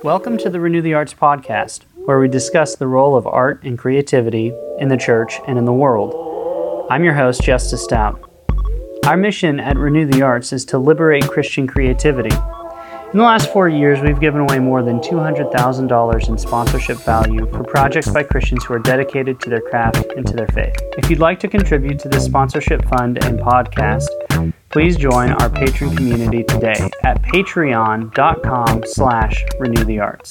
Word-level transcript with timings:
Welcome 0.00 0.38
to 0.38 0.50
the 0.50 0.58
Renew 0.58 0.80
the 0.80 0.94
Arts 0.94 1.14
podcast, 1.14 1.82
where 2.06 2.18
we 2.18 2.26
discuss 2.26 2.74
the 2.74 2.88
role 2.88 3.14
of 3.14 3.26
art 3.26 3.62
and 3.62 3.78
creativity 3.78 4.52
in 4.78 4.88
the 4.88 4.96
church 4.96 5.38
and 5.46 5.58
in 5.58 5.64
the 5.64 5.72
world. 5.72 6.86
I'm 6.90 7.04
your 7.04 7.12
host, 7.14 7.42
Justice 7.42 7.84
Stout. 7.84 8.20
Our 9.04 9.16
mission 9.16 9.60
at 9.60 9.76
Renew 9.76 10.06
the 10.06 10.22
Arts 10.22 10.52
is 10.52 10.64
to 10.66 10.78
liberate 10.78 11.28
Christian 11.28 11.66
creativity. 11.66 12.34
In 13.12 13.18
the 13.18 13.24
last 13.24 13.52
four 13.52 13.68
years, 13.68 14.00
we've 14.00 14.18
given 14.18 14.40
away 14.40 14.58
more 14.58 14.82
than 14.82 14.98
$200,000 15.00 16.28
in 16.28 16.38
sponsorship 16.38 16.96
value 16.98 17.46
for 17.50 17.62
projects 17.62 18.08
by 18.08 18.22
Christians 18.22 18.64
who 18.64 18.72
are 18.72 18.78
dedicated 18.78 19.38
to 19.40 19.50
their 19.50 19.60
craft 19.60 20.06
and 20.16 20.26
to 20.26 20.32
their 20.34 20.48
faith. 20.48 20.74
If 20.96 21.10
you'd 21.10 21.18
like 21.18 21.38
to 21.40 21.48
contribute 21.48 21.98
to 22.00 22.08
this 22.08 22.24
sponsorship 22.24 22.82
fund 22.86 23.22
and 23.22 23.38
podcast, 23.38 24.08
please 24.70 24.96
join 24.96 25.30
our 25.32 25.50
patron 25.50 25.94
community 25.94 26.42
today 26.44 26.90
at 27.02 27.20
patreon.com 27.22 28.82
slash 28.86 29.44
renew 29.58 29.84
the 29.84 30.00
arts. 30.00 30.30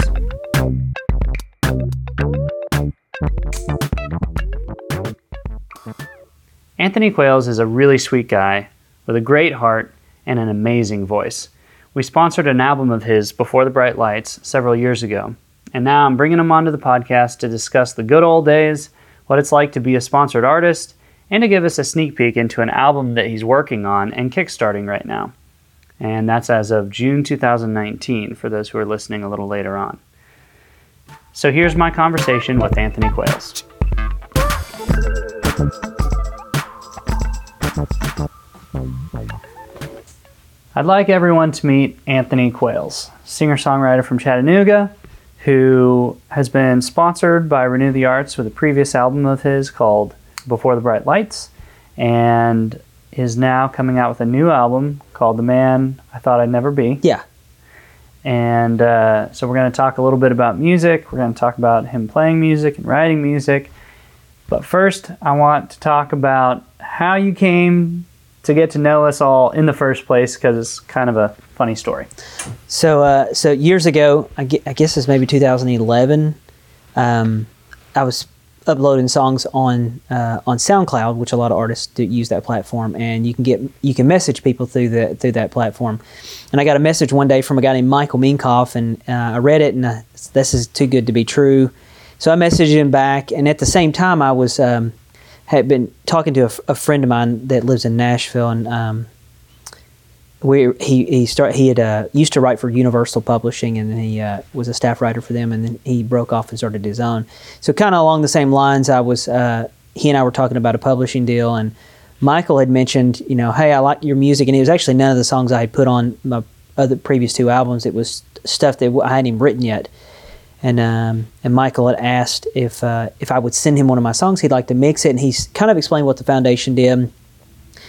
Anthony 6.77 7.11
Quails 7.11 7.47
is 7.47 7.59
a 7.59 7.65
really 7.67 7.99
sweet 7.99 8.27
guy 8.27 8.67
with 9.05 9.15
a 9.15 9.21
great 9.21 9.53
heart 9.53 9.93
and 10.25 10.39
an 10.39 10.49
amazing 10.49 11.05
voice. 11.05 11.49
We 11.93 12.01
sponsored 12.01 12.47
an 12.47 12.59
album 12.59 12.89
of 12.89 13.03
his, 13.03 13.31
Before 13.31 13.65
the 13.65 13.69
Bright 13.69 13.97
Lights, 13.97 14.39
several 14.41 14.75
years 14.75 15.03
ago, 15.03 15.35
and 15.73 15.83
now 15.83 16.05
I'm 16.05 16.17
bringing 16.17 16.39
him 16.39 16.51
onto 16.51 16.71
the 16.71 16.77
podcast 16.77 17.39
to 17.39 17.49
discuss 17.49 17.93
the 17.93 18.01
good 18.01 18.23
old 18.23 18.45
days, 18.45 18.89
what 19.27 19.39
it's 19.39 19.51
like 19.51 19.73
to 19.73 19.79
be 19.79 19.95
a 19.95 20.01
sponsored 20.01 20.43
artist, 20.43 20.95
and 21.31 21.41
to 21.41 21.47
give 21.47 21.63
us 21.63 21.79
a 21.79 21.83
sneak 21.85 22.17
peek 22.17 22.35
into 22.35 22.61
an 22.61 22.69
album 22.69 23.15
that 23.15 23.27
he's 23.27 23.43
working 23.43 23.85
on 23.85 24.13
and 24.13 24.33
kickstarting 24.33 24.85
right 24.85 25.05
now. 25.05 25.31
And 25.97 26.27
that's 26.27 26.49
as 26.49 26.71
of 26.71 26.89
June 26.89 27.23
2019 27.23 28.35
for 28.35 28.49
those 28.49 28.69
who 28.69 28.77
are 28.77 28.85
listening 28.85 29.23
a 29.23 29.29
little 29.29 29.47
later 29.47 29.77
on. 29.77 29.97
So 31.31 31.51
here's 31.51 31.75
my 31.75 31.89
conversation 31.89 32.59
with 32.59 32.77
Anthony 32.77 33.09
Quails. 33.09 33.63
I'd 40.75 40.85
like 40.85 41.07
everyone 41.09 41.53
to 41.53 41.65
meet 41.65 41.97
Anthony 42.07 42.51
Quails, 42.51 43.09
singer 43.23 43.55
songwriter 43.55 44.03
from 44.03 44.19
Chattanooga, 44.19 44.93
who 45.39 46.17
has 46.29 46.49
been 46.49 46.81
sponsored 46.81 47.47
by 47.47 47.63
Renew 47.63 47.91
the 47.93 48.05
Arts 48.05 48.37
with 48.37 48.47
a 48.47 48.51
previous 48.51 48.95
album 48.95 49.25
of 49.25 49.43
his 49.43 49.69
called 49.69 50.15
Before 50.47 50.75
the 50.75 50.81
Bright 50.81 51.05
Lights, 51.05 51.49
and 51.97 52.79
is 53.11 53.35
now 53.37 53.67
coming 53.67 53.97
out 53.97 54.09
with 54.09 54.21
a 54.21 54.25
new 54.25 54.49
album 54.49 55.01
called 55.13 55.37
The 55.37 55.43
Man 55.43 56.01
I 56.13 56.19
Thought 56.19 56.39
I'd 56.39 56.49
Never 56.49 56.71
Be. 56.71 56.99
Yeah. 57.01 57.23
And 58.23 58.81
uh, 58.81 59.31
so 59.33 59.47
we're 59.47 59.55
going 59.55 59.71
to 59.71 59.75
talk 59.75 59.97
a 59.97 60.01
little 60.01 60.19
bit 60.19 60.31
about 60.31 60.57
music. 60.57 61.11
We're 61.11 61.19
going 61.19 61.33
to 61.33 61.39
talk 61.39 61.57
about 61.57 61.87
him 61.87 62.07
playing 62.07 62.39
music 62.39 62.77
and 62.77 62.85
writing 62.85 63.21
music. 63.21 63.71
But 64.47 64.63
first, 64.63 65.11
I 65.21 65.33
want 65.33 65.71
to 65.71 65.79
talk 65.79 66.13
about 66.13 66.63
how 66.79 67.15
you 67.15 67.33
came 67.33 68.05
to 68.43 68.53
get 68.53 68.71
to 68.71 68.79
know 68.79 69.05
us 69.05 69.21
all 69.21 69.51
in 69.51 69.65
the 69.65 69.73
first 69.73 70.05
place 70.05 70.35
because 70.35 70.57
it's 70.57 70.79
kind 70.79 71.09
of 71.09 71.17
a 71.17 71.29
funny 71.55 71.75
story. 71.75 72.07
So, 72.67 73.03
uh, 73.03 73.33
so 73.33 73.51
years 73.51 73.85
ago, 73.85 74.29
I, 74.37 74.45
gue- 74.45 74.61
I 74.65 74.73
guess 74.73 74.97
it's 74.97 75.07
maybe 75.07 75.25
2011. 75.25 76.35
Um, 76.95 77.47
I 77.95 78.03
was 78.03 78.27
uploading 78.67 79.07
songs 79.07 79.45
on 79.53 79.99
uh, 80.09 80.39
on 80.45 80.57
SoundCloud, 80.57 81.15
which 81.15 81.31
a 81.31 81.37
lot 81.37 81.51
of 81.51 81.57
artists 81.57 81.87
do 81.87 82.03
use 82.03 82.29
that 82.29 82.43
platform, 82.43 82.95
and 82.95 83.25
you 83.25 83.33
can 83.33 83.43
get 83.43 83.61
you 83.81 83.93
can 83.93 84.07
message 84.07 84.43
people 84.43 84.65
through 84.65 84.89
the 84.89 85.15
through 85.15 85.33
that 85.33 85.51
platform. 85.51 85.99
And 86.51 86.61
I 86.61 86.63
got 86.63 86.75
a 86.75 86.79
message 86.79 87.11
one 87.13 87.27
day 87.27 87.41
from 87.41 87.57
a 87.57 87.61
guy 87.61 87.73
named 87.73 87.89
Michael 87.89 88.19
Minkoff, 88.19 88.75
and 88.75 89.01
uh, 89.07 89.35
I 89.35 89.37
read 89.37 89.61
it, 89.61 89.73
and 89.73 89.85
uh, 89.85 90.01
this 90.33 90.53
is 90.53 90.67
too 90.67 90.87
good 90.87 91.07
to 91.07 91.13
be 91.13 91.25
true. 91.25 91.71
So 92.19 92.31
I 92.31 92.35
messaged 92.35 92.71
him 92.71 92.91
back, 92.91 93.31
and 93.31 93.47
at 93.47 93.59
the 93.59 93.65
same 93.65 93.91
time, 93.91 94.21
I 94.21 94.31
was 94.31 94.59
um, 94.59 94.93
had 95.45 95.67
been 95.67 95.93
talking 96.05 96.33
to 96.35 96.41
a, 96.41 96.45
f- 96.45 96.59
a 96.67 96.75
friend 96.75 97.03
of 97.03 97.09
mine 97.09 97.47
that 97.47 97.63
lives 97.63 97.83
in 97.83 97.97
Nashville, 97.97 98.49
and 98.49 98.67
um, 98.67 99.07
we 100.43 100.71
he 100.79 101.05
he 101.05 101.25
start 101.25 101.55
he 101.55 101.67
had 101.67 101.79
uh, 101.79 102.07
used 102.13 102.33
to 102.33 102.41
write 102.41 102.59
for 102.59 102.69
Universal 102.69 103.21
Publishing, 103.21 103.77
and 103.77 103.97
he 103.99 104.19
uh, 104.21 104.41
was 104.53 104.67
a 104.67 104.73
staff 104.73 105.01
writer 105.01 105.21
for 105.21 105.33
them, 105.33 105.51
and 105.51 105.63
then 105.63 105.79
he 105.83 106.03
broke 106.03 106.33
off 106.33 106.49
and 106.49 106.57
started 106.57 106.83
his 106.83 106.99
own. 106.99 107.25
So 107.59 107.73
kind 107.73 107.93
of 107.93 108.01
along 108.01 108.21
the 108.21 108.27
same 108.27 108.51
lines, 108.51 108.89
I 108.89 109.01
was 109.01 109.27
uh, 109.27 109.69
he 109.95 110.09
and 110.09 110.17
I 110.17 110.23
were 110.23 110.31
talking 110.31 110.57
about 110.57 110.75
a 110.75 110.79
publishing 110.79 111.25
deal, 111.25 111.55
and 111.55 111.75
Michael 112.19 112.59
had 112.59 112.69
mentioned, 112.69 113.21
you 113.21 113.35
know, 113.35 113.51
hey, 113.51 113.73
I 113.73 113.79
like 113.79 114.03
your 114.03 114.15
music, 114.15 114.47
and 114.47 114.55
it 114.55 114.59
was 114.59 114.69
actually 114.69 114.95
none 114.95 115.11
of 115.11 115.17
the 115.17 115.23
songs 115.23 115.51
I 115.51 115.61
had 115.61 115.73
put 115.73 115.87
on 115.87 116.17
my 116.23 116.43
other 116.77 116.95
previous 116.95 117.33
two 117.33 117.49
albums. 117.49 117.85
It 117.85 117.93
was 117.93 118.23
stuff 118.45 118.77
that 118.79 119.01
I 119.03 119.09
hadn't 119.09 119.27
even 119.27 119.39
written 119.39 119.61
yet. 119.61 119.89
And 120.63 120.79
um, 120.79 121.27
and 121.43 121.55
Michael 121.55 121.87
had 121.87 121.97
asked 121.99 122.47
if 122.53 122.83
uh, 122.83 123.09
if 123.19 123.31
I 123.31 123.39
would 123.39 123.55
send 123.55 123.77
him 123.77 123.87
one 123.87 123.97
of 123.97 124.03
my 124.03 124.11
songs, 124.11 124.41
he'd 124.41 124.51
like 124.51 124.67
to 124.67 124.75
mix 124.75 125.05
it, 125.05 125.09
and 125.09 125.19
he's 125.19 125.47
kind 125.47 125.71
of 125.71 125.77
explained 125.77 126.05
what 126.05 126.17
the 126.17 126.23
foundation 126.23 126.75
did. 126.75 127.11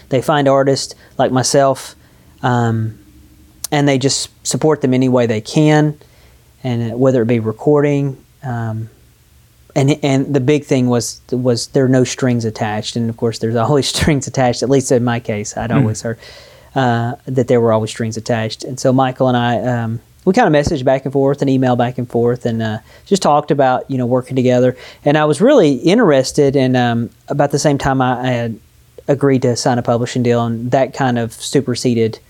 They 0.09 0.23
find 0.23 0.49
artists 0.49 0.95
like 1.19 1.33
myself, 1.33 1.95
um, 2.43 2.99
and 3.71 3.89
they 3.89 3.99
just 3.99 4.31
support 4.47 4.81
them 4.81 4.93
any 4.93 5.09
way 5.09 5.27
they 5.27 5.41
can, 5.41 5.99
and 6.63 6.93
uh, 6.93 6.97
whether 6.97 7.23
it 7.23 7.27
be 7.27 7.41
recording, 7.41 8.23
um, 8.43 8.91
and 9.75 9.99
and 10.03 10.35
the 10.35 10.41
big 10.41 10.65
thing 10.65 10.89
was 10.89 11.21
was 11.31 11.69
there 11.69 11.85
are 11.85 11.89
no 11.89 12.05
strings 12.05 12.45
attached, 12.45 12.97
and 12.97 13.09
of 13.09 13.17
course 13.17 13.39
there's 13.39 13.57
always 13.65 13.89
strings 13.89 14.27
attached. 14.27 14.63
At 14.63 14.71
least 14.71 14.93
in 14.93 15.05
my 15.05 15.21
case, 15.21 15.57
I'd 15.57 15.73
always 15.73 16.03
heard 16.03 16.19
uh, 16.75 17.17
that 17.27 17.49
there 17.49 17.61
were 17.61 17.73
always 17.73 17.91
strings 17.91 18.17
attached, 18.17 18.65
and 18.65 18.79
so 18.79 18.93
Michael 18.93 19.29
and 19.29 19.37
I. 19.37 19.59
Um, 19.59 20.01
we 20.25 20.33
kind 20.33 20.55
of 20.55 20.55
messaged 20.55 20.85
back 20.85 21.05
and 21.05 21.13
forth 21.13 21.41
and 21.41 21.51
email 21.51 21.75
back 21.75 21.99
and 21.99 22.09
forth 22.09 22.47
and 22.47 22.63
uh, 22.63 22.79
just 23.07 23.23
talked 23.23 23.51
about 23.51 23.91
you 23.91 23.99
know 23.99 24.07
working 24.07 24.37
together 24.37 24.77
and 25.05 25.19
i 25.19 25.25
was 25.25 25.41
really 25.41 25.73
interested 25.73 26.55
and 26.55 26.77
um, 26.77 27.11
about 27.27 27.51
the 27.51 27.59
same 27.59 27.77
time 27.77 28.01
I, 28.01 28.21
I 28.21 28.31
had 28.31 28.61
agreed 29.09 29.43
to 29.43 29.57
sign 29.57 29.79
a 29.79 29.83
publishing 29.83 30.23
deal 30.23 30.45
and 30.45 30.71
that 30.71 30.95
kind 30.95 31.19
of 31.19 31.33
superseded 31.33 32.21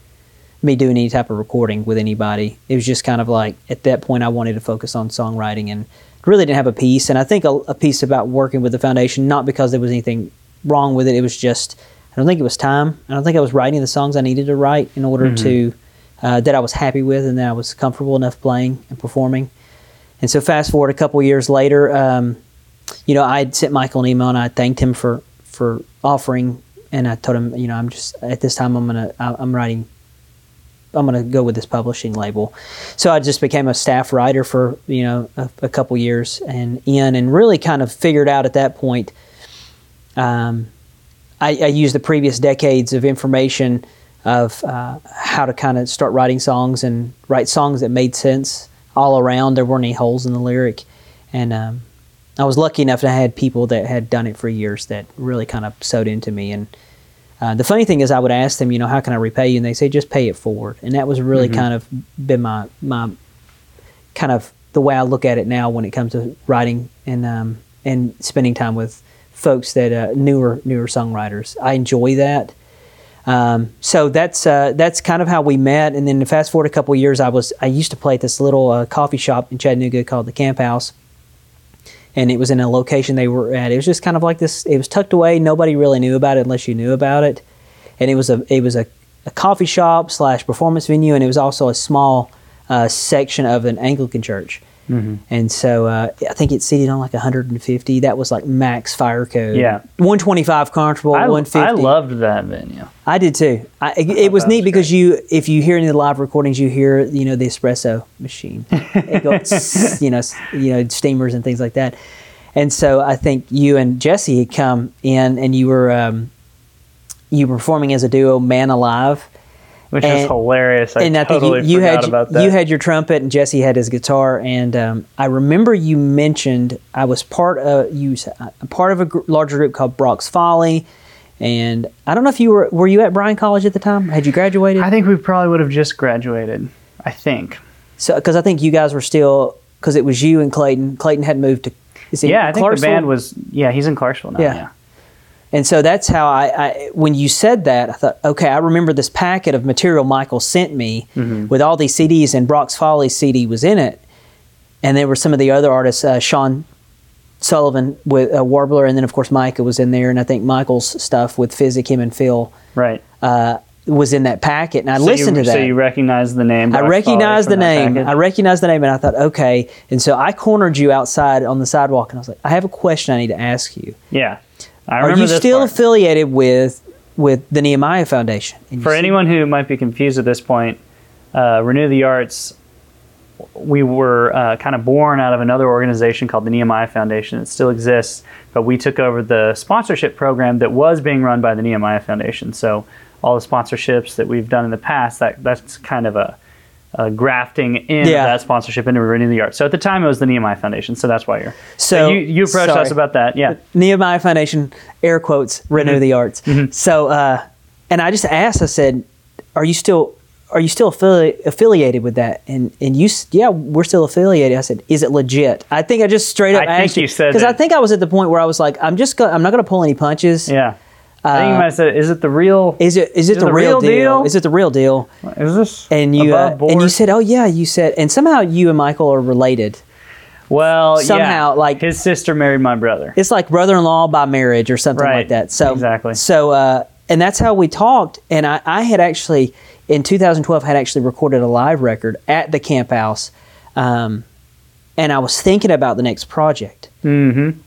me 0.63 0.77
doing 0.77 0.93
any 0.93 1.09
type 1.09 1.31
of 1.31 1.39
recording 1.39 1.85
with 1.85 1.99
anybody. 1.99 2.59
It 2.69 2.75
was 2.77 2.87
just 2.87 3.05
kind 3.05 3.21
of 3.21 3.29
like 3.29 3.57
at 3.69 3.83
that 3.85 4.03
point 4.03 4.23
i 4.23 4.29
wanted 4.29 4.53
to 4.55 4.61
focus 4.61 4.95
on 4.95 5.09
songwriting 5.09 5.69
and 5.69 5.87
really 6.25 6.45
didn't 6.47 6.57
have 6.57 6.67
a 6.69 6.73
piece. 6.73 7.11
And 7.11 7.19
i 7.19 7.25
think 7.25 7.45
a, 7.45 7.49
a 7.49 7.75
piece 7.75 8.03
about 8.03 8.29
working 8.29 8.61
with 8.63 8.73
the 8.73 8.79
foundation 8.79 9.27
not 9.29 9.45
because 9.47 9.71
there 9.73 9.81
was 9.81 9.91
anything 9.91 10.31
wrong 10.65 10.95
with 10.95 11.09
it. 11.09 11.15
It 11.15 11.21
was 11.23 11.37
just 11.37 11.79
i 12.13 12.17
don't 12.17 12.27
think 12.27 12.39
it 12.41 12.45
was 12.45 12.57
time. 12.57 12.99
I 13.09 13.15
don't 13.15 13.25
think 13.25 13.37
i 13.37 13.41
was 13.41 13.53
writing 13.53 13.81
the 13.81 13.87
songs 13.87 14.17
i 14.17 14.21
needed 14.21 14.47
to 14.47 14.57
write 14.57 14.91
in 14.97 15.05
order 15.05 15.35
to 15.37 15.75
uh, 16.23 16.41
that 16.41 16.55
I 16.55 16.61
was 16.61 16.73
happy 16.73 17.03
with 17.03 17.25
and 17.27 17.37
that 17.39 17.49
I 17.49 17.53
was 17.53 17.75
comfortable 17.75 18.15
enough 18.15 18.41
playing 18.41 18.79
and 18.89 18.97
performing. 18.97 19.51
And 20.21 20.31
so, 20.31 20.41
fast 20.41 20.71
forward 20.71 20.91
a 20.91 20.95
couple 20.95 21.21
years 21.21 21.51
later, 21.51 21.91
um, 21.97 22.37
you 23.07 23.17
know, 23.17 23.25
I 23.25 23.39
had 23.41 23.57
sent 23.57 23.73
Michael 23.73 24.03
an 24.03 24.07
email 24.07 24.29
and 24.29 24.39
I 24.39 24.47
thanked 24.47 24.79
him 24.79 24.95
for 24.95 25.21
for 25.43 25.83
offering, 26.05 26.63
and 26.93 27.09
I 27.09 27.17
told 27.17 27.37
him, 27.37 27.57
you 27.57 27.67
know, 27.67 27.75
I'm 27.75 27.89
just 27.89 28.15
at 28.23 28.41
this 28.41 28.55
time 28.55 28.77
I'm 28.77 28.87
gonna 28.87 29.13
I- 29.19 29.35
I'm 29.37 29.53
writing. 29.53 29.89
I'm 30.95 31.07
going 31.07 31.23
to 31.23 31.29
go 31.29 31.43
with 31.43 31.55
this 31.55 31.67
publishing 31.67 32.13
label. 32.13 32.53
So 32.97 33.13
I 33.13 33.21
just 33.21 33.41
became 33.41 33.69
a 33.69 33.75
staff 33.75 34.13
writer 34.13 34.45
for, 34.45 34.79
you 34.87 35.03
know, 35.03 35.31
a, 35.37 35.49
a 35.63 35.69
couple 35.69 35.97
years 35.97 36.43
and 36.47 36.83
in 36.87 37.15
and 37.15 37.33
really 37.33 37.59
kind 37.59 37.83
of 37.83 37.91
figured 37.91 38.29
out 38.29 38.45
at 38.47 38.53
that 38.55 38.77
point 38.77 39.13
um, 40.17 40.69
I, 41.41 41.57
I 41.63 41.67
used 41.67 41.95
the 41.95 42.01
previous 42.01 42.39
decades 42.39 42.93
of 42.93 43.05
information 43.05 43.85
of 44.25 44.63
uh, 44.65 45.01
how 45.11 45.47
to 45.47 45.53
kind 45.53 45.79
of 45.79 45.89
start 45.89 46.13
writing 46.13 46.39
songs 46.39 46.85
and 46.85 47.13
write 47.29 47.49
songs 47.49 47.81
that 47.81 47.89
made 47.89 48.15
sense 48.15 48.69
all 48.95 49.19
around. 49.19 49.55
There 49.55 49.65
weren't 49.65 49.85
any 49.85 49.93
holes 49.93 50.27
in 50.27 50.33
the 50.33 50.39
lyric, 50.39 50.85
and 51.33 51.53
um, 51.53 51.81
I 52.39 52.45
was 52.45 52.57
lucky 52.57 52.83
enough 52.83 53.01
to 53.01 53.09
have 53.09 53.21
had 53.21 53.37
people 53.37 53.67
that 53.69 53.87
had 53.87 54.09
done 54.09 54.27
it 54.27 54.37
for 54.37 54.49
years 54.49 54.87
that 54.87 55.07
really 55.17 55.47
kind 55.47 55.65
of 55.65 55.75
sewed 55.83 56.07
into 56.07 56.31
me. 56.31 56.53
And 56.53 56.69
uh, 57.43 57.57
the 57.57 57.65
funny 57.65 57.85
thing 57.85 58.03
is, 58.03 58.13
I 58.13 58.21
would 58.21 58.31
ask 58.31 58.61
them, 58.61 58.71
you 58.71 58.79
know, 58.79 58.87
how 58.87 59.01
can 59.01 59.13
I 59.13 59.17
repay 59.17 59.49
you? 59.49 59.57
And 59.57 59.67
they 59.67 59.75
say, 59.75 59.89
just 59.89 60.11
pay 60.11 60.29
it 60.29 60.37
forward. 60.37 60.77
And 60.81 60.95
that 60.95 61.09
was 61.09 61.21
really 61.21 61.49
kind 61.49 61.75
of 61.75 61.85
been 62.17 62.41
my 62.41 62.69
my 62.81 63.11
kind 64.15 64.31
of 64.31 64.53
the 64.75 64.81
way 64.81 64.95
I 64.95 65.03
look 65.03 65.25
at 65.25 65.39
it 65.39 65.49
now 65.49 65.69
when 65.69 65.85
it 65.85 65.91
comes 65.91 66.13
to 66.13 66.37
writing 66.47 66.89
and 67.05 67.27
um, 67.27 67.59
and 67.85 68.15
spending 68.21 68.55
time 68.55 68.77
with 68.77 69.03
folks 69.33 69.73
that 69.73 69.93
uh, 69.93 70.13
newer 70.15 70.61
newer 70.65 70.87
songwriters. 70.87 71.57
I 71.61 71.73
enjoy 71.73 72.15
that. 72.15 72.55
Um, 73.27 73.73
so 73.81 74.09
that's 74.09 74.47
uh, 74.47 74.75
that's 74.77 75.01
kind 75.01 75.21
of 75.21 75.27
how 75.27 75.43
we 75.43 75.57
met. 75.57 75.97
And 75.97 76.07
then 76.07 76.25
fast 76.25 76.53
forward 76.53 76.67
a 76.67 76.71
couple 76.71 76.95
of 76.95 77.01
years, 77.01 77.19
I 77.19 77.31
was 77.31 77.53
I 77.61 77.67
used 77.67 77.91
to 77.91 77.97
play 77.97 78.15
at 78.15 78.21
this 78.21 78.39
little 78.39 78.71
uh, 78.71 78.87
coffee 78.87 79.17
shop 79.17 79.51
in 79.51 79.59
Chattanooga 79.59 80.05
called 80.05 80.27
the 80.27 80.33
Camp 80.33 80.59
House, 80.59 80.93
and 82.15 82.31
it 82.31 82.39
was 82.39 82.51
in 82.51 82.61
a 82.61 82.69
location 82.69 83.17
they 83.17 83.29
were 83.29 83.55
at. 83.55 83.73
It 83.73 83.77
was 83.77 83.87
just 83.87 84.03
kind 84.03 84.17
of 84.17 84.23
like 84.23 84.39
this. 84.39 84.67
It 84.67 84.77
was 84.77 84.89
tucked 84.89 85.13
away. 85.13 85.39
Nobody 85.39 85.77
really 85.77 85.99
knew 85.99 86.17
about 86.17 86.37
it 86.37 86.41
unless 86.41 86.69
you 86.69 86.75
knew 86.75 86.93
about 86.93 87.25
it. 87.25 87.43
And 87.99 88.11
it 88.11 88.15
was 88.15 88.31
a 88.31 88.45
it 88.53 88.63
was 88.63 88.77
a, 88.77 88.87
a 89.27 89.31
coffee 89.31 89.67
shop 89.67 90.11
slash 90.11 90.47
performance 90.47 90.87
venue, 90.87 91.15
and 91.15 91.23
it 91.23 91.27
was 91.27 91.37
also 91.37 91.69
a 91.69 91.75
small 91.75 92.31
uh, 92.69 92.89
section 92.89 93.47
of 93.47 93.65
an 93.65 93.79
Anglican 93.79 94.23
church. 94.23 94.63
Mm-hmm. 94.91 95.17
And 95.31 95.51
so 95.51 95.87
uh, 95.87 96.09
I 96.29 96.35
think 96.35 96.53
it 96.53 96.63
seated 96.63 96.89
on 96.89 96.99
like 96.99 97.13
150. 97.13 98.01
That 98.01 98.19
was 98.19 98.31
like 98.31 98.45
max 98.45 98.95
fire 98.95 99.27
code. 99.27 99.57
Yeah. 99.57 99.79
125 99.97 100.73
comfortable, 100.73 101.15
I, 101.15 101.29
150. 101.29 101.59
I 101.59 101.71
loved 101.71 102.19
that 102.19 102.45
venue. 102.45 102.87
I 103.07 103.19
did 103.19 103.35
too. 103.35 103.69
I, 103.81 103.93
it, 103.97 104.11
it 104.11 104.33
was 104.33 104.47
neat 104.47 104.59
was 104.59 104.65
because 104.65 104.93
you, 104.93 105.21
if 105.31 105.49
you 105.49 105.63
hear 105.63 105.77
any 105.77 105.87
of 105.87 105.93
the 105.93 105.99
live 105.99 106.19
recordings, 106.19 106.59
you 106.59 106.69
hear 106.69 107.01
you 107.01 107.25
know 107.25 107.37
the 107.37 107.47
espresso 107.47 108.05
machine, 108.19 108.65
goes, 109.23 110.03
you 110.03 110.11
know, 110.11 110.21
you 110.53 110.73
know 110.73 110.89
steamers 110.89 111.35
and 111.35 111.43
things 111.43 111.61
like 111.61 111.75
that. 111.75 111.95
And 112.55 112.73
so 112.73 113.01
I 113.01 113.17
think 113.17 113.47
you 113.51 113.77
and 113.77 114.01
Jesse 114.01 114.41
had 114.41 114.53
come 114.53 114.93
in, 115.03 115.39
and 115.39 115.55
you 115.55 115.69
were 115.69 115.91
um, 115.91 116.31
you 117.31 117.47
were 117.47 117.57
performing 117.57 117.93
as 117.93 118.05
a 118.05 118.09
duo, 118.09 118.39
Man 118.39 118.71
Alive. 118.71 119.27
Which 119.93 120.05
And- 120.05 120.21
is 120.21 120.27
hilarious. 120.27 120.97
I 120.97 121.03
and 121.03 121.19
I 121.19 121.25
totally 121.25 121.61
think 121.61 121.69
you, 121.71 121.75
you 121.75 121.81
forgot 121.81 121.97
had 121.97 122.05
about 122.09 122.31
that. 122.31 122.43
you 122.45 122.51
had 122.51 122.71
your 122.71 122.79
trumpet 122.79 123.21
and 123.21 123.31
Jesse 123.31 123.61
had 123.61 123.77
his 123.77 123.91
guitar 123.91 124.41
and 124.41 124.75
um, 124.75 125.05
I 125.19 125.27
remember 125.27 125.75
you 125.75 125.99
mentioned 125.99 126.79
I 126.95 127.05
was 127.05 127.23
part 127.23 127.59
of 127.59 127.95
you 127.95 128.17
uh, 128.41 128.49
part 128.71 128.93
of 128.93 129.03
a 129.03 129.05
gr- 129.05 129.19
larger 129.27 129.59
group 129.59 129.75
called 129.75 129.99
Brock's 129.99 130.31
Folly 130.31 130.87
and 131.41 131.89
I 132.07 132.15
don't 132.15 132.25
know 132.25 132.31
if 132.31 132.41
you 132.41 132.53
were 132.53 132.71
were 132.73 132.87
you 132.87 133.03
at 133.03 133.13
Bryan 133.13 133.37
College 133.37 133.67
at 133.67 133.75
the 133.75 133.79
time 133.79 134.09
had 134.09 134.25
you 134.25 134.33
graduated 134.33 134.83
I 134.83 134.89
think 134.89 135.07
we 135.07 135.17
probably 135.17 135.51
would 135.51 135.61
have 135.61 135.69
just 135.69 135.99
graduated. 135.99 136.71
I 137.05 137.11
think. 137.11 137.59
so 137.99 138.15
because 138.15 138.35
I 138.35 138.41
think 138.41 138.63
you 138.63 138.71
guys 138.71 138.95
were 138.95 139.03
still 139.03 139.59
because 139.79 139.95
it 139.95 140.07
was 140.07 140.23
you 140.23 140.41
and 140.41 140.51
Clayton 140.51 140.97
Clayton 140.97 141.23
had 141.25 141.37
moved 141.39 141.65
to 141.65 141.73
Yeah, 142.27 142.47
I 142.49 142.53
think 142.53 142.75
the 142.75 142.81
band 142.81 143.07
was. 143.07 143.35
Yeah, 143.51 143.73
he's 143.73 143.87
in 143.87 143.95
Clarksville 143.95 144.31
now. 144.31 144.41
Yeah. 144.41 144.55
Yeah. 144.55 144.69
And 145.55 145.67
so 145.67 145.83
that's 145.83 146.09
how 146.09 146.27
I, 146.29 146.45
I, 146.69 146.91
when 146.95 147.15
you 147.15 147.29
said 147.29 147.65
that, 147.67 147.91
I 147.91 147.93
thought, 147.93 148.19
okay, 148.25 148.49
I 148.49 148.59
remember 148.59 148.93
this 148.95 149.11
packet 149.11 149.55
of 149.55 149.65
material 149.67 150.05
Michael 150.05 150.41
sent 150.41 150.75
me 150.75 151.07
Mm-hmm. 151.15 151.49
with 151.49 151.61
all 151.61 151.77
these 151.77 151.95
CDs, 151.95 152.35
and 152.35 152.49
Brock's 152.49 152.75
Folly 152.77 153.09
CD 153.11 153.47
was 153.47 153.63
in 153.63 153.79
it. 153.79 154.01
And 154.83 154.97
there 154.97 155.07
were 155.07 155.15
some 155.17 155.33
of 155.33 155.39
the 155.39 155.51
other 155.51 155.71
artists, 155.71 156.05
uh, 156.05 156.19
Sean 156.21 156.65
Sullivan 157.41 157.97
with 158.07 158.35
uh, 158.35 158.45
Warbler, 158.45 158.87
and 158.87 158.97
then 158.97 159.05
of 159.05 159.13
course 159.13 159.31
Micah 159.31 159.63
was 159.65 159.79
in 159.79 159.91
there, 159.91 160.11
and 160.11 160.19
I 160.19 160.25
think 160.25 160.43
Michael's 160.45 161.03
stuff 161.03 161.37
with 161.39 161.55
Physic, 161.55 161.89
him 161.91 162.01
and 162.01 162.15
Phil 162.15 162.53
Right. 162.75 163.03
uh, 163.21 163.59
was 163.87 164.13
in 164.13 164.23
that 164.23 164.41
packet. 164.43 164.79
And 164.81 164.91
I 164.91 164.99
So 164.99 165.05
listened 165.05 165.37
you, 165.37 165.43
to 165.43 165.47
that. 165.51 165.57
So 165.57 165.59
you 165.63 165.75
recognize 165.75 166.35
the 166.37 166.45
name. 166.45 166.75
I 166.75 166.81
recognized 166.81 167.49
the 167.49 167.57
Folly 167.57 167.85
from 167.85 167.95
that 167.95 168.01
name. 168.01 168.09
I 168.09 168.13
recognized 168.15 168.63
the 168.63 168.69
name, 168.69 168.85
and 168.85 168.93
I 168.93 168.97
thought, 168.97 169.15
okay. 169.17 169.69
And 169.91 170.01
so 170.01 170.17
I 170.17 170.33
cornered 170.33 170.79
you 170.79 170.93
outside 170.93 171.43
on 171.43 171.59
the 171.59 171.67
sidewalk, 171.67 172.11
and 172.13 172.19
I 172.19 172.21
was 172.21 172.29
like, 172.29 172.39
I 172.45 172.51
have 172.51 172.65
a 172.65 172.69
question 172.69 173.13
I 173.15 173.19
need 173.19 173.27
to 173.29 173.41
ask 173.41 173.77
you. 173.77 173.95
yeah. 174.11 174.39
I 174.89 174.97
Are 174.99 175.03
remember 175.03 175.23
you 175.23 175.27
this 175.29 175.37
still 175.37 175.61
part. 175.61 175.71
affiliated 175.71 176.33
with 176.33 176.81
with 177.17 177.49
the 177.51 177.61
Nehemiah 177.63 178.07
Foundation? 178.07 178.59
For 178.83 178.93
anyone 178.95 179.27
who 179.27 179.45
might 179.47 179.69
be 179.69 179.77
confused 179.77 180.19
at 180.19 180.25
this 180.25 180.41
point, 180.41 180.79
uh, 181.35 181.61
Renew 181.63 181.89
the 181.89 182.05
Arts, 182.05 182.55
we 183.55 183.83
were 183.83 184.35
uh, 184.35 184.57
kind 184.57 184.75
of 184.75 184.85
born 184.85 185.21
out 185.21 185.35
of 185.35 185.41
another 185.41 185.67
organization 185.69 186.27
called 186.27 186.45
the 186.47 186.51
Nehemiah 186.51 186.87
Foundation. 186.87 187.39
It 187.41 187.47
still 187.47 187.69
exists, 187.71 188.23
but 188.55 188.63
we 188.63 188.79
took 188.79 188.99
over 188.99 189.23
the 189.23 189.55
sponsorship 189.55 190.17
program 190.17 190.59
that 190.59 190.73
was 190.73 191.01
being 191.01 191.23
run 191.23 191.41
by 191.41 191.55
the 191.55 191.63
Nehemiah 191.63 192.01
Foundation. 192.01 192.53
So 192.53 192.87
all 193.23 193.39
the 193.39 193.47
sponsorships 193.47 194.17
that 194.17 194.27
we've 194.27 194.49
done 194.49 194.65
in 194.65 194.71
the 194.71 194.79
past, 194.79 195.19
that 195.21 195.43
that's 195.45 195.77
kind 195.79 196.07
of 196.07 196.17
a, 196.17 196.37
a 196.95 197.11
grafting 197.11 197.77
in 197.77 198.07
Yeah. 198.07 198.25
that 198.27 198.41
sponsorship 198.43 198.87
into 198.87 199.01
Renew 199.01 199.29
the 199.29 199.41
Arts. 199.41 199.57
So 199.57 199.65
at 199.65 199.71
the 199.71 199.79
time, 199.79 200.05
it 200.05 200.07
was 200.07 200.19
the 200.19 200.27
Nehemiah 200.27 200.57
Foundation. 200.57 200.95
So 200.95 201.09
that's 201.09 201.27
why 201.27 201.41
you're. 201.41 201.55
So- 201.79 202.11
you, 202.11 202.19
you 202.21 202.45
approached 202.45 202.73
sorry. 202.73 202.83
us 202.83 202.91
about 202.91 203.15
that, 203.15 203.37
yeah. 203.37 203.55
Nehemiah 203.75 204.21
Foundation, 204.21 204.73
air 205.03 205.19
quotes, 205.21 205.63
renew 205.71 205.93
Mm-hmm. 205.93 206.01
the 206.01 206.13
arts. 206.13 206.43
So, 206.77 207.09
uh, 207.09 207.43
and 207.91 208.01
I 208.03 208.11
just 208.11 208.25
asked, 208.27 208.63
I 208.63 208.67
said, 208.67 209.05
"Are 209.57 209.65
you 209.65 209.75
still 209.75 210.15
are 210.51 210.61
you 210.61 210.69
still 210.69 210.93
affili- 210.93 211.39
affiliated 211.47 212.03
with 212.03 212.15
that?" 212.17 212.43
And 212.47 212.71
and 212.81 212.95
you, 212.97 213.09
yeah, 213.31 213.49
we're 213.49 213.85
still 213.85 214.05
affiliated. 214.05 214.57
I 214.59 214.61
said, 214.63 214.83
"Is 214.89 215.03
it 215.03 215.11
legit?" 215.11 215.65
I 215.71 215.81
think 215.83 216.03
I 216.03 216.07
just 216.07 216.29
straight 216.29 216.55
up 216.55 216.63
I 216.63 216.67
think 216.67 216.85
asked 216.91 216.97
you 216.99 217.07
said 217.09 217.29
because 217.31 217.43
I 217.43 217.53
think 217.55 217.73
I 217.73 217.79
was 217.79 217.91
at 217.93 218.01
the 218.01 218.07
point 218.07 218.29
where 218.31 218.41
I 218.41 218.45
was 218.45 218.61
like, 218.61 218.77
"I'm 218.83 218.97
just 218.97 219.17
go- 219.17 219.31
I'm 219.31 219.43
not 219.43 219.51
going 219.51 219.65
to 219.65 219.69
pull 219.69 219.83
any 219.83 219.95
punches." 219.95 220.49
Yeah. 220.49 220.75
I 221.25 221.39
think 221.39 221.53
you 221.53 221.59
might 221.59 221.65
have 221.65 221.75
said, 221.75 221.97
"Is 221.97 222.11
it 222.11 222.21
the 222.21 222.29
real? 222.31 222.77
Is 222.81 222.97
it 222.97 223.13
is 223.15 223.29
it 223.29 223.37
Is 223.37 223.43
it 223.43 223.47
the, 223.47 223.53
real, 223.53 223.81
deal? 223.81 224.25
Is 224.25 224.35
it 224.35 224.43
the 224.43 224.51
real 224.51 224.71
deal? 224.71 225.09
Is 225.37 225.55
this 225.55 225.87
And 225.91 226.17
you 226.17 226.35
uh, 226.37 226.47
above 226.49 226.59
board?" 226.59 226.73
and 226.73 226.83
you 226.83 226.89
said, 226.89 227.09
"Oh 227.11 227.21
yeah," 227.21 227.47
you 227.47 227.65
said, 227.67 227.95
and 227.97 228.11
somehow 228.11 228.41
you 228.41 228.69
and 228.69 228.77
Michael 228.79 229.09
are 229.09 229.21
related. 229.21 229.79
Well, 230.49 230.99
Somehow, 230.99 231.53
yeah. 231.55 231.59
like- 231.61 231.81
his 231.81 231.99
sister 232.03 232.35
married 232.35 232.61
my 232.61 232.75
brother. 232.75 233.15
it's 233.17 233.31
like 233.31 233.49
brother-in-law 233.49 234.09
by 234.09 234.27
marriage 234.27 234.71
or 234.71 234.77
something 234.77 235.03
Right. 235.03 235.17
like 235.19 235.29
that. 235.29 235.51
So 235.51 235.73
Exactly. 235.73 236.13
So 236.15 236.51
uh, 236.51 236.85
and 237.09 237.19
that's 237.21 237.39
how 237.39 237.55
we 237.55 237.69
talked. 237.69 238.19
And 238.29 238.45
I, 238.47 238.61
I 238.67 238.83
had 238.83 239.01
actually 239.01 239.55
in 239.89 240.03
2012 240.03 240.63
had 240.63 240.77
actually 240.77 241.03
recorded 241.07 241.41
a 241.41 241.47
live 241.47 241.81
record 241.81 242.17
at 242.29 242.53
the 242.53 242.61
camp 242.61 242.91
house, 242.91 243.31
um, 243.77 244.25
and 244.99 245.11
I 245.13 245.21
was 245.21 245.41
thinking 245.41 245.71
about 245.71 245.97
the 245.97 246.03
next 246.03 246.25
project. 246.27 246.91
Mm-hmm. 247.03 247.59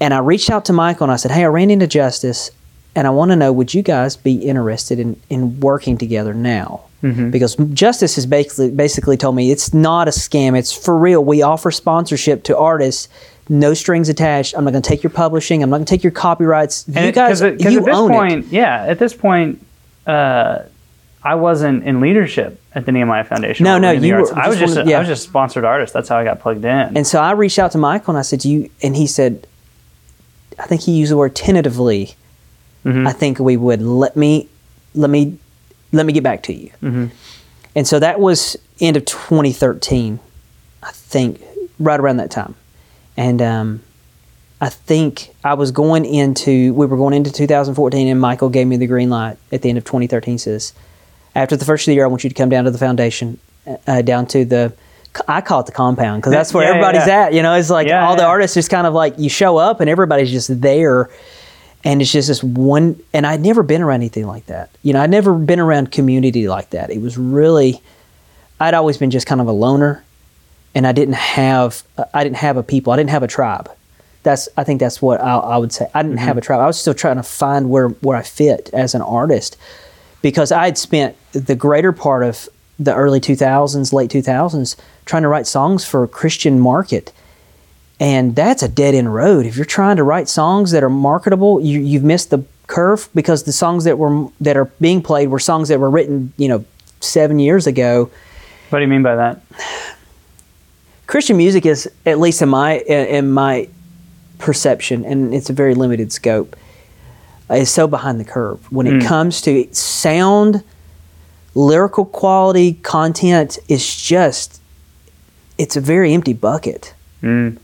And 0.00 0.14
I 0.14 0.18
reached 0.18 0.50
out 0.50 0.66
to 0.66 0.72
Michael 0.72 1.04
and 1.04 1.12
I 1.12 1.16
said, 1.16 1.30
"Hey, 1.32 1.42
I 1.44 1.48
ran 1.48 1.70
into 1.70 1.86
Justice, 1.88 2.50
and 2.96 3.06
I 3.06 3.10
want 3.10 3.30
to 3.30 3.36
know 3.36 3.52
would 3.52 3.74
you 3.74 3.82
guys 3.82 4.16
be 4.16 4.34
interested 4.34 4.98
in 4.98 5.20
in 5.30 5.60
working 5.60 5.98
together 5.98 6.34
now?" 6.34 6.82
Mm-hmm. 7.02 7.30
Because 7.30 7.56
Justice 7.74 8.14
has 8.14 8.24
basically 8.24 8.70
basically 8.70 9.16
told 9.16 9.36
me 9.36 9.50
it's 9.50 9.74
not 9.74 10.08
a 10.08 10.10
scam. 10.10 10.56
It's 10.58 10.72
for 10.72 10.96
real. 10.96 11.22
We 11.22 11.42
offer 11.42 11.70
sponsorship 11.70 12.44
to 12.44 12.56
artists, 12.56 13.08
no 13.48 13.74
strings 13.74 14.08
attached. 14.08 14.56
I'm 14.56 14.64
not 14.64 14.70
going 14.70 14.82
to 14.82 14.88
take 14.88 15.02
your 15.02 15.10
publishing. 15.10 15.62
I'm 15.62 15.70
not 15.70 15.78
going 15.78 15.86
to 15.86 15.90
take 15.90 16.02
your 16.02 16.12
copyrights. 16.12 16.86
you 16.88 17.12
guys, 17.12 17.40
because 17.42 17.72
you 17.72 17.80
at 17.80 17.84
this 17.84 17.94
own 17.94 18.10
point, 18.10 18.46
it. 18.46 18.52
yeah, 18.52 18.86
at 18.86 18.98
this 18.98 19.14
point, 19.14 19.64
uh, 20.06 20.62
I 21.22 21.34
wasn't 21.34 21.84
in 21.84 22.00
leadership 22.00 22.60
at 22.74 22.86
the 22.86 22.92
Nehemiah 22.92 23.24
Foundation. 23.24 23.64
No, 23.64 23.78
no, 23.78 23.90
you 23.90 24.14
were 24.14 24.34
I 24.34 24.48
was 24.48 24.58
just 24.58 24.76
a, 24.76 24.84
yeah. 24.84 24.96
I 24.96 25.00
was 25.00 25.08
just 25.08 25.26
a 25.26 25.28
sponsored 25.28 25.64
artist. 25.64 25.92
That's 25.92 26.08
how 26.08 26.16
I 26.16 26.24
got 26.24 26.40
plugged 26.40 26.64
in. 26.64 26.96
And 26.96 27.06
so 27.06 27.20
I 27.20 27.32
reached 27.32 27.58
out 27.58 27.72
to 27.72 27.78
Michael 27.78 28.12
and 28.12 28.18
I 28.18 28.22
said, 28.22 28.40
"Do 28.40 28.50
you?" 28.50 28.70
And 28.82 28.96
he 28.96 29.06
said, 29.06 29.46
"I 30.58 30.66
think 30.66 30.82
he 30.82 30.92
used 30.92 31.12
the 31.12 31.16
word 31.16 31.34
tentatively. 31.34 32.14
Mhm. 32.84 33.06
I 33.06 33.12
think 33.12 33.38
we 33.38 33.56
would 33.56 33.82
let 33.82 34.16
me, 34.16 34.48
let 34.94 35.10
me, 35.10 35.38
let 35.92 36.06
me 36.06 36.12
get 36.12 36.22
back 36.22 36.42
to 36.44 36.52
you." 36.52 36.70
Mhm. 36.82 37.10
And 37.76 37.86
so 37.86 37.98
that 37.98 38.20
was 38.20 38.56
end 38.80 38.96
of 38.96 39.04
2013, 39.04 40.20
I 40.82 40.90
think, 40.92 41.40
right 41.78 41.98
around 41.98 42.18
that 42.18 42.30
time. 42.30 42.54
And 43.16 43.40
um, 43.42 43.82
I 44.60 44.68
think 44.68 45.30
I 45.42 45.54
was 45.54 45.70
going 45.70 46.04
into, 46.04 46.72
we 46.74 46.86
were 46.86 46.96
going 46.96 47.14
into 47.14 47.32
2014, 47.32 48.08
and 48.08 48.20
Michael 48.20 48.48
gave 48.48 48.66
me 48.66 48.76
the 48.76 48.86
green 48.86 49.10
light 49.10 49.36
at 49.52 49.62
the 49.62 49.68
end 49.68 49.78
of 49.78 49.84
2013. 49.84 50.38
Says, 50.38 50.72
after 51.34 51.56
the 51.56 51.64
first 51.64 51.82
of 51.82 51.86
the 51.90 51.94
year, 51.94 52.04
I 52.04 52.08
want 52.08 52.24
you 52.24 52.30
to 52.30 52.34
come 52.34 52.48
down 52.48 52.64
to 52.64 52.70
the 52.70 52.78
foundation, 52.78 53.38
uh, 53.86 54.02
down 54.02 54.26
to 54.28 54.44
the, 54.44 54.72
I 55.28 55.40
call 55.40 55.60
it 55.60 55.66
the 55.66 55.72
compound 55.72 56.22
because 56.22 56.32
that's 56.32 56.52
where 56.54 56.64
yeah, 56.64 56.70
everybody's 56.70 57.06
yeah. 57.06 57.26
at. 57.26 57.34
You 57.34 57.42
know, 57.42 57.54
it's 57.54 57.70
like 57.70 57.86
Yeah, 57.86 58.06
all 58.06 58.16
the 58.16 58.24
artists 58.24 58.54
just 58.54 58.70
kind 58.70 58.86
of 58.86 58.94
like 58.94 59.14
you 59.18 59.28
show 59.28 59.56
up 59.56 59.80
and 59.80 59.88
everybody's 59.90 60.30
just 60.30 60.60
there 60.60 61.08
and 61.84 62.00
it's 62.00 62.10
just 62.10 62.28
this 62.28 62.42
one 62.42 63.00
and 63.12 63.26
i'd 63.26 63.40
never 63.40 63.62
been 63.62 63.82
around 63.82 63.96
anything 63.96 64.26
like 64.26 64.46
that. 64.46 64.70
You 64.82 64.92
know 64.92 65.00
i'd 65.00 65.10
never 65.10 65.34
been 65.34 65.60
around 65.60 65.92
community 65.92 66.48
like 66.48 66.70
that. 66.70 66.90
It 66.90 67.00
was 67.00 67.16
really 67.18 67.82
i'd 68.60 68.74
always 68.74 68.98
been 68.98 69.10
just 69.10 69.26
kind 69.26 69.40
of 69.40 69.46
a 69.46 69.52
loner 69.52 70.04
and 70.74 70.86
i 70.86 70.92
didn't 70.92 71.14
have 71.14 71.82
i 72.12 72.24
didn't 72.24 72.36
have 72.36 72.56
a 72.56 72.62
people 72.62 72.92
i 72.92 72.96
didn't 72.96 73.10
have 73.10 73.22
a 73.22 73.28
tribe. 73.28 73.70
That's 74.22 74.48
i 74.56 74.64
think 74.64 74.80
that's 74.80 75.02
what 75.02 75.20
i, 75.20 75.36
I 75.36 75.56
would 75.58 75.72
say. 75.72 75.88
I 75.94 76.02
didn't 76.02 76.18
have 76.18 76.30
mm-hmm. 76.30 76.38
a 76.38 76.42
tribe. 76.42 76.60
I 76.60 76.66
was 76.66 76.80
still 76.80 76.94
trying 76.94 77.16
to 77.16 77.22
find 77.22 77.70
where 77.70 77.88
where 77.88 78.16
i 78.16 78.22
fit 78.22 78.70
as 78.72 78.94
an 78.94 79.02
artist 79.02 79.56
because 80.22 80.50
i 80.50 80.64
had 80.64 80.78
spent 80.78 81.16
the 81.32 81.54
greater 81.54 81.92
part 81.92 82.22
of 82.24 82.48
the 82.78 82.94
early 82.94 83.20
2000s 83.20 83.92
late 83.92 84.10
2000s 84.10 84.76
trying 85.04 85.22
to 85.22 85.28
write 85.28 85.46
songs 85.46 85.84
for 85.84 86.02
a 86.02 86.08
christian 86.08 86.58
market 86.58 87.12
and 88.00 88.34
that's 88.34 88.62
a 88.62 88.68
dead 88.68 88.94
end 88.94 89.14
road. 89.14 89.46
If 89.46 89.56
you're 89.56 89.64
trying 89.64 89.96
to 89.96 90.02
write 90.02 90.28
songs 90.28 90.72
that 90.72 90.82
are 90.82 90.90
marketable, 90.90 91.60
you, 91.60 91.80
you've 91.80 92.04
missed 92.04 92.30
the 92.30 92.44
curve 92.66 93.08
because 93.14 93.44
the 93.44 93.52
songs 93.52 93.84
that 93.84 93.98
were 93.98 94.28
that 94.40 94.56
are 94.56 94.66
being 94.80 95.02
played 95.02 95.28
were 95.28 95.38
songs 95.38 95.68
that 95.68 95.78
were 95.78 95.90
written, 95.90 96.32
you 96.36 96.48
know, 96.48 96.64
seven 97.00 97.38
years 97.38 97.66
ago. 97.66 98.10
what 98.70 98.78
do 98.78 98.82
you 98.82 98.90
mean 98.90 99.02
by 99.02 99.16
that? 99.16 99.40
Christian 101.06 101.36
music 101.36 101.66
is, 101.66 101.90
at 102.06 102.18
least 102.18 102.42
in 102.42 102.48
my 102.48 102.78
in 102.78 103.30
my 103.30 103.68
perception, 104.38 105.04
and 105.04 105.34
it's 105.34 105.50
a 105.50 105.52
very 105.52 105.74
limited 105.74 106.12
scope, 106.12 106.56
is 107.50 107.70
so 107.70 107.86
behind 107.86 108.18
the 108.18 108.24
curve 108.24 108.70
when 108.72 108.86
it 108.86 109.04
comes 109.04 109.40
to 109.42 109.68
sound, 109.72 110.64
lyrical 111.54 112.04
quality, 112.04 112.74
content. 112.74 113.58
It's 113.68 114.02
just, 114.02 114.60
it's 115.58 115.76
a 115.76 115.80
very 115.80 116.12
empty 116.12 116.32
bucket. 116.32 116.94
Mm. 117.22 117.58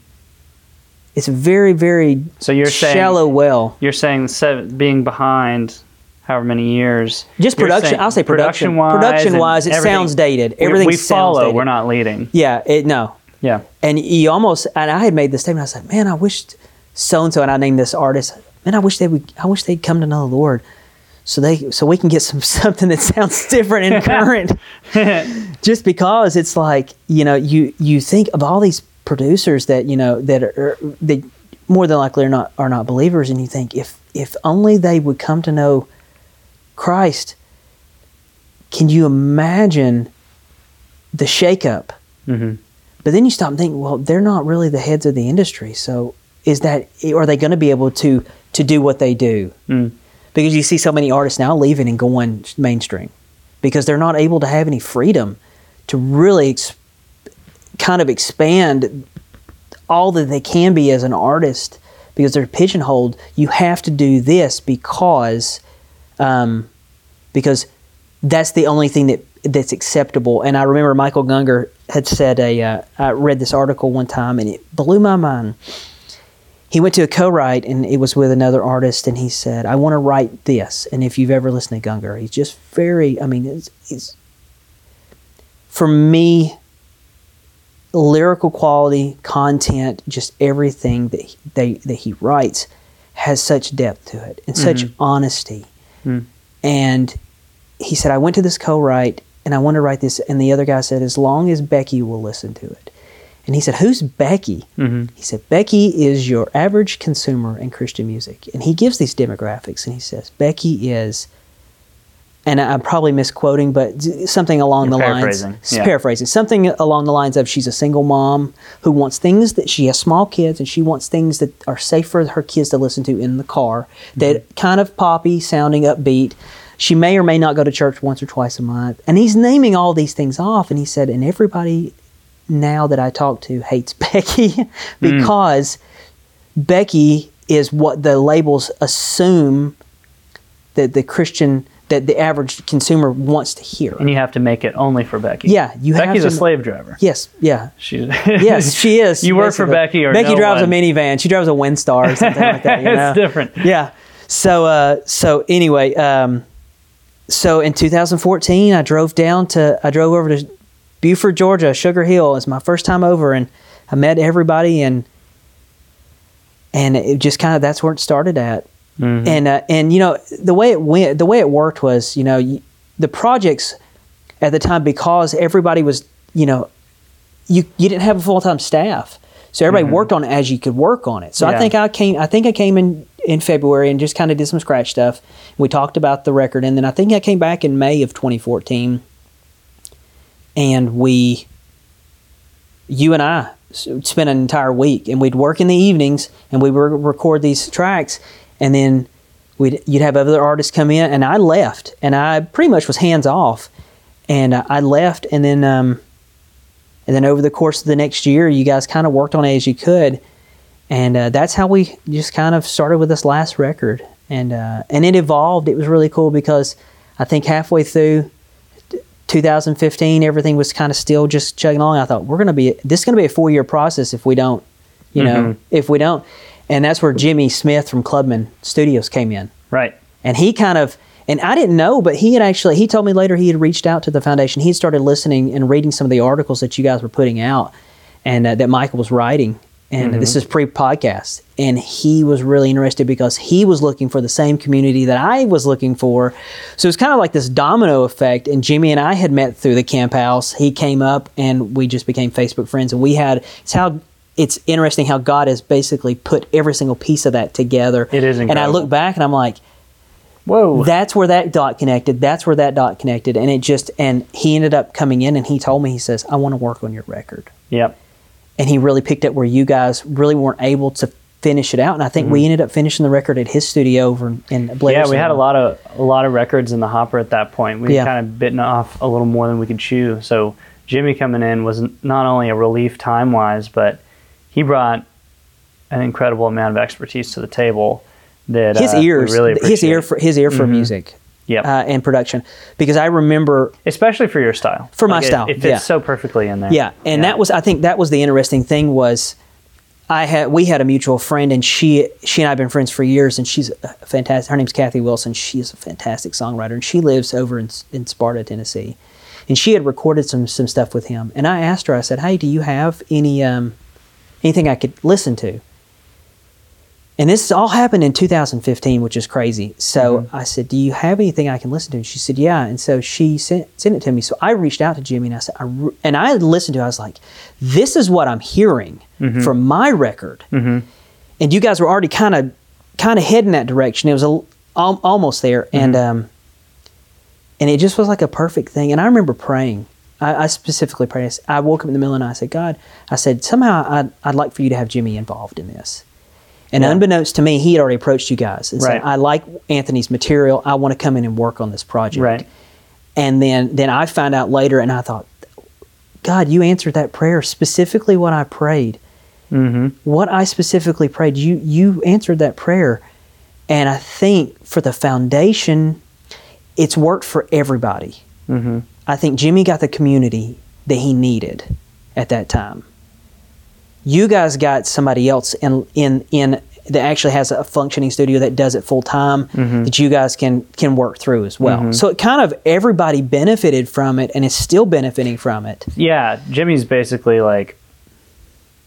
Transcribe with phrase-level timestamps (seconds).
[1.14, 3.76] It's very very So you're saying shallow well.
[3.81, 5.79] You're saying seven, being behind
[6.23, 7.25] however many years.
[7.40, 7.90] Just production.
[7.90, 8.76] saying I'll say production.
[8.76, 10.52] Production-wise, Production wise, it sounds dated.
[10.59, 11.40] we- Everything we sounds follow.
[11.43, 11.55] dated.
[11.57, 12.29] We're not leading.
[12.33, 13.14] Yeah, it no.
[13.40, 13.61] Yeah.
[13.83, 15.62] And you almost and I had made the statement.
[15.62, 16.45] I said, "Man, I wish
[16.95, 18.35] so and so," and I named this artist.
[18.64, 19.33] Man, I wish they would.
[19.43, 20.61] I wish they'd come to know the Lord.
[21.25, 24.52] so they so we can get some something that sounds different and current
[25.62, 29.97] just because it's like you know you you think of all these producers that you
[29.97, 31.21] know that are that
[31.67, 35.00] more than likely are not are not believers and you think if if only they
[35.00, 35.88] would come to know
[36.76, 37.35] Christ
[38.71, 40.12] can you imagine
[41.12, 41.90] the shakeup?
[42.25, 42.55] Hmm
[43.02, 45.73] but then you stop and think well they're not really the heads of the industry
[45.73, 46.14] so
[46.45, 49.52] is that are they going to be able to to do what they do?
[49.69, 49.90] Mm.
[50.35, 53.11] because you see so many artists now leaving and going mainstream
[53.61, 55.37] because they're not able to have any freedom
[55.88, 56.76] to really ex-
[57.81, 59.07] kind of expand
[59.89, 61.79] all that they can be as an artist
[62.15, 63.19] because they're pigeonholed.
[63.35, 65.61] You have to do this because
[66.19, 66.69] um,
[67.33, 67.67] because
[68.23, 70.43] that's the only thing that that's acceptable.
[70.43, 74.39] And I remember Michael Gungor had said a uh, I read this article one time
[74.39, 75.55] and it blew my mind.
[76.69, 79.75] He went to a co-write and it was with another artist and he said, "I
[79.77, 83.21] want to write this." And if you've ever listened to Gungor, he's just very.
[83.21, 84.17] I mean, it's, it's
[85.69, 86.60] for me
[87.92, 92.66] lyrical quality, content, just everything that he, they that he writes
[93.14, 95.66] has such depth to it and such honesty.
[96.04, 96.25] Mm.
[96.62, 97.14] And
[97.78, 100.20] he said, I went to this co-write and I want to write this.
[100.20, 102.90] And the other guy said, as long as Becky will listen to it.
[103.47, 104.64] And he said, who's Becky?
[104.76, 108.49] hmm He said, Becky is your average consumer in Christian music.
[108.54, 111.26] And he gives these demographics and he says, Becky is,
[112.47, 115.85] and I- I'm probably misquoting, but something along You're the paraphrasing, lines, yeah.
[115.85, 119.87] paraphrasing, something along the lines of she's a single mom who wants things that she
[119.87, 123.04] has small kids and she wants things that are safe for her kids to listen
[123.04, 124.54] to in the car, that Mm-hmm.
[124.54, 126.32] kind of poppy sounding upbeat.
[126.78, 129.02] She may or may not go to church once or twice a month.
[129.06, 130.70] And he's naming all these things off.
[130.70, 131.92] And he said, and everybody
[132.49, 134.54] now that I talk to hates Becky
[134.99, 135.76] because
[136.56, 139.76] Becky is what the labels assume
[140.75, 143.94] that the Christian that the average consumer wants to hear.
[143.94, 145.49] And you have to make it only for Becky.
[145.49, 146.97] Yeah, you have Becky's a slave driver.
[147.00, 147.70] yes, yeah.
[147.76, 149.23] She's Yes, she is.
[149.23, 149.66] You work for.
[149.66, 150.73] Becky or Becky no drives one.
[150.73, 151.20] a minivan.
[151.20, 152.78] She drives a Windstar or something like that.
[152.82, 153.11] You know?
[153.11, 153.56] it's different.
[153.59, 153.92] Yeah.
[154.26, 156.44] So uh, so anyway, um,
[157.28, 160.49] so in 2014, I drove down to I drove over to
[161.00, 162.37] Buford, Georgia, Sugar Hill.
[162.37, 163.49] It's my first time over, and
[163.90, 165.04] I met everybody, and
[166.73, 168.66] and it just kind of that's where it started at.
[169.00, 169.26] Mhm.
[169.26, 172.25] And uh, and you know the way it went, the way it worked was you
[172.25, 172.61] know
[172.99, 173.75] the projects
[174.42, 176.04] at the time because everybody was
[176.35, 176.69] you know
[177.49, 179.19] you you didn't have a full time staff,
[179.52, 181.35] so everybody worked on it as you could work on it.
[181.35, 184.30] So I think I came I think I came in in February and just kind
[184.30, 185.21] of did some scratch stuff.
[185.57, 188.12] We talked about the record, and then I think I came back in May of
[188.12, 189.00] 2014,
[190.57, 191.47] and we
[192.88, 196.71] you and I spent an entire week, and we'd work in the evenings, and we
[196.71, 198.19] would record these tracks,
[198.61, 199.09] and then
[199.59, 202.99] we'd you'd have other artists come in, and I left, and I pretty much was
[202.99, 203.69] hands off,
[204.29, 206.00] and uh, I left, and then um,
[207.07, 209.45] and then over the course of the next year, you guys kind of worked on
[209.45, 210.21] it as you could,
[210.88, 214.83] and uh, that's how we just kind of started with this last record, and uh,
[214.90, 215.69] and it evolved.
[215.69, 216.76] It was really cool because
[217.19, 218.31] I think halfway through
[219.29, 221.99] 2015, everything was kind of still just chugging along.
[221.99, 224.12] I thought we're going to be this is going to be a four year process
[224.12, 224.62] if we don't,
[225.12, 225.57] you know, Mhm.
[225.71, 226.25] if we don't,
[226.71, 229.95] and that's where Jimmy Smith from Clubman Studios came in, Right.
[230.25, 230.97] and he kind of
[231.29, 233.87] and I didn't know, but he had actually he told me later he had reached
[233.87, 234.62] out to the foundation.
[234.62, 237.39] He had started listening and reading some of the articles that you guys were putting
[237.39, 237.73] out,
[238.25, 239.59] and uh, that Michael was writing.
[239.93, 244.29] And this is pre-podcast, and he was really interested because he was looking for the
[244.29, 246.33] same community that I was looking for.
[246.77, 248.47] So it's kind of like this domino effect.
[248.47, 250.53] And Jimmy and I had met through the camp house.
[250.53, 252.93] He came up, and we just became Facebook friends.
[252.93, 253.99] And we had it's how
[254.40, 258.09] it's interesting how God has basically put every single piece of that together.
[258.11, 258.50] It is incredible.
[258.50, 259.59] And I look back, and I'm like,
[260.47, 260.82] Whoa.
[260.85, 262.20] that's where that dot connected.
[262.20, 263.37] That's where that dot connected.
[263.37, 266.25] And it just, and he ended up coming in and he told me, he says,
[266.30, 267.50] I want to work on your record.
[267.68, 267.99] yep.
[268.59, 271.06] And he really picked up where you guys really weren't able to
[271.40, 271.94] finish it out.
[271.94, 274.88] And I think we ended up finishing the record at his studio over in, Mm-hmm.
[274.88, 277.52] Yeah, we had a lot of a lot of records in the hopper at that
[277.52, 277.80] point.
[277.80, 278.04] We Yeah.
[278.04, 280.20] kind of bitten off a little more than we could chew.
[280.20, 280.56] So
[280.87, 284.00] Jimmy coming in was not only a relief time wise, but
[284.50, 285.04] he brought
[285.90, 288.04] an incredible amount of expertise to the table.
[288.49, 291.14] That His uh, ears, really his ear for his ear for music
[291.47, 291.64] Yep.
[291.64, 292.42] uh, and production.
[292.78, 294.88] Because I remember especially for your style.
[294.92, 295.78] For my it- style, it, fits yeah.
[295.78, 296.73] so perfectly in there.
[296.73, 299.37] Yeah, and that was I think that was the interesting thing was
[300.09, 302.90] I had we had a mutual friend and she she and I have been friends
[302.90, 304.50] for years and she's a fantastic.
[304.50, 305.33] Her name's Kathy Wilson.
[305.33, 308.97] She's a fantastic songwriter and she lives over in in Sparta, Tennessee.
[309.49, 311.30] And she had recorded some some stuff with him.
[311.37, 311.95] And I asked her.
[311.95, 313.75] I said, "Hey, do you have any um,
[314.42, 315.61] anything I could listen to?"
[317.18, 319.75] and this all happened in 2015, which is crazy.
[319.76, 320.37] So Mm-hmm.
[320.37, 322.80] I said, "Do you have anything I can listen to?" And she said, "Yeah." And
[322.80, 324.20] so she sent, sent it to me.
[324.23, 326.80] So I reached out to Jimmy and I said, I re- and I listened to.
[326.80, 326.85] it.
[326.85, 327.16] I was like,
[327.61, 329.42] "This is what I'm hearing Mm-hmm.
[329.42, 332.52] from my record." And you guys were already kind of
[332.99, 334.09] kind of heading that direction.
[334.09, 334.40] It was a,
[334.76, 336.28] al- almost there, and um,
[337.59, 338.92] and it just was like a perfect thing.
[338.92, 339.85] And I remember praying.
[340.21, 341.33] I, I specifically prayed.
[341.49, 342.31] I woke up in the middle of the night.
[342.31, 342.77] I said, God,
[343.11, 346.05] I said, somehow I'd, I'd like for you to have Jimmy involved in this.
[346.73, 346.91] And Yeah.
[346.93, 349.00] unbeknownst to me, he had already approached you guys and Right.
[349.00, 350.62] said, I like Anthony's material.
[350.65, 352.23] I want to come in and work on this project.
[352.23, 352.47] Right.
[353.17, 355.27] And then, then I found out later, and I thought,
[356.23, 358.99] God, you answered that prayer specifically what I prayed.
[359.50, 359.89] Mm-hmm.
[360.05, 363.00] What I specifically prayed, you you answered that prayer,
[363.69, 366.00] and I think for the foundation,
[366.77, 368.19] it's worked for everybody.
[368.49, 368.81] Mm-hmm.
[369.11, 371.76] I think Jimmy got the community that he needed
[372.17, 372.85] at that time.
[374.05, 378.55] You guys got somebody else in in in that actually has a functioning studio that
[378.55, 379.85] does it full time mm-hmm.
[379.85, 381.81] that you guys can can work through as well.
[381.81, 381.93] Mm-hmm.
[381.93, 385.85] So it kind of everybody benefited from it and is still benefiting from it.
[385.97, 387.76] Yeah, Jimmy's basically like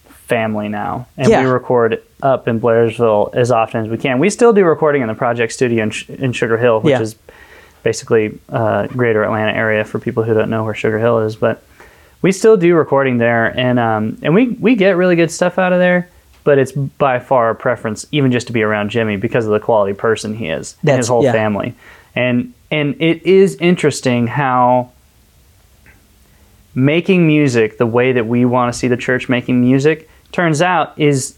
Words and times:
family 0.05 0.69
now, 0.69 1.05
and 1.17 1.29
Yeah. 1.29 1.43
we 1.43 1.49
record 1.49 2.01
up 2.21 2.47
in 2.47 2.61
Blairsville 2.61 3.35
as 3.35 3.51
often 3.51 3.83
as 3.83 3.89
we 3.89 3.97
can. 3.97 4.19
We 4.19 4.29
still 4.29 4.53
do 4.53 4.63
recording 4.63 5.01
in 5.01 5.09
the 5.09 5.13
Project 5.15 5.51
Studio 5.51 5.83
in, 5.83 5.91
in 6.07 6.31
Sugar 6.31 6.57
Hill, 6.57 6.79
which 6.79 6.91
Yeah. 6.91 7.01
is 7.01 7.15
basically 7.83 8.39
uh, 8.49 8.87
Greater 8.87 9.23
Atlanta 9.23 9.51
area 9.51 9.85
for 9.85 9.99
people 9.99 10.23
who 10.23 10.33
don't 10.33 10.49
know 10.49 10.63
where 10.63 10.73
Sugar 10.73 10.99
Hill 10.99 11.19
is. 11.19 11.35
But 11.35 11.63
we 12.21 12.31
still 12.31 12.57
do 12.57 12.75
recording 12.75 13.17
there, 13.17 13.47
and 13.57 13.79
um, 13.79 14.17
and 14.21 14.33
we 14.33 14.49
we 14.49 14.75
get 14.75 14.95
really 14.95 15.15
good 15.15 15.31
stuff 15.31 15.59
out 15.59 15.73
of 15.73 15.79
there. 15.79 16.09
But 16.43 16.57
it's 16.57 16.71
by 16.71 17.19
far 17.19 17.51
a 17.51 17.55
preference, 17.55 18.05
even 18.11 18.31
just 18.31 18.47
to 18.47 18.53
be 18.53 18.63
around 18.63 18.89
Jimmy 18.89 19.15
because 19.15 19.45
of 19.45 19.51
the 19.51 19.59
quality 19.59 19.93
person 19.93 20.35
he 20.35 20.47
is 20.47 20.75
and 20.81 20.87
That's- 20.87 21.03
his 21.03 21.07
whole 21.07 21.23
yeah. 21.23 21.31
family. 21.31 21.75
And 22.15 22.53
and 22.71 22.95
it 22.99 23.25
is 23.25 23.55
interesting 23.57 24.27
how 24.27 24.91
making 26.75 27.27
music 27.27 27.77
the 27.77 27.85
way 27.85 28.13
that 28.13 28.25
we 28.25 28.45
want 28.45 28.73
to 28.73 28.77
see 28.77 28.87
the 28.87 28.97
church 28.97 29.29
making 29.29 29.61
music 29.61 30.09
turns 30.31 30.61
out 30.61 30.97
is 30.97 31.37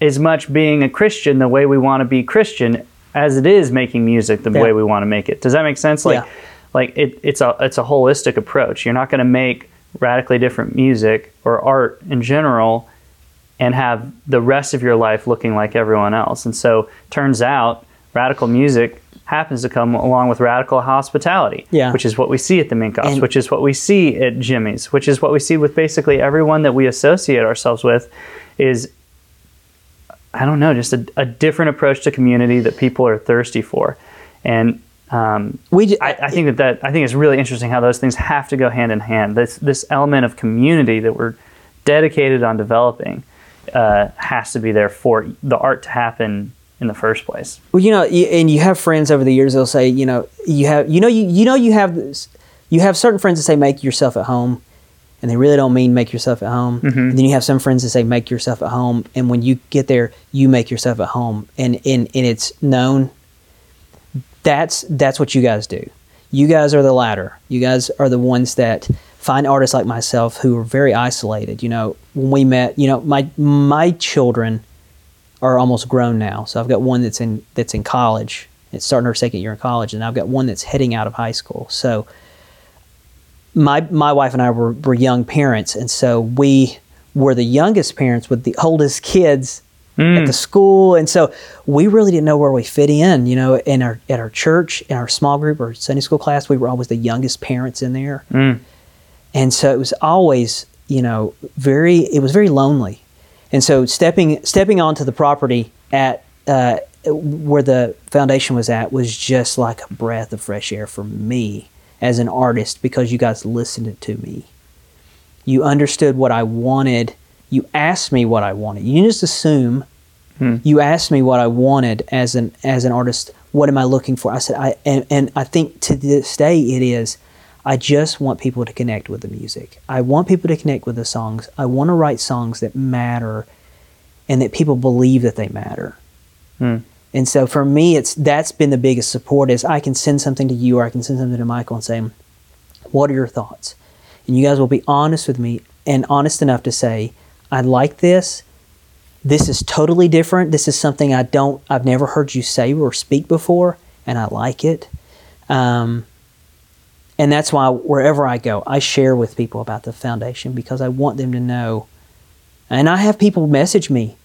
as 0.00 0.18
much 0.18 0.52
being 0.52 0.82
a 0.82 0.88
Christian 0.88 1.38
the 1.38 1.48
way 1.48 1.66
we 1.66 1.78
want 1.78 2.00
to 2.00 2.04
be 2.04 2.22
Christian 2.22 2.86
as 3.14 3.36
it 3.36 3.46
is 3.46 3.70
making 3.70 4.04
music 4.04 4.42
the 4.42 4.50
Yeah. 4.50 4.62
way 4.62 4.72
we 4.72 4.82
want 4.82 5.02
to 5.02 5.06
make 5.06 5.28
it. 5.28 5.40
Does 5.40 5.52
that 5.52 5.62
make 5.62 5.76
sense? 5.78 6.04
Like 6.04 6.20
Yeah. 6.24 6.30
like 6.74 6.96
it, 6.96 7.18
it's 7.22 7.40
a 7.40 7.56
it's 7.60 7.78
a 7.78 7.82
holistic 7.84 8.36
approach. 8.36 8.84
You're 8.84 8.94
not 8.94 9.10
going 9.10 9.18
to 9.20 9.24
make 9.24 9.68
radically 10.00 10.38
different 10.38 10.74
music 10.74 11.32
or 11.44 11.60
art 11.60 12.00
in 12.08 12.22
general 12.22 12.88
and 13.60 13.74
have 13.74 14.10
the 14.26 14.40
rest 14.40 14.72
of 14.74 14.82
your 14.82 14.96
life 14.96 15.26
looking 15.26 15.54
like 15.54 15.76
everyone 15.76 16.14
else. 16.14 16.46
And 16.46 16.56
so 16.56 16.88
turns 17.10 17.42
out 17.42 17.84
radical 18.14 18.46
music 18.48 19.02
happens 19.26 19.62
to 19.62 19.68
come 19.68 19.94
along 19.94 20.28
with 20.28 20.40
radical 20.40 20.80
hospitality, 20.80 21.66
Yeah. 21.70 21.92
which 21.92 22.04
is 22.04 22.18
what 22.18 22.28
we 22.28 22.38
see 22.38 22.58
at 22.60 22.68
the 22.70 22.74
Minkoffs, 22.74 23.20
which 23.20 23.36
is 23.36 23.50
what 23.50 23.62
we 23.62 23.72
see 23.72 24.16
at 24.20 24.38
Jimmy's, 24.40 24.92
which 24.92 25.06
is 25.08 25.22
what 25.22 25.32
we 25.32 25.38
see 25.38 25.56
with 25.56 25.74
basically 25.74 26.20
everyone 26.20 26.62
that 26.62 26.74
we 26.74 26.86
associate 26.86 27.40
ourselves 27.44 27.84
with 27.84 28.10
is 28.58 28.90
I 30.34 30.44
don't 30.44 30.60
know, 30.60 30.72
just 30.74 30.92
a, 30.92 31.06
a 31.16 31.24
different 31.26 31.70
approach 31.70 32.02
to 32.04 32.10
community 32.10 32.60
that 32.60 32.76
people 32.76 33.06
are 33.06 33.18
thirsty 33.18 33.62
for. 33.62 33.96
And 34.44 34.82
um, 35.10 35.58
We 35.70 35.86
j- 35.86 35.98
I, 36.00 36.12
I 36.12 36.30
think 36.30 36.46
that, 36.46 36.56
that 36.56 36.84
I 36.84 36.90
think 36.90 37.04
it's 37.04 37.12
really 37.14 37.38
interesting 37.38 37.70
how 37.70 37.80
those 37.80 37.98
things 37.98 38.14
have 38.14 38.48
to 38.48 38.56
go 38.56 38.70
hand 38.70 38.92
in 38.92 39.00
hand. 39.00 39.36
This 39.36 39.56
this 39.56 39.84
element 39.90 40.24
of 40.24 40.36
community 40.36 41.00
that 41.00 41.14
we're 41.16 41.34
dedicated 41.84 42.42
on 42.42 42.56
developing 42.56 43.22
uh, 43.74 44.08
has 44.16 44.52
to 44.54 44.58
be 44.58 44.72
there 44.72 44.88
for 44.88 45.26
the 45.42 45.58
art 45.58 45.82
to 45.82 45.90
happen 45.90 46.52
in 46.80 46.86
the 46.88 46.94
first 46.94 47.26
place. 47.26 47.60
Well, 47.72 47.82
you 47.82 47.90
know, 47.90 48.04
and 48.04 48.50
you 48.50 48.60
have 48.60 48.78
friends 48.78 49.10
over 49.10 49.22
the 49.24 49.34
years. 49.34 49.52
They'll 49.52 49.66
say, 49.66 49.86
you 49.88 50.06
know, 50.06 50.28
you 50.46 50.66
have, 50.66 50.88
you 50.90 51.00
know, 51.00 51.08
you 51.08 51.24
you 51.28 51.44
know, 51.44 51.54
you 51.54 51.72
have 51.72 51.94
this, 51.94 52.28
you 52.70 52.80
have 52.80 52.96
certain 52.96 53.18
friends 53.20 53.38
that 53.38 53.44
say 53.44 53.54
make 53.56 53.84
yourself 53.84 54.16
at 54.16 54.24
home, 54.24 54.62
and 55.22 55.30
they 55.30 55.36
really 55.36 55.56
don't 55.56 55.72
mean 55.72 55.94
make 55.94 56.12
yourself 56.12 56.42
at 56.42 56.50
home. 56.50 56.80
Mm-hmm. 56.80 56.98
And 56.98 57.18
then 57.18 57.24
you 57.24 57.32
have 57.32 57.44
some 57.44 57.60
friends 57.60 57.84
that 57.84 57.90
say 57.90 58.02
make 58.02 58.28
yourself 58.28 58.60
at 58.60 58.68
home, 58.68 59.04
and 59.14 59.30
when 59.30 59.42
you 59.42 59.58
get 59.70 59.86
there, 59.86 60.12
you 60.32 60.48
make 60.48 60.70
yourself 60.70 61.00
at 61.00 61.08
home, 61.08 61.48
and 61.56 61.76
and 61.86 62.08
and 62.14 62.26
it's 62.26 62.60
known. 62.62 63.10
That's 64.42 64.84
that's 64.90 65.20
what 65.20 65.34
you 65.34 65.40
guys 65.40 65.66
do. 65.66 65.88
You 66.32 66.48
guys 66.48 66.74
are 66.74 66.82
the 66.82 66.92
latter. 66.92 67.38
You 67.48 67.60
guys 67.60 67.90
are 67.90 68.08
the 68.08 68.18
ones 68.18 68.56
that 68.56 68.88
find 69.18 69.46
artists 69.46 69.72
like 69.72 69.86
myself 69.86 70.38
who 70.38 70.58
are 70.58 70.64
very 70.64 70.92
isolated. 70.92 71.62
You 71.62 71.68
know, 71.68 71.96
when 72.14 72.30
we 72.30 72.44
met, 72.44 72.78
you 72.78 72.88
know, 72.88 73.00
my 73.02 73.28
my 73.36 73.92
children 73.92 74.64
are 75.40 75.58
almost 75.58 75.88
grown 75.88 76.18
now. 76.18 76.44
So 76.44 76.60
I've 76.60 76.68
got 76.68 76.82
one 76.82 77.02
that's 77.02 77.20
in 77.20 77.46
that's 77.54 77.74
in 77.74 77.84
college. 77.84 78.48
It's 78.72 78.86
starting 78.86 79.06
her 79.06 79.14
second 79.14 79.40
year 79.40 79.52
in 79.52 79.58
college, 79.58 79.94
and 79.94 80.02
I've 80.02 80.14
got 80.14 80.26
one 80.26 80.46
that's 80.46 80.62
heading 80.62 80.94
out 80.94 81.06
of 81.06 81.14
high 81.14 81.32
school. 81.32 81.66
So 81.70 82.06
my 83.54 83.80
my 83.90 84.12
wife 84.12 84.32
and 84.32 84.42
I 84.42 84.50
were, 84.50 84.72
were 84.72 84.94
young 84.94 85.24
parents, 85.24 85.74
and 85.76 85.90
so 85.90 86.20
we 86.20 86.78
were 87.14 87.34
the 87.34 87.44
youngest 87.44 87.96
parents 87.96 88.30
with 88.30 88.44
the 88.44 88.54
oldest 88.62 89.02
kids 89.02 89.62
at 89.98 90.26
the 90.26 90.32
school, 90.32 90.94
and 90.94 91.06
so 91.08 91.32
we 91.66 91.86
really 91.86 92.10
didn't 92.10 92.24
know 92.24 92.38
where 92.38 92.50
we 92.50 92.64
fit 92.64 92.88
in. 92.88 93.26
You 93.26 93.36
know, 93.36 93.58
in 93.58 93.82
our 93.82 94.00
at 94.08 94.18
our 94.20 94.30
church, 94.30 94.82
in 94.88 94.96
our 94.96 95.06
small 95.08 95.38
group 95.38 95.60
or 95.60 95.74
Sunday 95.74 96.00
school 96.00 96.18
class, 96.18 96.48
we 96.48 96.56
were 96.56 96.68
always 96.68 96.88
the 96.88 96.96
youngest 96.96 97.40
parents 97.42 97.82
in 97.82 97.92
there, 97.92 98.24
Mm. 98.32 98.60
and 99.34 99.52
so 99.52 99.72
it 99.72 99.78
was 99.78 99.92
always 100.00 100.66
you 100.88 101.02
know 101.02 101.34
very 101.56 101.98
it 101.98 102.20
was 102.20 102.32
very 102.32 102.48
lonely 102.48 103.00
and 103.52 103.62
so 103.62 103.86
stepping 103.86 104.44
stepping 104.44 104.80
onto 104.80 105.04
the 105.04 105.12
property 105.12 105.70
at 105.92 106.24
uh, 106.48 106.78
where 107.06 107.62
the 107.62 107.94
foundation 108.10 108.56
was 108.56 108.68
at 108.68 108.92
was 108.92 109.16
just 109.16 109.56
like 109.58 109.80
a 109.88 109.94
breath 109.94 110.32
of 110.32 110.40
fresh 110.40 110.72
air 110.72 110.86
for 110.86 111.04
me 111.04 111.68
as 112.02 112.18
an 112.18 112.28
artist 112.28 112.82
because 112.82 113.10
you 113.10 113.16
guys 113.18 113.46
listened 113.46 113.98
to 114.02 114.16
me 114.18 114.44
you 115.46 115.62
understood 115.64 116.16
what 116.16 116.30
i 116.30 116.42
wanted 116.42 117.14
you 117.48 117.66
asked 117.72 118.12
me 118.12 118.24
what 118.26 118.42
i 118.42 118.52
wanted 118.52 118.82
you 118.84 119.02
just 119.04 119.22
assume 119.22 119.84
Hmm. 120.38 120.56
you 120.64 120.80
asked 120.80 121.10
me 121.10 121.20
what 121.22 121.40
i 121.40 121.46
wanted 121.46 122.02
as 122.10 122.34
an 122.34 122.52
as 122.64 122.84
an 122.86 122.92
artist 122.92 123.30
what 123.52 123.68
am 123.68 123.76
i 123.78 123.84
looking 123.84 124.16
for 124.16 124.32
i 124.32 124.38
said 124.38 124.56
i 124.56 124.74
and, 124.84 125.06
and 125.10 125.30
i 125.36 125.44
think 125.44 125.78
to 125.80 125.94
this 125.94 126.36
day 126.36 126.58
it 126.58 126.82
is 126.82 127.16
I 127.64 127.76
just 127.76 128.20
want 128.20 128.40
people 128.40 128.64
to 128.64 128.72
connect 128.72 129.08
with 129.08 129.20
the 129.20 129.28
music. 129.28 129.80
I 129.88 130.00
want 130.00 130.26
people 130.26 130.48
to 130.48 130.56
connect 130.56 130.84
with 130.84 130.96
the 130.96 131.04
songs. 131.04 131.48
I 131.56 131.66
want 131.66 131.90
to 131.90 131.92
write 131.92 132.18
songs 132.18 132.58
that 132.58 132.74
matter 132.74 133.46
and 134.28 134.42
that 134.42 134.50
people 134.50 134.74
believe 134.74 135.22
that 135.22 135.36
they 135.36 135.46
matter. 135.46 135.96
Hmm. 136.58 136.78
And 137.14 137.28
so 137.28 137.46
for 137.46 137.64
me 137.64 137.96
it's 137.96 138.14
that's 138.14 138.52
been 138.52 138.70
the 138.70 138.78
biggest 138.78 139.10
support 139.10 139.50
is 139.50 139.64
I 139.64 139.80
can 139.80 139.94
send 139.94 140.20
something 140.20 140.48
to 140.48 140.54
you 140.54 140.78
or 140.78 140.84
I 140.84 140.90
can 140.90 141.02
send 141.02 141.18
something 141.18 141.38
to 141.38 141.44
Michael 141.44 141.76
and 141.76 141.84
say, 141.84 142.02
What 142.90 143.10
are 143.10 143.14
your 143.14 143.26
thoughts? 143.26 143.74
And 144.26 144.36
you 144.36 144.46
guys 144.46 144.58
will 144.58 144.66
be 144.66 144.84
honest 144.86 145.28
with 145.28 145.38
me 145.38 145.60
and 145.86 146.06
honest 146.08 146.42
enough 146.42 146.62
to 146.64 146.72
say, 146.72 147.12
I 147.50 147.60
like 147.60 147.98
this. 147.98 148.42
This 149.24 149.48
is 149.48 149.62
totally 149.62 150.08
different. 150.08 150.50
This 150.50 150.66
is 150.66 150.78
something 150.78 151.14
I 151.14 151.22
don't 151.22 151.62
I've 151.68 151.84
never 151.84 152.06
heard 152.06 152.34
you 152.34 152.42
say 152.42 152.72
or 152.72 152.92
speak 152.92 153.28
before, 153.28 153.78
and 154.06 154.18
I 154.18 154.26
like 154.26 154.64
it. 154.64 154.88
Um, 155.48 156.06
and 157.18 157.30
that's 157.30 157.52
why 157.52 157.68
wherever 157.68 158.26
I 158.26 158.38
go, 158.38 158.62
I 158.66 158.78
share 158.78 159.14
with 159.14 159.36
people 159.36 159.60
about 159.60 159.84
the 159.84 159.92
foundation 159.92 160.54
because 160.54 160.80
I 160.80 160.88
want 160.88 161.18
them 161.18 161.30
to 161.32 161.40
know. 161.40 161.86
And 162.70 162.88
I 162.88 162.96
have 162.96 163.18
people 163.18 163.46
message 163.46 163.90
me 163.90 164.16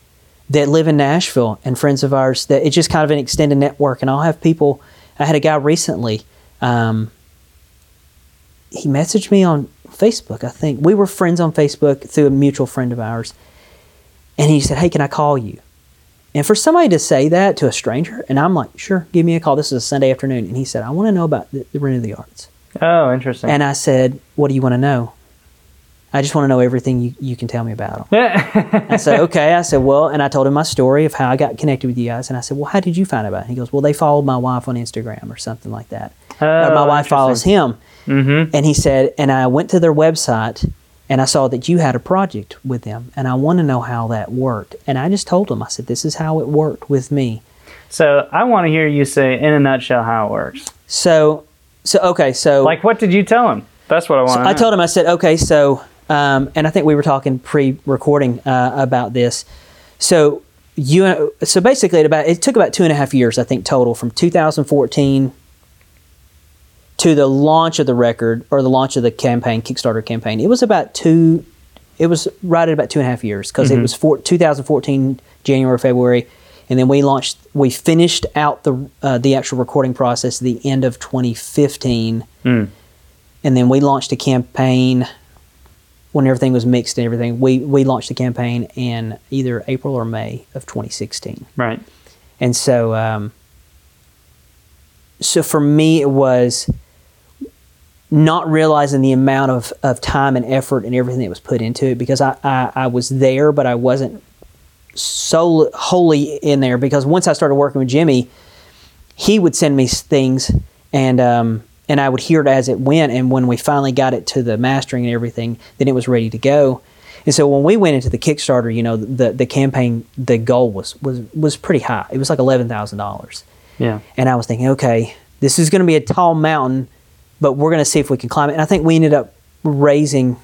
that 0.49 0.69
live 0.69 0.87
in 0.87 0.97
Nashville 0.97 1.59
and 1.65 1.77
friends 1.77 2.03
of 2.03 2.13
ours 2.13 2.45
that 2.47 2.65
it's 2.65 2.75
just 2.75 2.89
kind 2.89 3.03
of 3.03 3.11
an 3.11 3.19
extended 3.19 3.57
network. 3.57 4.01
And 4.01 4.09
I'll 4.09 4.21
have 4.21 4.41
people. 4.41 4.81
I 5.19 5.25
had 5.25 5.35
a 5.35 5.39
guy 5.39 5.55
recently. 5.55 6.21
Um, 6.61 7.11
he 8.69 8.87
messaged 8.87 9.31
me 9.31 9.43
on 9.43 9.69
Facebook. 9.89 10.43
I 10.43 10.49
think 10.49 10.79
we 10.81 10.93
were 10.93 11.07
friends 11.07 11.39
on 11.39 11.51
Facebook 11.51 12.09
through 12.09 12.27
a 12.27 12.31
mutual 12.31 12.67
friend 12.67 12.91
of 12.91 12.99
ours, 12.99 13.33
and 14.37 14.49
he 14.49 14.59
said, 14.59 14.77
"Hey, 14.77 14.89
can 14.89 15.01
I 15.01 15.07
call 15.07 15.37
you?" 15.37 15.59
And 16.35 16.45
for 16.45 16.55
somebody 16.55 16.89
to 16.89 16.99
say 16.99 17.29
that 17.29 17.57
to 17.57 17.67
a 17.67 17.71
stranger, 17.71 18.25
and 18.27 18.39
I'm 18.39 18.53
like, 18.53 18.77
"Sure, 18.77 19.07
give 19.11 19.25
me 19.25 19.35
a 19.35 19.39
call." 19.39 19.55
This 19.55 19.67
is 19.67 19.77
a 19.77 19.81
Sunday 19.81 20.11
afternoon, 20.11 20.45
and 20.45 20.57
he 20.57 20.65
said, 20.65 20.83
"I 20.83 20.89
want 20.89 21.07
to 21.07 21.11
know 21.11 21.23
about 21.23 21.49
the, 21.51 21.65
the 21.71 21.79
Renew 21.79 22.01
the 22.01 22.13
Arts." 22.13 22.49
Oh, 22.81 23.13
interesting. 23.13 23.49
And 23.49 23.63
I 23.63 23.73
said, 23.73 24.19
What 24.35 24.49
do 24.49 24.55
you 24.55 24.61
want 24.61 24.73
to 24.73 24.77
know? 24.77 25.13
I 26.13 26.21
just 26.21 26.33
want 26.35 26.45
to 26.45 26.47
know 26.47 26.59
everything 26.59 27.01
you, 27.01 27.13
you 27.19 27.35
can 27.35 27.47
tell 27.47 27.63
me 27.63 27.71
about 27.73 28.09
them. 28.09 28.85
I 28.89 28.97
said, 28.97 29.19
okay. 29.27 29.53
I 29.53 29.61
said, 29.61 29.77
well, 29.77 30.07
and 30.07 30.23
I 30.23 30.29
told 30.29 30.47
him 30.47 30.53
my 30.53 30.63
story 30.63 31.05
of 31.05 31.13
how 31.13 31.29
I 31.29 31.35
got 31.35 31.57
connected 31.57 31.87
with 31.87 31.97
you 31.97 32.05
guys. 32.07 32.29
And 32.29 32.37
I 32.37 32.41
said, 32.41 32.57
well, 32.57 32.65
how 32.65 32.79
did 32.79 32.95
you 32.95 33.05
find 33.05 33.25
out 33.25 33.29
about 33.33 33.43
it? 33.43 33.47
He 33.49 33.55
goes, 33.55 33.73
well, 33.73 33.81
they 33.81 33.93
followed 33.93 34.23
my 34.23 34.37
wife 34.37 34.67
on 34.67 34.75
Instagram 34.75 35.29
or 35.29 35.37
something 35.37 35.71
like 35.71 35.89
that. 35.89 36.13
Or 36.41 36.47
my 36.47 36.83
Oh, 36.83 36.85
wife 36.87 37.07
follows 37.07 37.43
him. 37.43 37.77
Mm-hmm. 38.05 38.55
And 38.55 38.65
he 38.65 38.73
said, 38.73 39.13
and 39.17 39.31
I 39.31 39.47
went 39.47 39.69
to 39.71 39.79
their 39.81 39.93
website 39.93 40.71
and 41.09 41.21
I 41.21 41.25
saw 41.25 41.47
that 41.49 41.67
you 41.69 41.77
had 41.79 41.93
a 41.95 41.99
project 41.99 42.55
with 42.65 42.83
them. 42.83 43.11
And 43.15 43.27
I 43.27 43.33
want 43.33 43.59
to 43.59 43.63
know 43.63 43.81
how 43.81 44.07
that 44.07 44.31
worked. 44.31 44.75
And 44.87 44.97
I 44.97 45.09
just 45.09 45.27
told 45.27 45.51
him, 45.51 45.61
I 45.61 45.67
said, 45.67 45.87
this 45.87 46.05
is 46.05 46.15
how 46.15 46.39
it 46.39 46.47
worked 46.47 46.89
with 46.89 47.11
me. 47.11 47.41
So 47.89 48.27
I 48.31 48.43
want 48.45 48.65
to 48.65 48.69
hear 48.69 48.87
you 48.87 49.03
say, 49.05 49.37
in 49.39 49.53
a 49.53 49.59
nutshell, 49.59 50.03
how 50.03 50.27
it 50.27 50.31
works. 50.31 50.65
So, 50.87 51.45
so 51.83 51.99
okay. 51.99 52.33
So, 52.33 52.63
Like, 52.63 52.83
what 52.83 52.99
did 52.99 53.13
you 53.13 53.23
tell 53.23 53.49
him? 53.51 53.65
That's 53.87 54.09
what 54.09 54.19
I 54.19 54.23
want. 54.23 54.33
So 54.33 54.43
I 54.43 54.53
told 54.53 54.73
him, 54.73 54.79
I 54.81 54.85
said, 54.85 55.05
okay, 55.05 55.37
so, 55.37 55.81
um, 56.09 56.49
and 56.55 56.65
I 56.67 56.69
think 56.69 56.85
we 56.85 56.95
were 56.95 57.03
talking 57.03 57.39
pre-recording 57.39 58.39
uh, 58.41 58.71
about 58.75 59.13
this. 59.13 59.45
So 59.99 60.41
you, 60.75 61.33
so 61.43 61.59
basically, 61.61 61.99
it 62.01 62.05
about 62.05 62.27
it 62.27 62.41
took 62.41 62.55
about 62.55 62.71
two 62.73 62.83
and 62.83 62.91
a 62.91 62.95
half 62.95 63.13
years, 63.13 63.37
I 63.37 63.43
think, 63.43 63.65
total 63.65 63.95
from 63.95 64.11
2014 64.11 65.31
to 66.97 67.15
the 67.15 67.27
launch 67.27 67.79
of 67.79 67.85
the 67.85 67.93
record 67.93 68.45
or 68.49 68.61
the 68.61 68.69
launch 68.69 68.97
of 68.97 69.03
the 69.03 69.11
campaign, 69.11 69.61
Kickstarter 69.61 70.05
campaign. 70.05 70.39
It 70.39 70.47
was 70.49 70.63
about 70.63 70.93
two. 70.93 71.45
It 71.99 72.07
was 72.07 72.27
right 72.43 72.67
at 72.67 72.73
about 72.73 72.89
two 72.91 72.99
and 72.99 73.07
a 73.07 73.09
half 73.09 73.23
years 73.23 73.51
because 73.51 73.71
it 73.71 73.79
was 73.81 73.93
four, 73.93 74.19
2014 74.19 75.19
January, 75.43 75.77
February, 75.79 76.27
and 76.69 76.77
then 76.77 76.87
we 76.87 77.01
launched. 77.01 77.37
We 77.55 77.69
finished 77.71 78.25
out 78.35 78.63
the 78.63 78.89
uh, 79.01 79.17
the 79.17 79.33
actual 79.35 79.57
recording 79.57 79.93
process 79.95 80.41
at 80.41 80.45
the 80.45 80.61
end 80.63 80.85
of 80.85 80.99
2015 80.99 82.23
Mm. 82.45 82.67
and 83.43 83.57
then 83.57 83.67
we 83.67 83.79
launched 83.79 84.11
a 84.11 84.15
campaign 84.15 85.07
when 86.11 86.25
everything 86.27 86.53
was 86.53 86.65
mixed 86.65 86.97
and 86.97 87.05
everything. 87.05 87.39
We 87.39 87.59
we 87.59 87.83
launched 87.83 88.09
the 88.09 88.15
campaign 88.15 88.63
in 88.75 89.17
either 89.29 89.63
April 89.67 89.93
or 89.95 90.05
May 90.05 90.45
of 90.55 90.65
2016, 90.65 91.45
Right. 91.55 91.79
and 92.39 92.55
so 92.55 92.93
um, 92.95 93.31
so 95.19 95.43
for 95.43 95.59
me 95.59 96.01
it 96.01 96.09
was 96.09 96.69
not 98.09 98.49
realizing 98.49 99.01
the 99.01 99.11
amount 99.11 99.51
of, 99.51 99.73
of 99.83 99.99
time 99.99 100.37
and 100.37 100.45
effort 100.45 100.85
and 100.85 100.95
everything 100.95 101.21
that 101.21 101.29
was 101.29 101.41
put 101.41 101.61
into 101.61 101.87
it 101.87 101.97
because 101.97 102.21
I, 102.21 102.37
I, 102.41 102.71
I 102.73 102.87
was 102.87 103.09
there 103.09 103.51
but 103.51 103.65
I 103.65 103.75
wasn't 103.75 104.23
so 104.95 105.69
wholly 105.73 106.35
in 106.37 106.61
there 106.61 106.77
because 106.77 107.05
once 107.05 107.27
I 107.27 107.33
started 107.33 107.55
working 107.55 107.79
with 107.79 107.89
Jimmy, 107.89 108.29
he 109.15 109.39
would 109.39 109.55
send 109.55 109.75
me 109.75 109.87
things 109.87 110.51
and 110.93 111.19
um, 111.19 111.63
and 111.89 112.01
I 112.01 112.09
would 112.09 112.21
hear 112.21 112.41
it 112.41 112.47
as 112.47 112.69
it 112.69 112.79
went. 112.79 113.11
And 113.11 113.31
when 113.31 113.47
we 113.47 113.57
finally 113.57 113.91
got 113.91 114.13
it 114.13 114.27
to 114.27 114.43
the 114.43 114.57
mastering 114.57 115.05
and 115.05 115.13
everything, 115.13 115.57
then 115.77 115.87
it 115.87 115.93
was 115.93 116.07
ready 116.07 116.29
to 116.29 116.37
go. 116.37 116.81
And 117.25 117.33
so 117.33 117.47
when 117.47 117.63
we 117.63 117.75
went 117.75 117.95
into 117.95 118.09
the 118.09 118.17
Kickstarter, 118.17 118.73
you 118.73 118.83
know, 118.83 118.95
the 118.95 119.31
the 119.31 119.45
campaign, 119.45 120.05
the 120.17 120.37
goal 120.37 120.71
was 120.71 120.99
was 121.01 121.21
was 121.33 121.57
pretty 121.57 121.81
high. 121.81 122.07
It 122.11 122.17
was 122.17 122.29
like 122.29 122.39
eleven 122.39 122.69
thousand 122.69 122.97
dollars. 122.97 123.43
Yeah. 123.77 123.99
And 124.15 124.29
I 124.29 124.35
was 124.35 124.47
thinking, 124.47 124.69
okay, 124.69 125.15
this 125.39 125.59
is 125.59 125.69
going 125.69 125.81
to 125.81 125.85
be 125.85 125.95
a 125.95 126.01
tall 126.01 126.33
mountain, 126.35 126.87
but 127.39 127.53
we're 127.53 127.69
going 127.69 127.81
to 127.81 127.85
see 127.85 127.99
if 127.99 128.09
we 128.09 128.17
can 128.17 128.29
climb 128.29 128.49
it. 128.49 128.53
And 128.53 128.61
I 128.61 128.65
think 128.65 128.85
we 128.85 128.95
ended 128.95 129.13
up 129.13 129.35
raising 129.63 130.37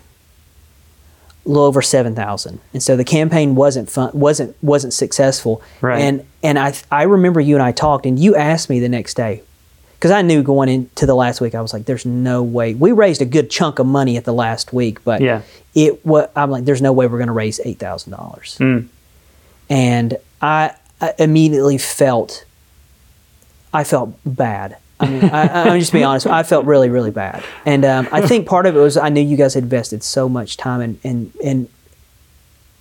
a 1.46 1.50
little 1.50 1.64
over 1.64 1.82
seven 1.82 2.16
thousand, 2.16 2.60
and 2.74 2.84
so 2.84 2.98
the 2.98 3.06
campaign 3.06 3.56
wasn't 3.56 3.90
fun, 3.90 4.12
wasn't 4.14 4.56
wasn't 4.62 4.94
successful. 4.94 5.62
Right. 5.82 6.02
And 6.02 6.26
and 6.42 6.60
I 6.60 6.74
I 6.92 7.04
remember 7.04 7.40
you 7.40 7.56
and 7.56 7.64
I 7.64 7.72
talked, 7.72 8.06
and 8.06 8.20
you 8.20 8.36
asked 8.36 8.70
me 8.70 8.80
the 8.80 8.90
next 8.90 9.16
day 9.16 9.42
because 10.04 10.12
I 10.12 10.22
knew 10.22 10.44
going 10.44 10.68
into 10.68 11.06
the 11.06 11.16
last 11.16 11.40
week, 11.40 11.56
I 11.56 11.62
was 11.62 11.72
like, 11.72 11.86
"There's 11.86 12.06
no 12.06 12.44
way." 12.44 12.74
We 12.74 12.92
raised 12.92 13.22
a 13.22 13.26
good 13.26 13.50
chunk 13.50 13.80
of 13.80 13.86
money 13.86 14.18
at 14.18 14.26
the 14.26 14.34
last 14.34 14.74
week, 14.74 15.02
but 15.06 15.22
Yeah. 15.22 15.44
it 15.76 16.06
what 16.06 16.30
I'm 16.36 16.52
like, 16.52 16.66
"There's 16.66 16.82
no 16.82 16.92
way 16.92 17.08
we're 17.08 17.20
going 17.20 17.28
to 17.28 17.32
raise 17.34 17.62
eight 17.64 17.80
thousand 17.80 18.12
dollars." 18.12 18.58
Mm. 18.60 18.88
and 19.70 20.18
I, 20.42 20.72
I 21.00 21.14
immediately 21.20 21.78
felt 21.78 22.44
I 23.74 23.86
felt 23.86 24.14
bad. 24.26 24.76
I 25.00 25.08
mean, 25.10 25.24
I, 25.24 25.70
I'm 25.70 25.80
just 25.80 25.94
being 25.94 26.04
honest. 26.04 26.28
I 26.28 26.44
felt 26.44 26.66
really, 26.66 26.90
really 26.90 27.12
bad, 27.12 27.42
and 27.66 27.86
um, 27.86 28.10
I 28.12 28.28
think 28.28 28.46
part 28.46 28.66
of 28.66 28.76
it 28.76 28.80
was 28.80 28.98
I 28.98 29.08
knew 29.08 29.22
you 29.22 29.38
guys 29.38 29.54
had 29.54 29.64
invested 29.64 30.04
so 30.04 30.28
much 30.28 30.58
time 30.58 30.82
and 30.82 31.00
and 31.06 31.32
and 31.42 31.70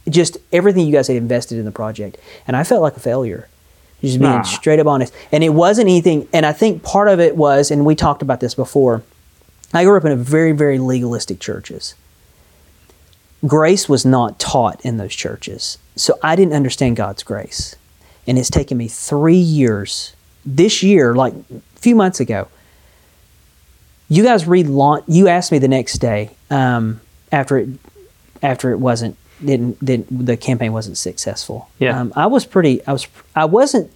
just 0.08 0.38
everything 0.52 0.88
you 0.88 0.92
guys 0.92 1.06
had 1.06 1.16
invested 1.16 1.56
in 1.56 1.66
the 1.66 1.70
project, 1.70 2.16
and 2.48 2.56
I 2.56 2.64
felt 2.64 2.82
like 2.82 2.96
a 2.96 3.00
failure. 3.00 3.48
Just 4.02 4.18
being 4.18 4.30
Nah. 4.32 4.42
straight 4.42 4.78
up 4.80 4.86
honest, 4.86 5.12
and 5.30 5.42
it 5.42 5.50
wasn't 5.50 5.88
anything. 5.88 6.28
And 6.32 6.44
I 6.44 6.52
think 6.52 6.82
part 6.82 7.08
of 7.08 7.20
it 7.20 7.36
was, 7.36 7.70
and 7.70 7.86
we 7.86 7.94
talked 7.94 8.20
about 8.20 8.40
this 8.40 8.54
before. 8.54 9.02
I 9.72 9.84
grew 9.84 9.96
up 9.96 10.04
in 10.04 10.12
a 10.12 10.16
very, 10.16 10.52
very 10.52 10.78
legalistic 10.78 11.40
churches 11.40 11.94
grace 13.46 13.88
was 13.88 14.04
not 14.04 14.38
taught 14.38 14.80
in 14.84 14.96
those 14.96 15.14
churches. 15.14 15.78
So 15.96 16.18
I 16.22 16.36
didn't 16.36 16.54
understand 16.54 16.96
God's 16.96 17.22
grace. 17.22 17.76
And 18.26 18.38
it's 18.38 18.50
taken 18.50 18.78
me 18.78 18.88
three 18.88 19.34
years, 19.36 20.14
this 20.46 20.82
year, 20.82 21.14
like 21.14 21.34
a 21.34 21.60
few 21.78 21.96
months 21.96 22.20
ago. 22.20 22.48
You 24.08 24.22
guys 24.22 24.44
relaunch. 24.44 25.04
You 25.08 25.28
asked 25.28 25.50
me 25.50 25.58
the 25.58 25.68
next 25.68 25.98
day 25.98 26.30
um, 26.50 27.00
after 27.32 27.58
it 27.58 27.68
after 28.42 28.70
it 28.72 28.78
wasn't 28.78 29.16
didn't 29.44 29.84
didn't 29.84 30.26
the 30.26 30.36
campaign 30.36 30.72
wasn't 30.72 30.96
successful. 30.98 31.68
Yeah. 31.78 32.00
Um, 32.00 32.12
I 32.16 32.26
was 32.26 32.44
pretty. 32.46 32.84
I 32.86 32.92
was. 32.92 33.06
I 33.34 33.44
wasn't 33.44 33.90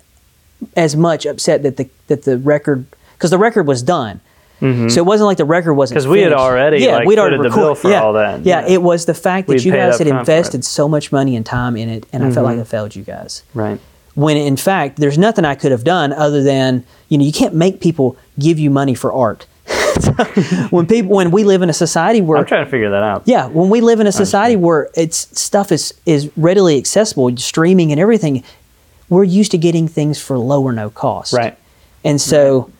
as 0.76 0.96
much 0.96 1.26
upset 1.26 1.62
that 1.62 1.76
the 1.76 1.88
that 2.08 2.22
the 2.24 2.38
record 2.38 2.86
because 3.14 3.30
the 3.30 3.38
record 3.38 3.66
was 3.66 3.82
done. 3.82 4.20
So 4.58 4.66
it 5.02 5.04
wasn't 5.04 5.26
like 5.26 5.36
the 5.36 5.44
record 5.44 5.74
wasn't 5.74 5.96
because 5.96 6.08
we 6.08 6.20
had 6.20 6.32
already, 6.32 6.78
yeah, 6.78 6.96
like, 6.96 7.06
we'd 7.06 7.18
already 7.18 7.36
footed 7.36 7.52
the 7.52 7.56
record- 7.56 7.60
bill 7.66 7.74
for 7.74 7.90
yeah, 7.90 8.02
all 8.02 8.14
that. 8.14 8.40
Yeah, 8.42 8.60
Yeah. 8.62 8.72
it 8.72 8.80
was 8.82 9.04
the 9.04 9.12
fact 9.12 9.48
that 9.48 9.52
We'd 9.56 9.64
you 9.64 9.70
guys 9.72 9.98
had 9.98 10.06
up 10.06 10.12
front 10.12 10.26
for 10.26 10.32
it. 10.32 10.34
invested 10.34 10.64
so 10.64 10.88
much 10.88 11.12
money 11.12 11.36
and 11.36 11.44
time 11.44 11.76
in 11.76 11.90
it, 11.90 12.06
and 12.10 12.24
I 12.24 12.30
felt 12.30 12.46
like 12.46 12.58
I 12.58 12.64
failed 12.64 12.96
you 12.96 13.02
guys. 13.02 13.42
Right. 13.52 13.78
When 14.14 14.38
in 14.38 14.56
fact, 14.56 14.96
there's 14.96 15.18
nothing 15.18 15.44
I 15.44 15.56
could 15.56 15.72
have 15.72 15.84
done 15.84 16.10
other 16.14 16.42
than 16.42 16.84
you 17.10 17.18
know 17.18 17.24
you 17.24 17.32
can't 17.32 17.52
make 17.54 17.80
people 17.82 18.16
give 18.38 18.58
you 18.58 18.70
money 18.70 18.94
for 18.94 19.12
art. 19.12 19.44
when 20.70 20.86
people 20.86 21.16
when 21.16 21.30
we 21.30 21.44
live 21.44 21.62
in 21.62 21.70
a 21.70 21.74
society 21.74 22.20
where 22.20 22.38
I'm 22.38 22.46
trying 22.46 22.64
to 22.64 22.70
figure 22.70 22.90
that 22.90 23.02
out. 23.02 23.22
yeah, 23.26 23.46
when 23.46 23.68
we 23.70 23.80
live 23.80 24.00
in 24.00 24.06
a 24.06 24.12
society 24.12 24.56
where 24.56 24.90
it's 24.94 25.28
stuff 25.38 25.72
is 25.72 25.94
is 26.04 26.30
readily 26.36 26.78
accessible, 26.78 27.36
streaming 27.36 27.92
and 27.92 28.00
everything, 28.00 28.44
we're 29.08 29.24
used 29.24 29.50
to 29.52 29.58
getting 29.58 29.88
things 29.88 30.20
for 30.20 30.38
low 30.38 30.62
or 30.62 30.72
no 30.72 30.90
cost. 30.90 31.32
Right. 31.32 31.56
And 32.04 32.20
so, 32.20 32.70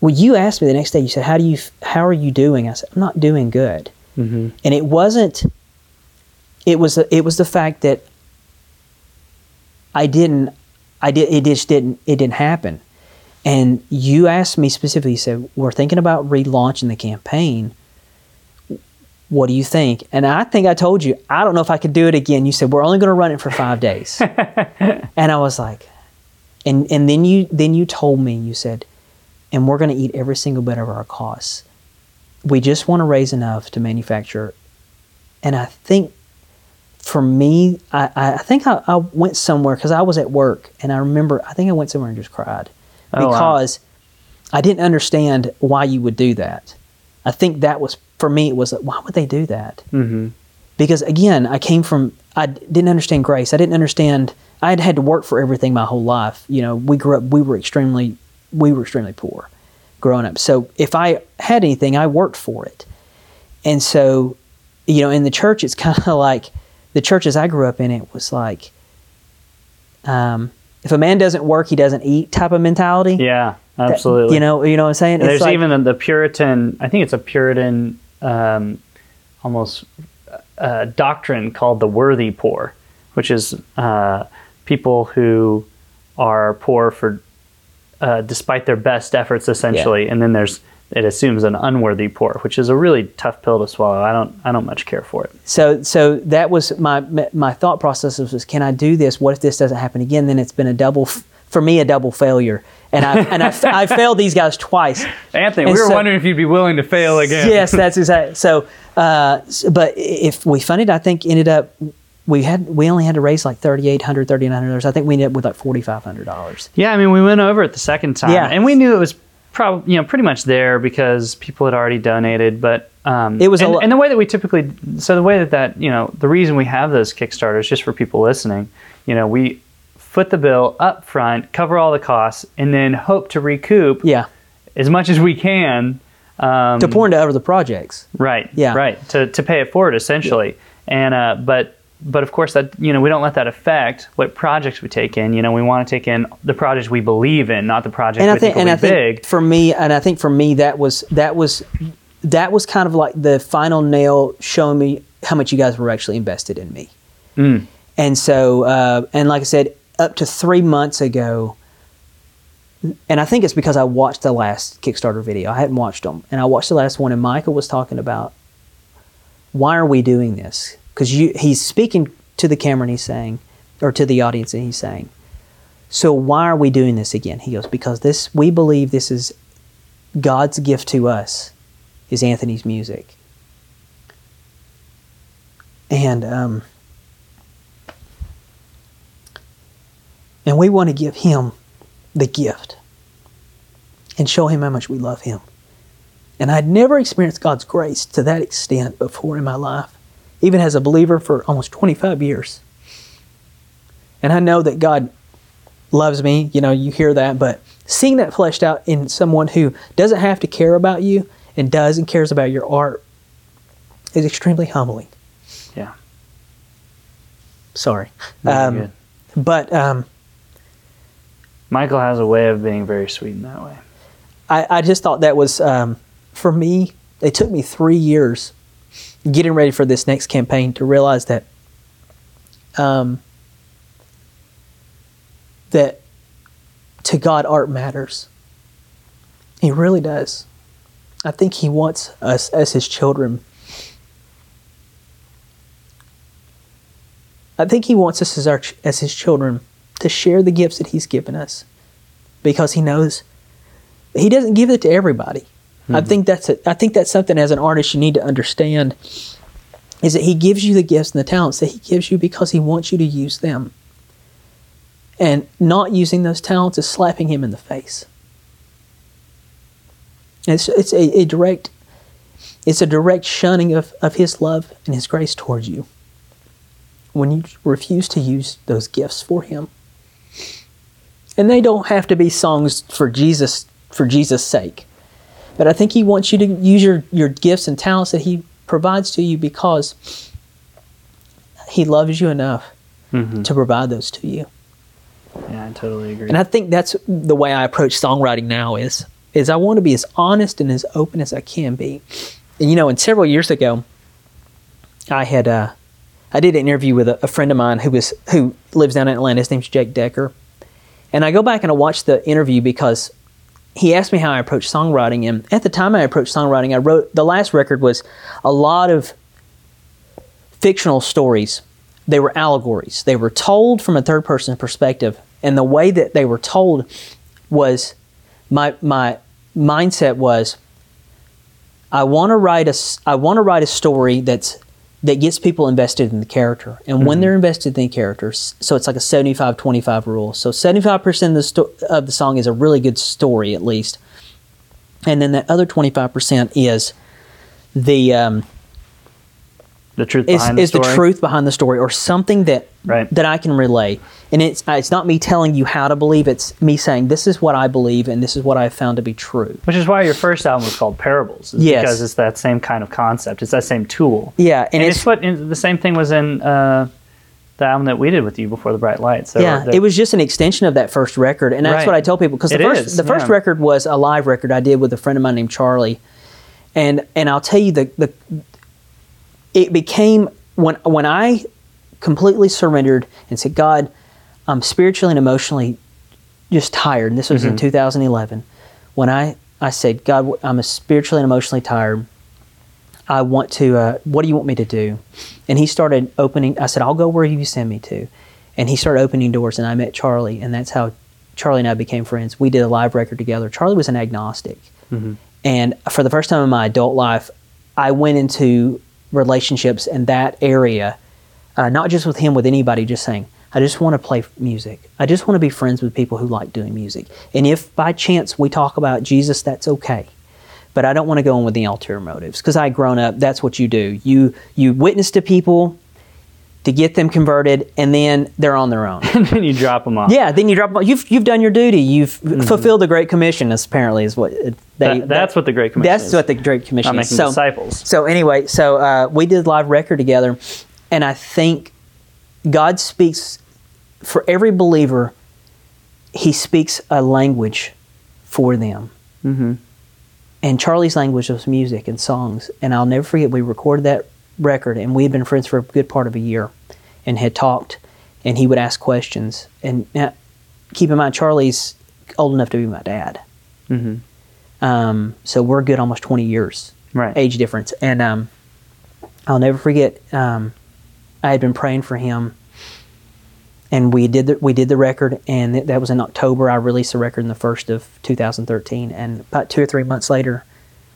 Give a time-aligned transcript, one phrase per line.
[0.00, 1.58] when you asked me the next day, you said, "How do you?
[1.82, 4.48] How are you doing?" I said, "I'm not doing good." Mm-hmm.
[4.64, 5.44] And it wasn't.
[6.66, 6.98] It was.
[6.98, 8.04] It was the fact that
[9.94, 10.50] I didn't.
[11.00, 11.32] I did.
[11.32, 12.00] It just didn't.
[12.06, 12.80] It didn't happen.
[13.44, 15.12] And you asked me specifically.
[15.12, 17.72] You said, "We're thinking about relaunching the campaign.
[19.28, 21.78] What do you think?" And I think I told you, I don't know if I
[21.78, 22.44] could do it again.
[22.44, 25.88] You said, "We're only going to run it for five days." and I was like,
[26.66, 28.84] and and then you then you told me you said,
[29.52, 31.64] and we're going to eat every single bit of our costs.
[32.44, 34.54] We just want to raise enough to manufacture.
[35.42, 36.12] And I think
[36.98, 40.92] for me, I, I think I, I went somewhere because I was at work and
[40.92, 42.70] I remember, I think I went somewhere and just cried
[43.12, 43.30] Oh, wow.
[43.32, 43.80] because
[44.52, 46.74] I didn't understand why you would do that.
[47.24, 49.82] I think that was, for me, it was like, why would they do that?
[49.92, 50.28] Mm-hmm.
[50.78, 54.96] because again i came from i didn't understand grace i didn't understand i had had
[54.96, 58.16] to work for everything my whole life you know we grew up we were extremely
[58.50, 59.50] we were extremely poor
[60.00, 62.86] growing up so if i had anything i worked for it
[63.62, 64.36] and so
[64.86, 66.46] you know in the church it's kind of like
[66.94, 68.70] the churches i grew up in it was like
[70.04, 70.50] um,
[70.82, 73.54] if a man doesn't work he doesn't eat type of mentality Yeah.
[73.76, 74.34] That- Absolutely.
[74.34, 76.76] you know you know what i'm saying there's like- even the Puritan.
[76.80, 78.78] I think it's a Puritan, um,
[79.42, 79.84] almost
[80.58, 82.74] uh, doctrine called the worthy poor,
[83.14, 84.24] which is uh,
[84.66, 85.64] people who
[86.18, 87.20] are poor for
[88.02, 90.08] uh, despite their best efforts, essentially.
[90.08, 93.68] And then there's it assumes an unworthy poor, which is a really tough pill to
[93.68, 94.00] swallow.
[94.02, 95.30] I don't I don't much care for it.
[95.44, 97.00] So so that was my
[97.32, 99.20] my thought process was can I do this?
[99.20, 100.26] What if this doesn't happen again?
[100.26, 102.62] Then it's been a double for me a double failure.
[102.92, 105.04] And I and I, I failed these guys twice.
[105.32, 107.48] Anthony, And we were so- wondering if you'd be willing to fail again.
[107.48, 108.34] Yes, that's exactly.
[108.34, 111.72] So, uh, but if we funded, I think ended up
[112.26, 114.84] we had we only had to raise like thirty eight hundred, thirty nine hundred dollars.
[114.86, 116.68] I think we ended up with like forty five hundred dollars.
[116.74, 118.46] Yeah, I mean, we went over it the second time, Yeah.
[118.48, 119.14] and we knew it was
[119.52, 122.60] probably you know pretty much there because people had already donated.
[122.60, 125.22] But um, It was a and, lo- and the way that we typically so the
[125.22, 128.68] way that that you know the reason we have those kickstarters just for people listening,
[129.06, 129.60] you know, we
[129.96, 134.26] foot the bill up front, cover all the costs, and then hope to recoup Yeah,
[134.76, 136.00] as much as we can.
[136.38, 138.06] Um, to pour into other projects.
[138.16, 138.48] Right.
[138.54, 138.74] Yeah.
[138.74, 139.08] Right.
[139.10, 140.56] To to pay it forward essentially.
[140.88, 144.34] And uh, but but of course that you know we don't let that affect what
[144.34, 145.32] projects we take in.
[145.32, 148.22] You know we want to take in the projects we believe in, not the projects
[148.22, 149.26] And we I think think and I be think big.
[149.26, 151.62] for me and I think for me that was that was
[152.24, 155.90] that was kind of like the final nail showing me how much you guys were
[155.90, 156.88] actually invested in me.
[157.36, 157.66] Mm.
[157.96, 161.56] And so, uh, and like I said, up to three months ago,
[163.08, 165.50] and I think it's because I watched the last Kickstarter video.
[165.50, 168.32] I hadn't watched them, and I watched the last one, and Michael was talking about
[169.52, 170.76] why are we doing this?
[171.00, 173.38] Because he's speaking to the camera and he's saying,
[173.80, 175.08] or to the audience, and he's saying,
[175.88, 179.32] "So why are we doing this again?" He goes, "Because this, we believe this is
[180.20, 181.52] God's gift to us,
[182.10, 183.16] is Anthony's music."
[185.90, 186.62] And um,
[190.44, 191.52] and we want to give him
[192.14, 192.76] the gift
[194.18, 195.40] and show him how much we love him.
[196.38, 199.96] And I'd never experienced God's grace to that extent before in my life,
[200.40, 202.60] even as a believer for almost 25 years.
[204.22, 205.10] And I know that God
[205.92, 209.74] loves me, you know, you hear that, but seeing that fleshed out in someone who
[209.96, 213.02] doesn't have to care about you and does and cares about your art
[214.14, 215.08] is extremely humbling.
[215.76, 215.94] Yeah.
[217.74, 218.10] Sorry.
[218.44, 218.92] Um.
[219.36, 220.04] But um,
[221.70, 223.78] Michael has a way of being very sweet in that way.
[224.48, 225.96] I, I just thought that was um,
[226.32, 226.92] for me.
[227.20, 228.52] It took me three years
[229.30, 231.44] getting ready for this next campaign to realize that
[232.78, 233.20] um,
[235.70, 236.00] that
[237.04, 238.28] to God art matters.
[239.60, 240.46] He really does.
[241.24, 243.44] I think He wants us as His children.
[247.58, 249.60] I think He wants us as our as His children
[250.00, 251.64] to share the gifts that He's given us,
[252.42, 253.22] because He knows
[254.14, 255.46] he doesn't give it to everybody.
[255.90, 256.08] I mm-hmm.
[256.08, 258.94] think that's a, I think that's something as an artist you need to understand
[260.02, 262.52] is that he gives you the gifts and the talents that he gives you because
[262.52, 263.72] he wants you to use them.
[265.18, 268.06] And not using those talents is slapping him in the face.
[270.46, 271.70] It's it's a, a direct
[272.64, 275.86] it's a direct shunning of, of his love and his grace towards you.
[277.12, 279.68] When you refuse to use those gifts for him.
[281.36, 284.86] And they don't have to be songs for Jesus for Jesus' sake.
[285.60, 288.42] But I think he wants you to use your, your gifts and talents that he
[288.66, 289.94] provides to you because
[291.68, 292.70] he loves you enough
[293.12, 293.44] Mhm.
[293.44, 294.46] to provide those to you.
[295.50, 296.28] Yeah, I totally agree.
[296.28, 299.82] And I think that's the way I approach songwriting now is is I want to
[299.82, 302.00] be as honest and as open as I can be.
[302.58, 303.84] And you know, and several years ago,
[305.10, 305.72] I had uh,
[306.32, 309.08] I did an interview with a, a friend of mine who was who lives down
[309.08, 309.42] in Atlanta.
[309.42, 310.32] His name's Jake Decker,
[311.12, 313.10] and I go back and I watch the interview because
[313.74, 315.28] he asked me how I approach songwriting.
[315.28, 318.02] And at the time I approached songwriting, I wrote the last record was
[318.44, 319.12] a lot of
[320.60, 321.62] fictional stories.
[322.06, 323.04] They were allegories.
[323.04, 326.90] They were told from a third person perspective, and the way that they were told
[327.48, 327.94] was
[328.50, 329.18] my my
[329.56, 330.56] mindset was
[331.92, 332.74] I want to write a
[333.06, 334.58] I want to write a story that's
[335.02, 336.78] that gets people invested in the character.
[336.86, 340.34] And when they're invested in the characters, so it's like a 75-25 rule.
[340.34, 343.98] So 75% of the sto- of the song is a really good story at least.
[345.06, 346.92] And then that other 25% is
[347.74, 348.44] the um,
[350.00, 353.08] the truth is, the is the truth behind the story or something that Right.
[353.14, 354.00] that I can relay.
[354.32, 357.40] And it's it's not me telling you how to believe, it's me saying this is
[357.42, 359.58] what I believe and this is what I have found to be true.
[359.64, 361.54] Which is why your first album was called Parables.
[361.56, 361.82] Yes.
[361.82, 363.42] Because it's that same kind of concept.
[363.42, 364.32] It's that same tool.
[364.38, 366.88] Yeah, and, And, it's, it's, what the same thing was in uh,
[367.58, 369.34] the album that we did with you before the Bright Lights.
[369.34, 371.86] There yeah, were- it was just an extension of that first record, and that's Right.
[371.86, 373.32] what I tell people because the It first is, the first yeah.
[373.32, 376.00] record was a live record I did with a friend of mine named Charlie,
[376.74, 378.10] and and I'll tell you the the
[379.54, 381.44] it became when when I
[382.00, 383.90] completely surrendered and said, God,
[384.48, 385.76] I'm spiritually and emotionally
[386.50, 387.12] just tired.
[387.12, 387.50] And this was Mm-hmm.
[387.52, 388.42] in 2011
[388.94, 392.06] when I I said, God, I'm spiritually and emotionally tired.
[393.08, 394.98] I want to, uh, what do you want me to do?
[395.48, 398.06] And he started opening, I said, I'll go where you send me to.
[398.56, 400.92] And he started opening doors, and I met Charlie, and that's how
[401.34, 402.38] Charlie and I became friends.
[402.38, 403.48] We did a live record together.
[403.48, 404.58] Charlie was an agnostic.
[404.92, 405.14] Mm-hmm.
[405.44, 407.30] And for the first time in my adult life,
[407.76, 408.80] I went into
[409.12, 410.98] relationships in that area,
[411.56, 414.90] uh, not just with him, with anybody, just saying, I just want to play music.
[414.98, 417.06] I just want to be friends with people who like doing music.
[417.34, 420.06] And if by chance we talk about Jesus, that's okay.
[420.72, 423.18] But I don't want to go in with the ulterior motives because I grown up.
[423.18, 424.00] That's what you do.
[424.04, 425.76] You you witness to people
[426.64, 429.02] to get them converted, and then they're on their own.
[429.14, 430.10] and then you drop them off.
[430.12, 430.70] yeah, then you drop.
[430.70, 430.86] them off.
[430.86, 431.80] You've you've done your duty.
[431.80, 433.50] You've fulfilled the Great Commission.
[433.52, 434.50] Apparently is what they.
[434.50, 434.98] Mm-hmm.
[435.00, 436.14] That- that's what the Great Commission That's is.
[436.14, 437.10] what the Great Commission Not is.
[437.10, 437.88] making So, disciples.
[437.88, 440.38] so anyway, so uh, we did live record together,
[440.90, 441.72] and I think
[442.48, 443.38] God speaks
[444.02, 445.12] for every believer.
[446.12, 447.72] He speaks a language
[448.24, 448.90] for them.
[449.24, 449.54] Mm-hmm.
[450.42, 452.50] And Charlie's language was music and songs.
[452.62, 454.06] And I'll never forget, we recorded that
[454.40, 456.50] record, and we had been friends for a good part of a year
[457.06, 457.78] and had talked.
[458.24, 459.48] And he would ask questions.
[459.62, 460.12] And now,
[460.74, 461.74] keep in mind, Charlie's
[462.18, 463.18] old enough to be my dad.
[463.70, 464.64] Mm-hmm.
[464.64, 467.16] Um, so we're good almost 20 years Right.
[467.16, 467.72] age difference.
[467.80, 468.28] And um,
[469.26, 470.02] I'll never forget.
[470.12, 470.52] Um,
[471.22, 472.34] I had been praying for him,
[473.70, 476.50] and we did the, we did the record, and th- that was in October.
[476.50, 480.10] I released the record in the first of 2013, and about two or three months
[480.10, 480.44] later,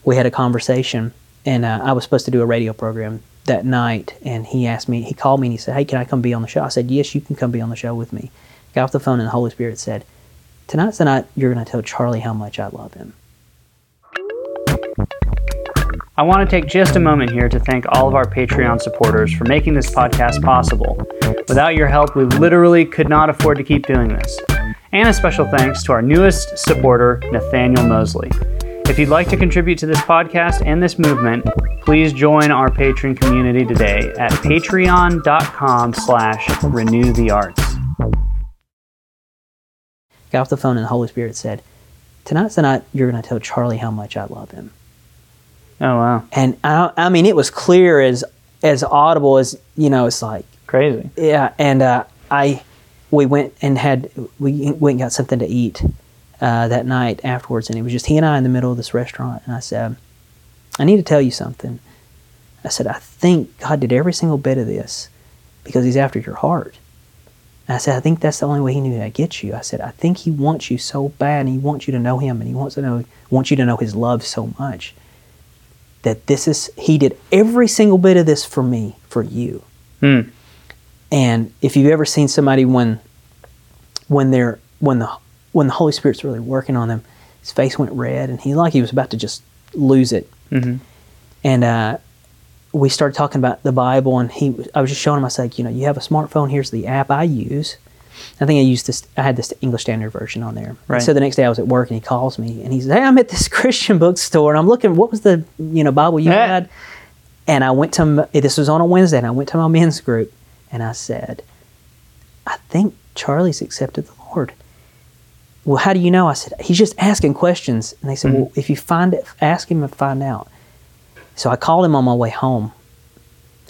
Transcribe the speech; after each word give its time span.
we 0.05 0.17
had 0.17 0.27
a 0.27 0.31
conversation, 0.31 1.13
and 1.47 1.65
uh, 1.65 1.81
I 1.83 1.93
was 1.93 2.05
supposed 2.05 2.25
to 2.25 2.31
do 2.31 2.43
a 2.43 2.47
radio 2.47 2.73
program 2.73 3.23
that 3.45 3.65
night, 3.65 4.15
and 4.25 4.47
he 4.47 4.67
asked 4.67 4.89
me, 4.89 5.03
he 5.03 5.15
called 5.15 5.41
me, 5.41 5.49
and 5.49 5.53
he 5.53 5.59
said, 5.59 5.75
"Hey, 5.75 5.85
can 5.85 5.99
I 5.99 6.05
come 6.05 6.23
be 6.23 6.35
on 6.35 6.43
the 6.43 6.49
show?" 6.49 6.63
I 6.63 6.69
said, 6.69 6.91
"Yes, 6.91 7.15
you 7.15 7.21
can 7.21 7.37
come 7.37 7.51
be 7.51 7.61
on 7.61 7.71
the 7.71 7.77
show 7.77 7.95
with 7.95 8.13
me." 8.13 8.31
Got 8.75 8.85
off 8.85 8.93
the 8.93 9.01
phone, 9.01 9.21
and 9.21 9.27
the 9.27 9.33
Holy 9.33 9.51
Spirit 9.51 9.79
said, 9.79 10.05
"Tonight's 10.67 10.99
the 10.99 11.05
night 11.05 11.27
you're 11.37 11.53
going 11.53 11.65
to 11.65 11.71
tell 11.71 11.83
Charlie 11.83 12.21
how 12.21 12.33
much 12.33 12.59
I 12.59 12.69
love 12.69 12.95
him." 12.95 13.13
I 16.17 16.23
want 16.23 16.49
to 16.49 16.57
take 16.57 16.69
just 16.69 16.95
a 16.95 17.01
moment 17.01 17.33
here 17.33 17.49
to 17.49 17.59
thank 17.59 17.87
all 17.89 18.07
of 18.07 18.15
our 18.15 18.25
Patreon 18.25 18.81
supporters 18.81 19.33
for 19.35 19.45
making 19.45 19.75
this 19.75 19.91
podcast 19.91 20.43
possible. 20.43 20.97
Without 21.49 21.75
your 21.75 21.89
help, 21.89 22.15
we 22.15 22.25
literally 22.25 22.85
could 22.85 23.09
not 23.09 23.29
afford 23.29 23.59
to 23.59 23.65
keep 23.65 23.87
doing 23.87 24.09
this. 24.09 24.39
And 24.93 25.09
a 25.09 25.13
special 25.13 25.45
thanks 25.45 25.83
to 25.85 25.93
our 25.93 26.03
newest 26.03 26.57
supporter, 26.57 27.21
Nathaniel 27.33 27.85
Mosley. 27.89 28.31
If 28.87 28.99
you'd 28.99 29.09
like 29.09 29.29
to 29.31 29.37
contribute 29.37 29.79
to 29.79 29.87
this 29.87 29.99
podcast 29.99 30.65
and 30.65 30.83
this 30.83 30.99
movement, 30.99 31.45
please 31.83 32.13
join 32.13 32.51
our 32.51 32.71
patron 32.71 33.15
community 33.15 33.65
today 33.65 34.13
at 34.19 34.31
patreon.com 34.33 35.95
slash 35.95 36.63
renew 36.65 37.13
the 37.13 37.31
arts. 37.31 37.61
got 40.31 40.43
off 40.43 40.49
the 40.49 40.57
phone 40.57 40.77
and 40.77 40.85
the 40.85 40.89
Holy 40.89 41.09
Spirit 41.09 41.35
said, 41.37 41.63
Tonight's 42.25 42.55
the 42.55 42.63
night 42.63 42.83
you're 42.93 43.11
going 43.11 43.21
to 43.21 43.29
tell 43.29 43.39
Charlie 43.39 43.79
how 43.79 43.91
much 43.91 44.17
I 44.17 44.25
love 44.25 44.51
him. 44.53 44.71
Oh, 45.81 45.97
wow. 45.97 46.25
And 46.33 46.57
I, 46.63 46.91
I 46.97 47.09
mean, 47.09 47.27
it 47.27 47.37
was 47.37 47.51
clear 47.51 48.01
as 48.01 48.25
as 48.63 48.83
audible 48.83 49.37
as 49.39 49.59
you 49.77 49.91
know. 49.91 50.07
It's 50.07 50.23
like, 50.23 50.47
Crazy. 50.67 51.11
yeah. 51.17 51.53
And 51.59 51.83
uh, 51.83 52.05
I, 52.31 52.63
we 53.11 53.27
went 53.27 53.55
and 53.61 53.77
had 53.77 54.11
we 54.39 54.71
went 54.73 54.93
and 54.95 54.99
got 55.01 55.13
something 55.13 55.39
to 55.41 55.47
eat 55.47 55.83
uh, 56.45 56.69
that 56.69 56.85
night 56.85 57.23
afterwards, 57.25 57.71
and 57.71 57.79
it 57.79 57.83
was 57.83 57.91
just 57.91 58.05
he 58.05 58.19
and 58.19 58.27
I 58.27 58.37
in 58.37 58.45
the 58.45 58.51
middle 58.51 58.71
of 58.71 58.77
this 58.77 58.93
restaurant. 58.93 59.43
And 59.47 59.55
I 59.55 59.61
said, 59.61 59.97
I 60.79 60.85
need 60.85 60.99
to 60.99 61.03
tell 61.03 61.23
you 61.23 61.31
something. 61.31 61.81
I 62.63 62.69
said, 62.69 62.87
I 62.87 62.99
think 62.99 63.59
God 63.61 63.81
did 63.81 63.95
every 63.95 64.13
single 64.13 64.37
bit 64.37 64.59
of 64.59 64.67
this 64.67 65.09
because 65.65 65.87
He's 65.87 65.97
after 65.97 66.19
your 66.19 66.35
heart. 66.35 66.77
And 67.67 67.77
I 67.77 67.79
said, 67.79 67.97
I 67.97 68.01
think 68.01 68.21
that's 68.21 68.41
the 68.41 68.47
only 68.47 68.61
way 68.61 68.75
He 68.75 68.83
knew 68.83 68.95
how 68.95 69.05
to 69.05 69.11
get 69.11 69.43
you. 69.43 69.55
I 69.55 69.63
said, 69.63 69.81
I 69.81 69.93
think 69.93 70.19
He 70.19 70.31
wants 70.31 70.71
you 70.71 70.77
so 70.77 71.09
bad, 71.09 71.41
and 71.41 71.49
He 71.49 71.57
wants 71.57 71.89
you 71.89 71.93
to 71.93 71.99
know 71.99 72.19
Him, 72.19 72.43
and 72.43 72.49
He 72.49 72.55
wants 72.55 72.75
to 72.75 72.83
know 72.83 73.05
wants 73.31 73.51
you 73.51 73.57
to 73.57 73.65
know 73.65 73.79
His 73.79 73.97
love 73.97 74.23
so 74.23 74.53
much 74.59 74.95
that 76.03 76.27
this 76.27 76.47
is 76.47 76.71
He 76.77 76.99
did 76.99 77.19
every 77.33 77.69
single 77.69 77.97
bit 77.97 78.19
of 78.19 78.27
this 78.27 78.45
for 78.45 78.63
me, 78.63 78.97
for 79.09 79.23
you. 79.23 79.63
Hmm. 80.01 80.21
And 81.11 81.55
if 81.63 81.75
you've 81.75 81.91
ever 81.91 82.05
seen 82.05 82.29
somebody 82.29 82.67
when 82.67 83.01
when 84.09 84.31
they're 84.31 84.59
when 84.79 84.99
the 84.99 85.11
when 85.55 85.69
the 85.69 85.73
Holy 85.73 85.93
Spirit's 85.93 86.25
really 86.25 86.41
working 86.41 86.77
on 86.77 86.91
him, 86.91 87.03
his 87.41 87.53
face 87.53 87.79
went 87.79 87.93
red, 87.93 88.29
and 88.29 88.41
he 88.41 88.55
like 88.55 88.73
he 88.73 88.81
was 88.81 88.91
about 88.91 89.11
to 89.11 89.17
just 89.17 89.43
lose 89.73 90.13
it. 90.13 90.29
Mm-hmm. 90.51 90.77
And 91.45 91.65
uh, 91.65 91.99
we 92.73 92.89
started 92.89 93.15
talking 93.17 93.39
about 93.39 93.63
the 93.63 93.71
Bible, 93.73 94.19
and 94.19 94.31
he 94.33 94.55
I 94.75 94.81
was 94.81 94.91
just 94.91 95.01
showing 95.01 95.19
him. 95.19 95.25
I 95.25 95.29
said, 95.29 95.57
you 95.57 95.65
know, 95.65 95.71
you 95.71 95.85
have 95.87 95.97
a 95.97 96.01
smartphone. 96.01 96.51
Here's 96.51 96.71
the 96.71 96.87
app 96.89 97.11
I 97.11 97.23
use. 97.23 97.77
I 98.41 98.47
think 98.47 98.59
I 98.59 98.63
used 98.63 98.87
this. 98.87 99.07
I 99.17 99.23
had 99.23 99.37
this 99.37 99.53
English 99.61 99.83
Standard 99.83 100.11
Version 100.11 100.43
on 100.43 100.55
there. 100.55 100.77
Right. 100.89 101.03
So 101.03 101.13
the 101.15 101.21
next 101.21 101.37
day 101.37 101.45
I 101.45 101.49
was 101.49 101.59
at 101.59 101.69
work, 101.69 101.89
and 101.91 101.95
he 101.97 102.05
calls 102.05 102.39
me, 102.39 102.63
and 102.65 102.73
he 102.73 102.81
says, 102.81 102.91
"Hey, 102.93 103.03
I'm 103.03 103.19
at 103.19 103.29
this 103.29 103.47
Christian 103.59 103.99
bookstore, 103.99 104.51
and 104.53 104.59
I'm 104.59 104.67
looking. 104.67 104.97
What 104.97 105.11
was 105.11 105.21
the 105.21 105.45
you 105.59 105.85
know 105.85 105.93
Bible 105.93 106.19
you 106.21 106.31
Yeah. 106.31 106.47
had?" 106.47 106.69
And 107.47 107.63
I 107.63 107.71
went 107.73 107.93
to 107.95 108.29
this 108.33 108.57
was 108.59 108.69
on 108.69 108.81
a 108.81 108.87
Wednesday, 108.87 109.19
and 109.19 109.27
I 109.27 109.31
went 109.31 109.51
to 109.51 109.57
my 109.59 109.69
men's 109.69 110.01
group, 110.01 110.33
and 110.73 110.83
I 110.83 110.93
said, 110.93 111.43
"I 112.47 112.57
think 112.71 112.95
Charlie's 113.15 113.61
accepted 113.63 114.07
the 114.07 114.13
Lord." 114.35 114.53
Well, 115.65 115.77
how 115.79 115.93
do 115.95 116.01
you 116.01 116.11
know? 116.11 116.29
I 116.29 116.35
said, 116.35 116.53
"He's 116.61 116.77
just 116.79 116.95
asking 116.99 117.35
questions." 117.35 117.95
And 118.01 118.11
they 118.11 118.17
said, 118.17 118.35
"Well, 118.35 118.53
if 118.55 118.69
you 118.69 118.77
find 118.77 119.15
it, 119.15 119.25
ask 119.41 119.71
him 119.71 119.83
and 119.83 119.95
find 119.95 120.23
out." 120.23 120.49
So 121.37 121.51
I 121.51 121.57
called 121.57 121.85
him 121.85 121.97
on 121.97 122.05
my 122.05 122.15
way 122.15 122.31
home, 122.31 122.73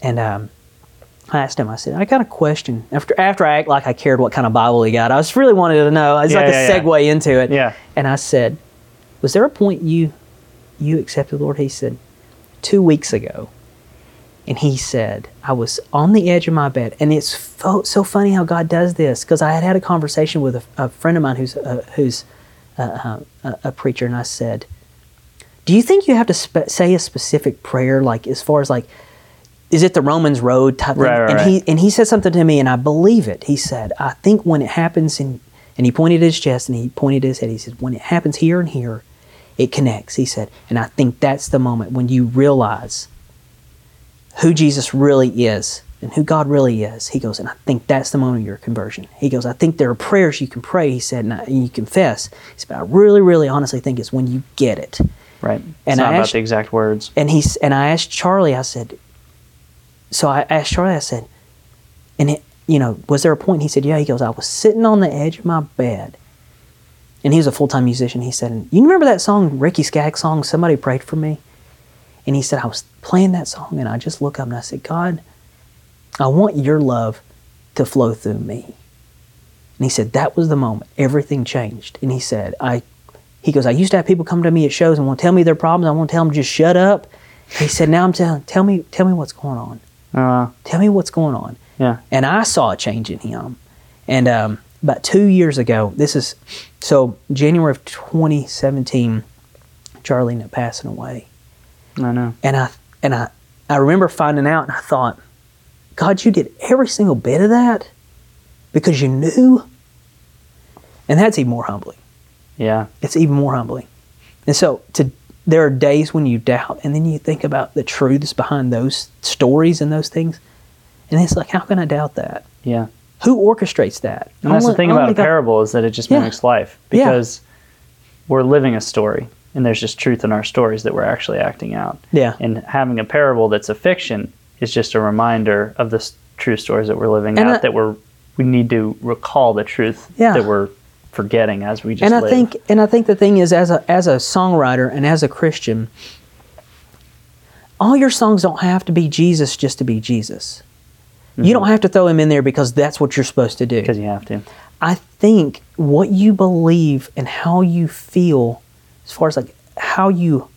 and 0.03 0.19
um, 0.19 0.51
I 1.31 1.39
asked 1.39 1.59
him. 1.59 1.69
I 1.69 1.77
said, 1.77 1.95
"I 1.95 2.05
got 2.05 2.21
a 2.21 2.25
question." 2.25 2.85
After 2.91 3.15
after 3.19 3.47
I 3.47 3.59
act 3.59 3.69
like 3.69 3.87
I 3.87 3.93
cared 3.93 4.19
what 4.21 4.33
kind 4.33 4.47
of 4.47 4.53
Bible 4.53 4.83
he 4.83 4.91
got, 4.93 5.13
I 5.13 5.19
just 5.19 5.37
really 5.37 5.53
wanted 5.55 5.85
to 5.85 5.91
know. 5.93 6.19
It's 6.19 6.33
Yeah, 6.33 6.41
like 6.41 6.49
yeah, 6.53 6.61
a 6.61 6.69
yeah. 6.69 6.81
segue 6.83 7.05
into 7.07 7.41
it. 7.41 7.51
Yeah. 7.51 7.75
And 7.95 8.09
I 8.09 8.17
said, 8.17 8.57
"Was 9.23 9.33
there 9.33 9.45
a 9.45 9.51
point 9.51 9.83
you 9.83 10.13
you 10.81 10.99
accepted 10.99 11.39
the 11.39 11.45
Lord?" 11.45 11.59
He 11.59 11.69
said, 11.69 11.97
two 12.63 12.83
weeks 12.83 13.13
ago." 13.13 13.49
And 14.47 14.59
he 14.59 14.77
said, 14.77 15.29
"I 15.43 15.53
was 15.55 15.81
on 15.93 16.13
the 16.13 16.31
edge 16.31 16.47
of 16.49 16.55
my 16.55 16.69
bed, 16.69 16.95
and 17.01 17.13
it's 17.13 17.35
fo- 17.35 17.83
so 17.83 18.05
funny 18.05 18.33
how 18.33 18.45
God 18.45 18.69
does 18.69 18.95
this 18.95 19.25
because 19.25 19.41
I 19.41 19.53
had 19.53 19.63
had 19.63 19.75
a 19.77 19.81
conversation 19.81 20.43
with 20.43 20.57
a, 20.57 20.63
a 20.77 20.89
friend 20.91 21.17
of 21.17 21.23
mine 21.23 21.37
who's 21.37 21.57
uh, 21.57 21.85
who's 21.97 22.25
uh, 22.77 23.21
uh, 23.43 23.53
a, 23.65 23.73
preacher, 23.73 24.05
and 24.07 24.15
I 24.15 24.23
said." 24.23 24.67
Do 25.65 25.75
you 25.75 25.81
think 25.83 26.07
you 26.07 26.15
have 26.15 26.27
to 26.27 26.35
spe- 26.35 26.69
say 26.69 26.95
a 26.95 26.99
specific 26.99 27.63
prayer, 27.63 28.03
like 28.03 28.27
as 28.27 28.43
far 28.43 28.61
as 28.61 28.69
like, 28.69 28.85
is 29.71 29.83
it 29.83 29.95
the 29.95 30.03
Romans 30.03 30.43
Road 30.43 30.79
type 30.79 30.99
Right, 30.99 31.09
thing? 31.09 31.21
right, 31.23 31.31
and 31.31 31.39
right. 31.39 31.49
he 31.49 31.63
and 31.67 31.81
he 31.81 31.89
said 31.89 32.07
something 32.07 32.33
to 32.33 32.45
me, 32.45 32.61
and 32.61 32.69
I 32.69 32.77
believe 32.77 33.29
it. 33.29 33.45
He 33.45 33.57
said, 33.57 33.93
"I 33.99 34.11
think 34.11 34.43
when 34.43 34.61
it 34.61 34.69
happens 34.69 35.19
in," 35.21 35.41
and 35.79 35.87
he 35.87 35.91
pointed 35.91 36.17
at 36.23 36.27
his 36.27 36.39
chest 36.39 36.69
and 36.69 36.77
he 36.77 36.91
pointed 36.91 37.25
at 37.25 37.29
his 37.29 37.39
head. 37.39 37.49
He 37.49 37.57
said, 37.57 37.81
"When 37.81 37.95
it 37.95 38.03
happens 38.03 38.37
here 38.37 38.61
and 38.61 38.69
here, 38.69 39.03
it 39.57 39.73
connects." 39.73 40.17
He 40.17 40.27
said, 40.27 40.51
and 40.69 40.79
I 40.79 40.85
think 40.85 41.19
that's 41.21 41.49
the 41.49 41.59
moment 41.59 41.93
when 41.93 42.09
you 42.11 42.27
realize 42.27 43.09
who 44.43 44.53
Jesus 44.55 44.93
really 44.95 45.47
is 45.47 45.83
and 46.03 46.13
who 46.13 46.23
God 46.25 46.47
really 46.49 46.83
is. 46.85 47.09
He 47.09 47.19
goes, 47.19 47.39
and 47.39 47.49
I 47.49 47.55
think 47.67 47.87
that's 47.87 48.11
the 48.11 48.19
moment 48.19 48.43
of 48.43 48.47
your 48.47 48.57
conversion. 48.59 49.07
He 49.19 49.29
goes, 49.29 49.47
I 49.47 49.53
think 49.53 49.79
there 49.79 49.89
are 49.91 49.95
prayers 49.95 50.41
you 50.41 50.47
can 50.49 50.61
pray. 50.63 50.91
He 50.91 51.01
said, 51.01 51.25
and, 51.25 51.33
I, 51.35 51.39
and 51.45 51.63
you 51.63 51.69
confess. 51.69 52.29
He 52.29 52.35
said, 52.57 52.69
but 52.69 52.77
I 52.77 52.81
really, 52.83 53.21
really, 53.21 53.49
honestly 53.49 53.81
think 53.81 53.99
it's 53.99 54.13
when 54.13 54.27
you 54.27 54.43
get 54.57 54.79
it. 54.79 55.01
Right. 55.41 55.61
It's 55.61 55.77
And 55.87 55.99
not 55.99 56.07
I 56.07 56.11
about 56.11 56.21
asked- 56.23 56.33
the 56.33 56.39
exact 56.39 56.73
words. 56.73 57.11
And 57.17 57.31
he's 57.31 57.57
and 57.57 57.73
I 57.75 57.89
asked 57.89 58.11
Charlie. 58.11 58.55
I 58.55 58.63
said, 58.63 58.99
so 60.11 60.29
I 60.29 60.43
asked 60.51 60.73
Charlie. 60.73 60.95
I 60.95 61.01
said, 61.01 61.27
and 62.19 62.31
it, 62.31 62.43
you 62.67 62.79
know, 62.79 62.99
was 63.09 63.23
there 63.23 63.33
a 63.33 63.37
point? 63.37 63.63
He 63.63 63.69
said, 63.69 63.85
yeah. 63.85 63.99
He 63.99 64.05
goes, 64.05 64.23
I 64.23 64.31
was 64.31 64.47
sitting 64.47 64.87
on 64.87 65.01
the 65.01 65.13
edge 65.13 65.39
of 65.39 65.45
my 65.45 65.61
bed, 65.61 66.17
and 67.23 67.33
he 67.35 67.39
was 67.39 67.47
a 67.47 67.53
full 67.53 67.69
time 67.69 67.85
musician. 67.85 68.23
He 68.23 68.31
said, 68.31 68.69
you 68.71 68.83
remember 68.83 69.05
that 69.07 69.21
song, 69.21 69.59
Ricky 69.59 69.83
Skaggs 69.83 70.21
song? 70.21 70.45
Somebody 70.45 70.77
prayed 70.77 71.03
for 71.03 71.17
me, 71.17 71.39
and 72.27 72.35
he 72.37 72.43
said, 72.43 72.61
I 72.63 72.67
was 72.67 72.83
playing 73.03 73.33
that 73.33 73.49
song, 73.49 73.79
and 73.79 73.89
I 73.89 73.99
just 73.99 74.23
look 74.23 74.39
up 74.41 74.47
and 74.47 74.57
I 74.57 74.61
said, 74.61 74.83
God, 74.83 75.21
I 76.19 76.27
want 76.29 76.57
your 76.57 76.81
love 76.81 77.21
to 77.75 77.85
flow 77.85 78.15
through 78.15 78.39
me. 78.39 78.65
And 79.79 79.85
he 79.85 79.89
said, 79.89 80.13
that 80.13 80.37
was 80.37 80.49
the 80.49 80.57
moment. 80.57 80.91
Everything 80.97 81.45
changed. 81.45 81.99
And 82.01 82.13
he 82.13 82.21
said, 82.21 82.55
I 82.61 82.83
he 83.43 83.53
goes, 83.53 83.67
I 83.67 83.73
used 83.73 83.91
to 83.91 83.99
have 83.99 84.07
people 84.07 84.25
come 84.25 84.43
to 84.45 84.51
me 84.51 84.65
at 84.65 84.73
shows 84.73 84.97
and 84.97 85.07
want 85.07 85.19
to 85.19 85.23
tell 85.23 85.33
me 85.33 85.43
their 85.43 85.55
problems. 85.55 85.87
I 85.87 85.91
want 85.91 86.09
to 86.09 86.15
tell 86.15 86.25
them 86.25 86.33
just 86.33 86.51
shut 86.51 86.77
up. 86.79 87.07
He 87.59 87.69
said, 87.69 87.91
now 87.91 88.05
I'm 88.05 88.13
telling, 88.15 88.43
tell 88.45 88.65
me, 88.65 88.85
tell 88.91 89.05
me 89.07 89.13
what's 89.13 89.33
going 89.33 89.59
on. 89.59 89.81
Uh, 90.15 90.51
Tell 90.63 90.81
me 90.81 90.89
what's 90.89 91.11
going 91.11 91.35
on. 91.35 91.57
yeah. 91.77 91.99
And 92.11 92.25
I 92.25 92.45
saw 92.45 92.71
a 92.71 92.77
change 92.77 93.11
in 93.11 93.19
him. 93.19 93.57
And 94.09 94.29
um, 94.29 94.59
about 94.83 95.03
two 95.03 95.25
years 95.25 95.59
ago, 95.59 95.93
this 95.97 96.15
is 96.17 96.37
so 96.81 97.19
January 97.33 97.73
of 97.73 97.85
2017, 97.85 99.25
Charlie 100.05 100.35
ended 100.35 100.47
up 100.47 100.53
passing 100.53 100.89
away. 100.89 101.27
I 101.99 102.13
know. 102.13 102.35
And 102.43 102.57
I 102.57 102.69
and 103.03 103.15
I 103.15 103.29
I 103.69 103.77
remember 103.77 104.09
finding 104.09 104.47
out, 104.47 104.65
and 104.65 104.73
I 104.73 104.81
thought, 104.81 105.19
God, 105.97 106.25
you 106.25 106.31
did 106.31 106.53
every 106.61 106.89
single 106.89 107.15
bit 107.15 107.41
of 107.41 107.51
that 107.51 107.89
because 108.73 109.01
you 109.01 109.09
knew. 109.09 109.65
And 111.09 111.19
that's 111.21 111.39
even 111.39 111.51
more 111.51 111.65
humbling. 111.65 111.99
Yeah. 112.57 112.87
It's 113.03 113.17
even 113.17 113.35
more 113.35 113.55
humbling. 113.55 113.87
And 114.47 114.57
so 114.57 114.81
to 114.95 115.11
there 115.47 115.63
are 115.67 115.71
days 115.71 116.15
when 116.15 116.25
you 116.25 116.39
doubt, 116.39 116.81
and 116.85 116.95
then 116.95 117.05
you 117.05 117.19
think 117.19 117.45
about 117.45 117.75
the 117.75 117.83
truths 117.83 118.33
behind 118.33 118.73
those 118.73 119.11
stories 119.21 119.83
and 119.83 119.93
those 119.93 120.09
things, 120.09 120.41
and 121.11 121.21
it's 121.21 121.37
like, 121.37 121.51
how 121.51 121.61
can 121.61 121.79
I 121.79 121.85
doubt 121.85 122.15
that? 122.15 122.47
Yeah. 122.63 122.87
Who 123.25 123.37
orchestrates 123.39 124.01
that? 124.01 124.31
And 124.43 124.53
that's 124.53 124.65
the 124.67 124.75
thing 124.75 124.91
about 124.91 125.11
a 125.11 125.15
God- 125.15 125.23
parable 125.23 125.61
is 125.61 125.73
that 125.73 125.85
it 125.85 125.91
just 125.91 126.11
Yeah. 126.11 126.19
mimics 126.21 126.43
life 126.43 126.79
Yeah. 126.91 127.05
because 127.05 127.43
we're 128.27 128.43
living 128.43 128.75
a 128.75 128.81
story 128.81 129.29
and 129.55 129.65
there's 129.65 129.81
just 129.81 129.99
truth 129.99 130.25
in 130.25 130.33
our 130.33 130.45
stories 130.45 130.83
that 130.83 130.95
we're 130.95 131.05
actually 131.05 131.39
acting 131.39 131.75
out. 131.75 131.99
Yeah. 132.13 132.35
And 132.41 132.59
having 132.59 132.99
a 132.99 133.05
parable 133.05 133.49
that's 133.49 133.69
a 133.69 133.75
fiction 133.75 134.33
is 134.61 134.73
just 134.73 134.95
a 134.95 135.01
reminder 135.01 135.75
of 135.77 135.91
the 135.91 135.99
s- 135.99 136.15
true 136.37 136.57
stories 136.57 136.89
that 136.89 136.97
we're 136.97 137.09
living 137.11 137.39
And 137.39 137.49
out 137.49 137.57
I- 137.57 137.59
that 137.61 137.75
we're 137.75 137.97
we 138.37 138.45
need 138.45 138.69
to 138.71 138.97
recall 139.01 139.55
the 139.55 139.63
truth 139.63 140.11
Yeah. 140.17 140.33
that 140.33 140.45
we're 140.45 140.69
forgetting 141.13 141.63
as 141.63 141.85
we 141.85 141.95
just 141.95 142.03
and 142.03 142.13
I 142.15 142.21
live. 142.21 142.31
think 142.31 142.57
and 142.69 142.81
I 142.81 142.87
think 142.87 143.07
the 143.07 143.15
thing 143.15 143.39
is 143.39 143.53
as 143.53 143.71
a 143.71 143.85
as 143.89 144.09
a 144.09 144.17
songwriter 144.17 144.93
and 144.93 145.07
as 145.07 145.23
a 145.23 145.29
Christian, 145.29 145.89
all 147.81 147.97
your 147.97 148.11
songs 148.11 148.43
don't 148.43 148.61
have 148.61 148.85
to 148.87 148.93
be 148.93 149.09
Jesus 149.09 149.57
just 149.57 149.79
to 149.79 149.85
be 149.85 150.01
Jesus. 150.01 150.63
You 151.37 151.43
mm-hmm. 151.45 151.53
don't 151.53 151.69
have 151.69 151.81
to 151.81 151.89
throw 151.89 152.07
him 152.07 152.21
in 152.21 152.29
there 152.29 152.43
because 152.43 152.73
that's 152.73 153.01
what 153.01 153.17
you're 153.17 153.25
supposed 153.25 153.59
to 153.59 153.67
do. 153.67 153.81
because 153.81 153.99
you 153.99 154.05
have 154.07 154.25
to. 154.27 154.41
I 154.81 154.95
think 154.95 155.63
what 155.77 156.11
you 156.11 156.33
believe 156.33 157.11
and 157.17 157.27
how 157.27 157.61
you 157.61 157.89
feel, 157.89 158.63
as 159.05 159.13
far 159.13 159.29
as 159.29 159.37
like 159.37 159.55
how 159.77 160.09
you, 160.09 160.49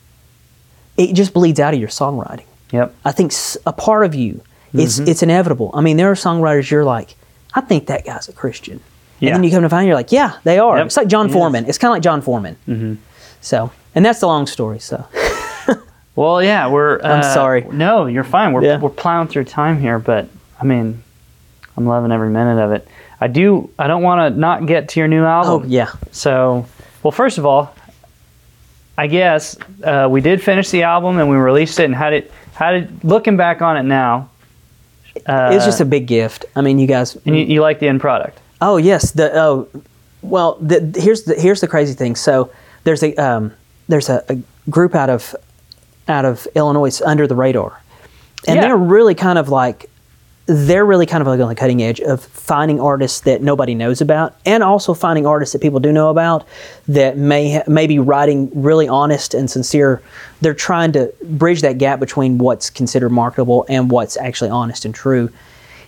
it 0.98 1.14
just 1.14 1.34
bleeds 1.34 1.60
out 1.60 1.74
of 1.74 1.80
your 1.80 1.90
songwriting. 1.90 2.46
Yep. 2.72 2.94
I 3.06 3.12
think 3.12 3.32
a 3.66 3.74
part 3.74 4.06
of 4.06 4.14
you, 4.16 4.42
it's 4.74 5.00
it's 5.00 5.24
inevitable. 5.24 5.72
I 5.74 5.82
mean, 5.82 5.98
there 5.98 6.10
are 6.12 6.16
songwriters 6.16 6.70
you're 6.70 6.84
like, 6.86 7.16
I 7.54 7.62
think 7.62 7.88
that 7.88 8.06
guy's 8.06 8.28
a 8.28 8.34
Christian, 8.34 8.80
Yeah. 9.20 9.30
and 9.30 9.38
then 9.38 9.44
you 9.44 9.52
come 9.52 9.64
to 9.64 9.70
find 9.70 9.88
you're 9.88 9.96
like, 9.96 10.12
yeah, 10.12 10.38
they 10.44 10.60
are. 10.60 10.78
Yep. 10.78 10.86
It's 10.88 10.98
like 10.98 11.08
Jon 11.08 11.28
Yes. 11.28 11.34
Foreman. 11.34 11.66
It's 11.66 11.78
kind 11.78 11.92
of 11.92 11.96
like 11.96 12.04
Jon 12.04 12.22
Foreman. 12.22 12.58
Mm-hmm. 12.68 12.94
So, 13.42 13.72
and 13.96 14.06
that's 14.06 14.20
the 14.20 14.28
long 14.28 14.46
story. 14.48 14.80
So, 14.80 15.06
Well, 16.16 16.42
yeah, 16.44 16.68
we're. 16.68 17.00
I'm 17.00 17.20
uh, 17.20 17.34
sorry. 17.34 17.62
No, 17.72 18.08
you're 18.08 18.24
fine. 18.24 18.52
We're 18.54 18.64
Yeah. 18.64 18.80
we're 18.80 18.90
plowing 18.90 19.28
through 19.28 19.44
time 19.46 19.80
here, 19.80 20.00
but 20.00 20.28
I 20.60 20.66
mean, 20.66 21.04
I'm 21.78 21.86
loving 21.86 22.12
every 22.12 22.30
minute 22.30 22.60
of 22.60 22.72
it. 22.72 22.88
I 23.22 23.28
do. 23.28 23.70
I 23.80 23.88
don't 23.88 24.02
want 24.04 24.34
to 24.34 24.40
not 24.40 24.66
get 24.66 24.90
to 24.90 25.00
your 25.00 25.08
new 25.08 25.24
album. 25.26 25.52
oh 25.64 25.66
yeah, 25.68 25.92
So, 26.12 26.66
well, 27.04 27.12
first 27.12 27.38
of 27.38 27.46
all, 27.46 27.74
I 28.98 29.08
guess 29.08 29.58
uh, 29.84 30.08
we 30.10 30.22
did 30.22 30.42
finish 30.44 30.70
the 30.70 30.84
album 30.84 31.20
and 31.20 31.30
we 31.30 31.36
released 31.38 31.80
it. 31.80 31.86
And 31.86 31.96
how 31.96 32.10
did 32.10 32.32
how 32.54 32.72
did 32.72 33.04
looking 33.04 33.38
back 33.38 33.62
on 33.62 33.78
it 33.78 33.84
now? 33.84 34.30
Uh, 35.26 35.50
it 35.52 35.56
was 35.56 35.66
just 35.66 35.82
a 35.82 35.86
big 35.86 36.08
gift. 36.08 36.46
I 36.56 36.62
mean, 36.62 36.80
you 36.80 36.88
guys. 36.88 37.16
and 37.26 37.38
you, 37.38 37.44
you 37.46 37.62
like 37.62 37.80
the 37.80 37.88
end 37.88 38.02
product. 38.02 38.40
Oh 38.62 38.78
yes, 38.78 39.12
the 39.12 39.32
oh, 39.40 39.68
well, 40.22 40.58
the, 40.62 40.94
here's 41.00 41.24
the 41.24 41.36
here's 41.36 41.62
the 41.62 41.68
crazy 41.68 41.94
thing. 41.94 42.16
So 42.16 42.52
there's 42.84 43.04
a 43.04 43.16
um, 43.16 43.54
there's 43.88 44.10
a, 44.10 44.24
a 44.30 44.38
group 44.70 44.96
out 44.96 45.10
of 45.10 45.36
out 46.08 46.26
of 46.26 46.48
Illinois 46.56 47.02
under 47.06 47.28
the 47.28 47.36
radar, 47.36 47.80
and 48.48 48.56
Yeah. 48.56 48.62
they're 48.62 48.78
really 48.78 49.14
kind 49.16 49.38
of 49.38 49.50
like 49.50 49.90
they're 50.48 50.86
really 50.86 51.06
kind 51.06 51.22
of 51.22 51.28
like 51.28 51.42
on 51.42 51.50
the 51.50 51.56
cutting 51.56 51.84
edge 51.84 52.00
of 52.00 52.24
finding 52.24 52.80
artists 52.80 53.20
that 53.22 53.42
nobody 53.42 53.76
knows 53.76 54.00
about, 54.00 54.36
and 54.46 54.64
also 54.64 54.94
finding 54.94 55.26
artists 55.26 55.54
that 55.54 55.62
people 55.62 55.80
do 55.80 55.92
know 55.92 56.10
about 56.10 56.48
that 56.88 57.18
may 57.18 57.62
may 57.68 57.86
be 57.86 58.00
writing 58.00 58.50
really 58.56 58.88
honest 58.88 59.34
and 59.34 59.52
sincere. 59.52 60.02
They're 60.40 60.54
trying 60.54 60.94
to 60.94 61.14
bridge 61.24 61.62
that 61.62 61.78
gap 61.78 62.00
between 62.00 62.38
what's 62.38 62.70
considered 62.70 63.10
marketable 63.10 63.66
and 63.68 63.92
what's 63.92 64.16
actually 64.16 64.50
honest 64.50 64.86
and 64.86 64.96
true. 64.96 65.30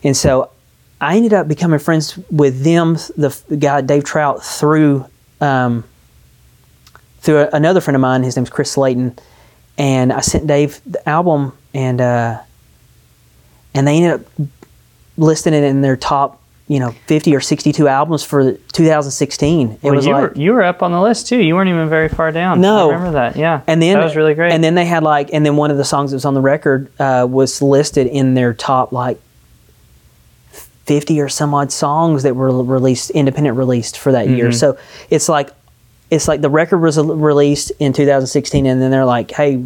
And 0.04 0.16
so 0.16 0.52
I 1.00 1.16
ended 1.16 1.34
up 1.34 1.48
becoming 1.48 1.80
friends 1.80 2.18
with 2.30 2.64
them, 2.64 2.96
the, 3.16 3.58
guy 3.58 3.80
Dave 3.80 4.04
Trout, 4.04 4.44
through 4.44 5.06
um, 5.40 5.86
through 7.22 7.48
another 7.54 7.80
friend 7.80 7.96
of 7.96 8.02
mine. 8.02 8.24
His 8.24 8.36
name's 8.36 8.50
Chris 8.50 8.72
Slayton, 8.72 9.18
and 9.78 10.12
I 10.12 10.20
sent 10.20 10.48
Dave 10.48 10.82
the 10.86 11.08
album, 11.08 11.54
and 11.74 12.02
uh, 12.02 12.42
and 13.80 13.88
they 13.88 13.96
ended 14.04 14.20
up 14.40 14.48
listing 15.18 15.54
it 15.54 15.64
in 15.64 15.82
their 15.82 15.96
top, 15.98 16.42
you 16.68 16.80
know, 16.80 16.92
fifty 17.08 17.34
or 17.36 17.40
sixty-two 17.40 17.88
albums 17.88 18.24
for 18.24 18.54
2016. 18.74 19.72
It 19.72 19.80
Well, 19.82 19.96
was 19.96 20.06
you 20.06 20.12
like, 20.14 20.22
were 20.36 20.38
you 20.38 20.54
were 20.54 20.64
up 20.64 20.84
on 20.84 20.92
the 20.92 21.02
list 21.02 21.28
too. 21.28 21.42
You 21.42 21.56
weren't 21.56 21.70
even 21.70 21.90
very 21.90 22.10
far 22.10 22.32
down. 22.32 22.62
No. 22.62 22.90
I 22.90 22.94
remember 22.94 23.12
that. 23.14 23.36
Yeah, 23.38 23.62
and 23.68 23.82
then 23.82 23.98
that 23.98 24.04
was 24.04 24.16
really 24.16 24.34
great. 24.36 24.52
And 24.52 24.64
then 24.64 24.76
they 24.76 24.86
had 24.86 25.02
like, 25.04 25.30
and 25.34 25.46
then 25.46 25.56
one 25.56 25.72
of 25.72 25.78
the 25.78 25.86
songs 25.86 26.12
that 26.12 26.16
was 26.18 26.26
on 26.26 26.34
the 26.36 26.42
record 26.42 26.92
uh, 27.00 27.26
was 27.30 27.62
listed 27.62 28.06
in 28.08 28.34
their 28.36 28.54
top 28.54 28.92
like 28.92 29.20
fifty 30.52 31.20
or 31.22 31.30
some 31.30 31.54
odd 31.54 31.72
songs 31.72 32.24
that 32.24 32.36
were 32.36 32.64
released, 32.64 33.12
independent 33.12 33.58
released 33.58 33.98
for 33.98 34.12
that 34.12 34.26
Mm-hmm. 34.28 34.36
year. 34.38 34.52
So 34.52 34.78
it's 35.10 35.30
like, 35.30 35.52
it's 36.10 36.28
like 36.28 36.42
the 36.42 36.50
record 36.50 36.80
was 36.80 36.98
released 36.98 37.72
in 37.80 37.94
2016, 37.94 38.66
and 38.66 38.82
then 38.82 38.90
they're 38.90 39.06
like, 39.06 39.30
hey, 39.32 39.64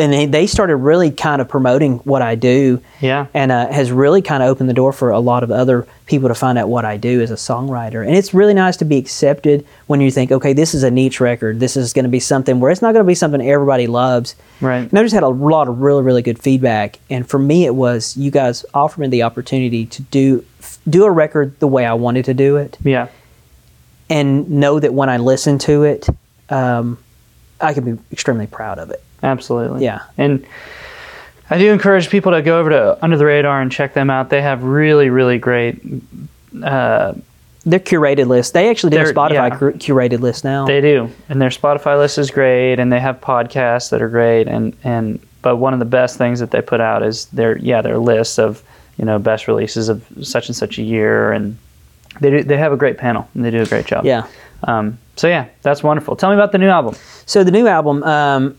and 0.00 0.32
they, 0.32 0.46
started 0.46 0.76
really 0.76 1.10
kind 1.10 1.40
of 1.40 1.48
promoting 1.48 1.98
what 1.98 2.22
I 2.22 2.34
do. 2.34 2.82
yeah, 3.00 3.26
And 3.34 3.52
uh, 3.52 3.70
has 3.70 3.92
really 3.92 4.22
kind 4.22 4.42
of 4.42 4.48
opened 4.48 4.68
the 4.68 4.74
door 4.74 4.92
for 4.92 5.10
a 5.10 5.20
lot 5.20 5.42
of 5.42 5.50
other 5.50 5.86
people 6.06 6.28
to 6.28 6.34
find 6.34 6.58
out 6.58 6.68
what 6.68 6.84
I 6.84 6.96
do 6.96 7.20
as 7.20 7.30
a 7.30 7.34
songwriter. 7.34 8.04
And 8.04 8.16
it's 8.16 8.34
really 8.34 8.54
nice 8.54 8.76
to 8.78 8.84
be 8.84 8.96
accepted 8.96 9.64
when 9.86 10.00
you 10.00 10.10
think, 10.10 10.32
okay, 10.32 10.52
this 10.52 10.74
is 10.74 10.82
a 10.82 10.90
niche 10.90 11.20
record. 11.20 11.60
This 11.60 11.76
is 11.76 11.92
going 11.92 12.04
to 12.04 12.10
be 12.10 12.20
something 12.20 12.58
where 12.58 12.70
it's 12.70 12.82
not 12.82 12.92
going 12.92 13.04
to 13.04 13.08
be 13.08 13.14
something 13.14 13.40
everybody 13.40 13.86
loves. 13.86 14.34
right. 14.60 14.88
And 14.90 14.98
I 14.98 15.02
just 15.02 15.14
had 15.14 15.22
a 15.22 15.28
lot 15.28 15.68
of 15.68 15.80
really, 15.80 16.02
really 16.02 16.22
good 16.22 16.38
feedback. 16.38 16.98
And 17.08 17.28
for 17.28 17.38
me, 17.38 17.64
it 17.66 17.74
was 17.74 18.16
you 18.16 18.30
guys 18.30 18.64
offered 18.74 19.00
me 19.00 19.08
the 19.08 19.22
opportunity 19.22 19.86
to 19.86 20.02
do 20.02 20.44
do 20.88 21.04
a 21.04 21.10
record 21.10 21.58
the 21.60 21.68
way 21.68 21.84
I 21.84 21.94
wanted 21.94 22.24
to 22.24 22.34
do 22.34 22.56
it, 22.56 22.78
Yeah, 22.82 23.08
and 24.08 24.50
know 24.50 24.80
that 24.80 24.92
when 24.92 25.08
I 25.08 25.18
listen 25.18 25.58
to 25.60 25.84
it, 25.84 26.08
um, 26.48 26.98
I 27.60 27.74
can 27.74 27.84
be 27.84 28.02
extremely 28.10 28.46
proud 28.46 28.78
of 28.78 28.90
it. 28.90 29.02
Absolutely. 29.22 29.84
Yeah. 29.84 30.02
and 30.16 30.46
I 31.50 31.58
do 31.58 31.72
encourage 31.72 32.10
people 32.10 32.30
to 32.32 32.42
go 32.42 32.60
over 32.60 32.70
to 32.70 32.98
Under 33.02 33.16
the 33.16 33.26
Radar 33.26 33.60
and 33.60 33.72
check 33.72 33.92
them 33.92 34.08
out. 34.08 34.30
They 34.30 34.40
have 34.40 34.62
really, 34.62 35.10
really 35.10 35.38
great. 35.38 35.80
Uh, 36.62 37.14
Their 37.66 37.80
curated 37.80 38.28
list. 38.28 38.54
They 38.54 38.70
actually 38.70 38.90
do 38.90 39.00
a 39.00 39.12
Spotify 39.12 39.50
yeah. 39.50 39.56
cur- 39.56 39.72
curated 39.72 40.20
list 40.20 40.44
now. 40.44 40.66
They 40.66 40.80
do, 40.80 41.10
and 41.28 41.42
their 41.42 41.50
Spotify 41.50 41.98
list 41.98 42.18
is 42.18 42.30
great, 42.30 42.78
and 42.78 42.92
they 42.92 43.00
have 43.00 43.20
podcasts 43.20 43.90
that 43.90 44.00
are 44.00 44.08
great, 44.08 44.46
and 44.46 44.76
and 44.84 45.20
but 45.42 45.56
one 45.56 45.72
of 45.72 45.80
the 45.80 45.84
best 45.84 46.18
things 46.18 46.38
that 46.38 46.52
they 46.52 46.62
put 46.62 46.80
out 46.80 47.02
is 47.02 47.26
their 47.26 47.58
yeah 47.58 47.82
their 47.82 47.98
list 47.98 48.38
of 48.38 48.62
you 48.96 49.04
know 49.04 49.18
best 49.18 49.48
releases 49.48 49.88
of 49.88 50.06
such 50.22 50.48
and 50.48 50.56
such 50.56 50.78
a 50.78 50.82
year, 50.82 51.32
and 51.32 51.58
they 52.20 52.30
do, 52.30 52.42
they 52.44 52.58
have 52.58 52.72
a 52.72 52.76
great 52.76 52.96
panel 52.96 53.28
and 53.34 53.44
they 53.44 53.50
do 53.50 53.62
a 53.62 53.66
great 53.66 53.86
job. 53.86 54.04
yeah. 54.04 54.26
Um, 54.64 54.98
so 55.16 55.26
yeah, 55.26 55.48
that's 55.62 55.82
wonderful. 55.82 56.16
Tell 56.16 56.30
me 56.30 56.36
about 56.36 56.52
the 56.52 56.58
new 56.58 56.68
album. 56.68 56.94
So 57.26 57.42
the 57.44 57.50
new 57.50 57.66
album. 57.66 58.02
Um, 58.04 58.56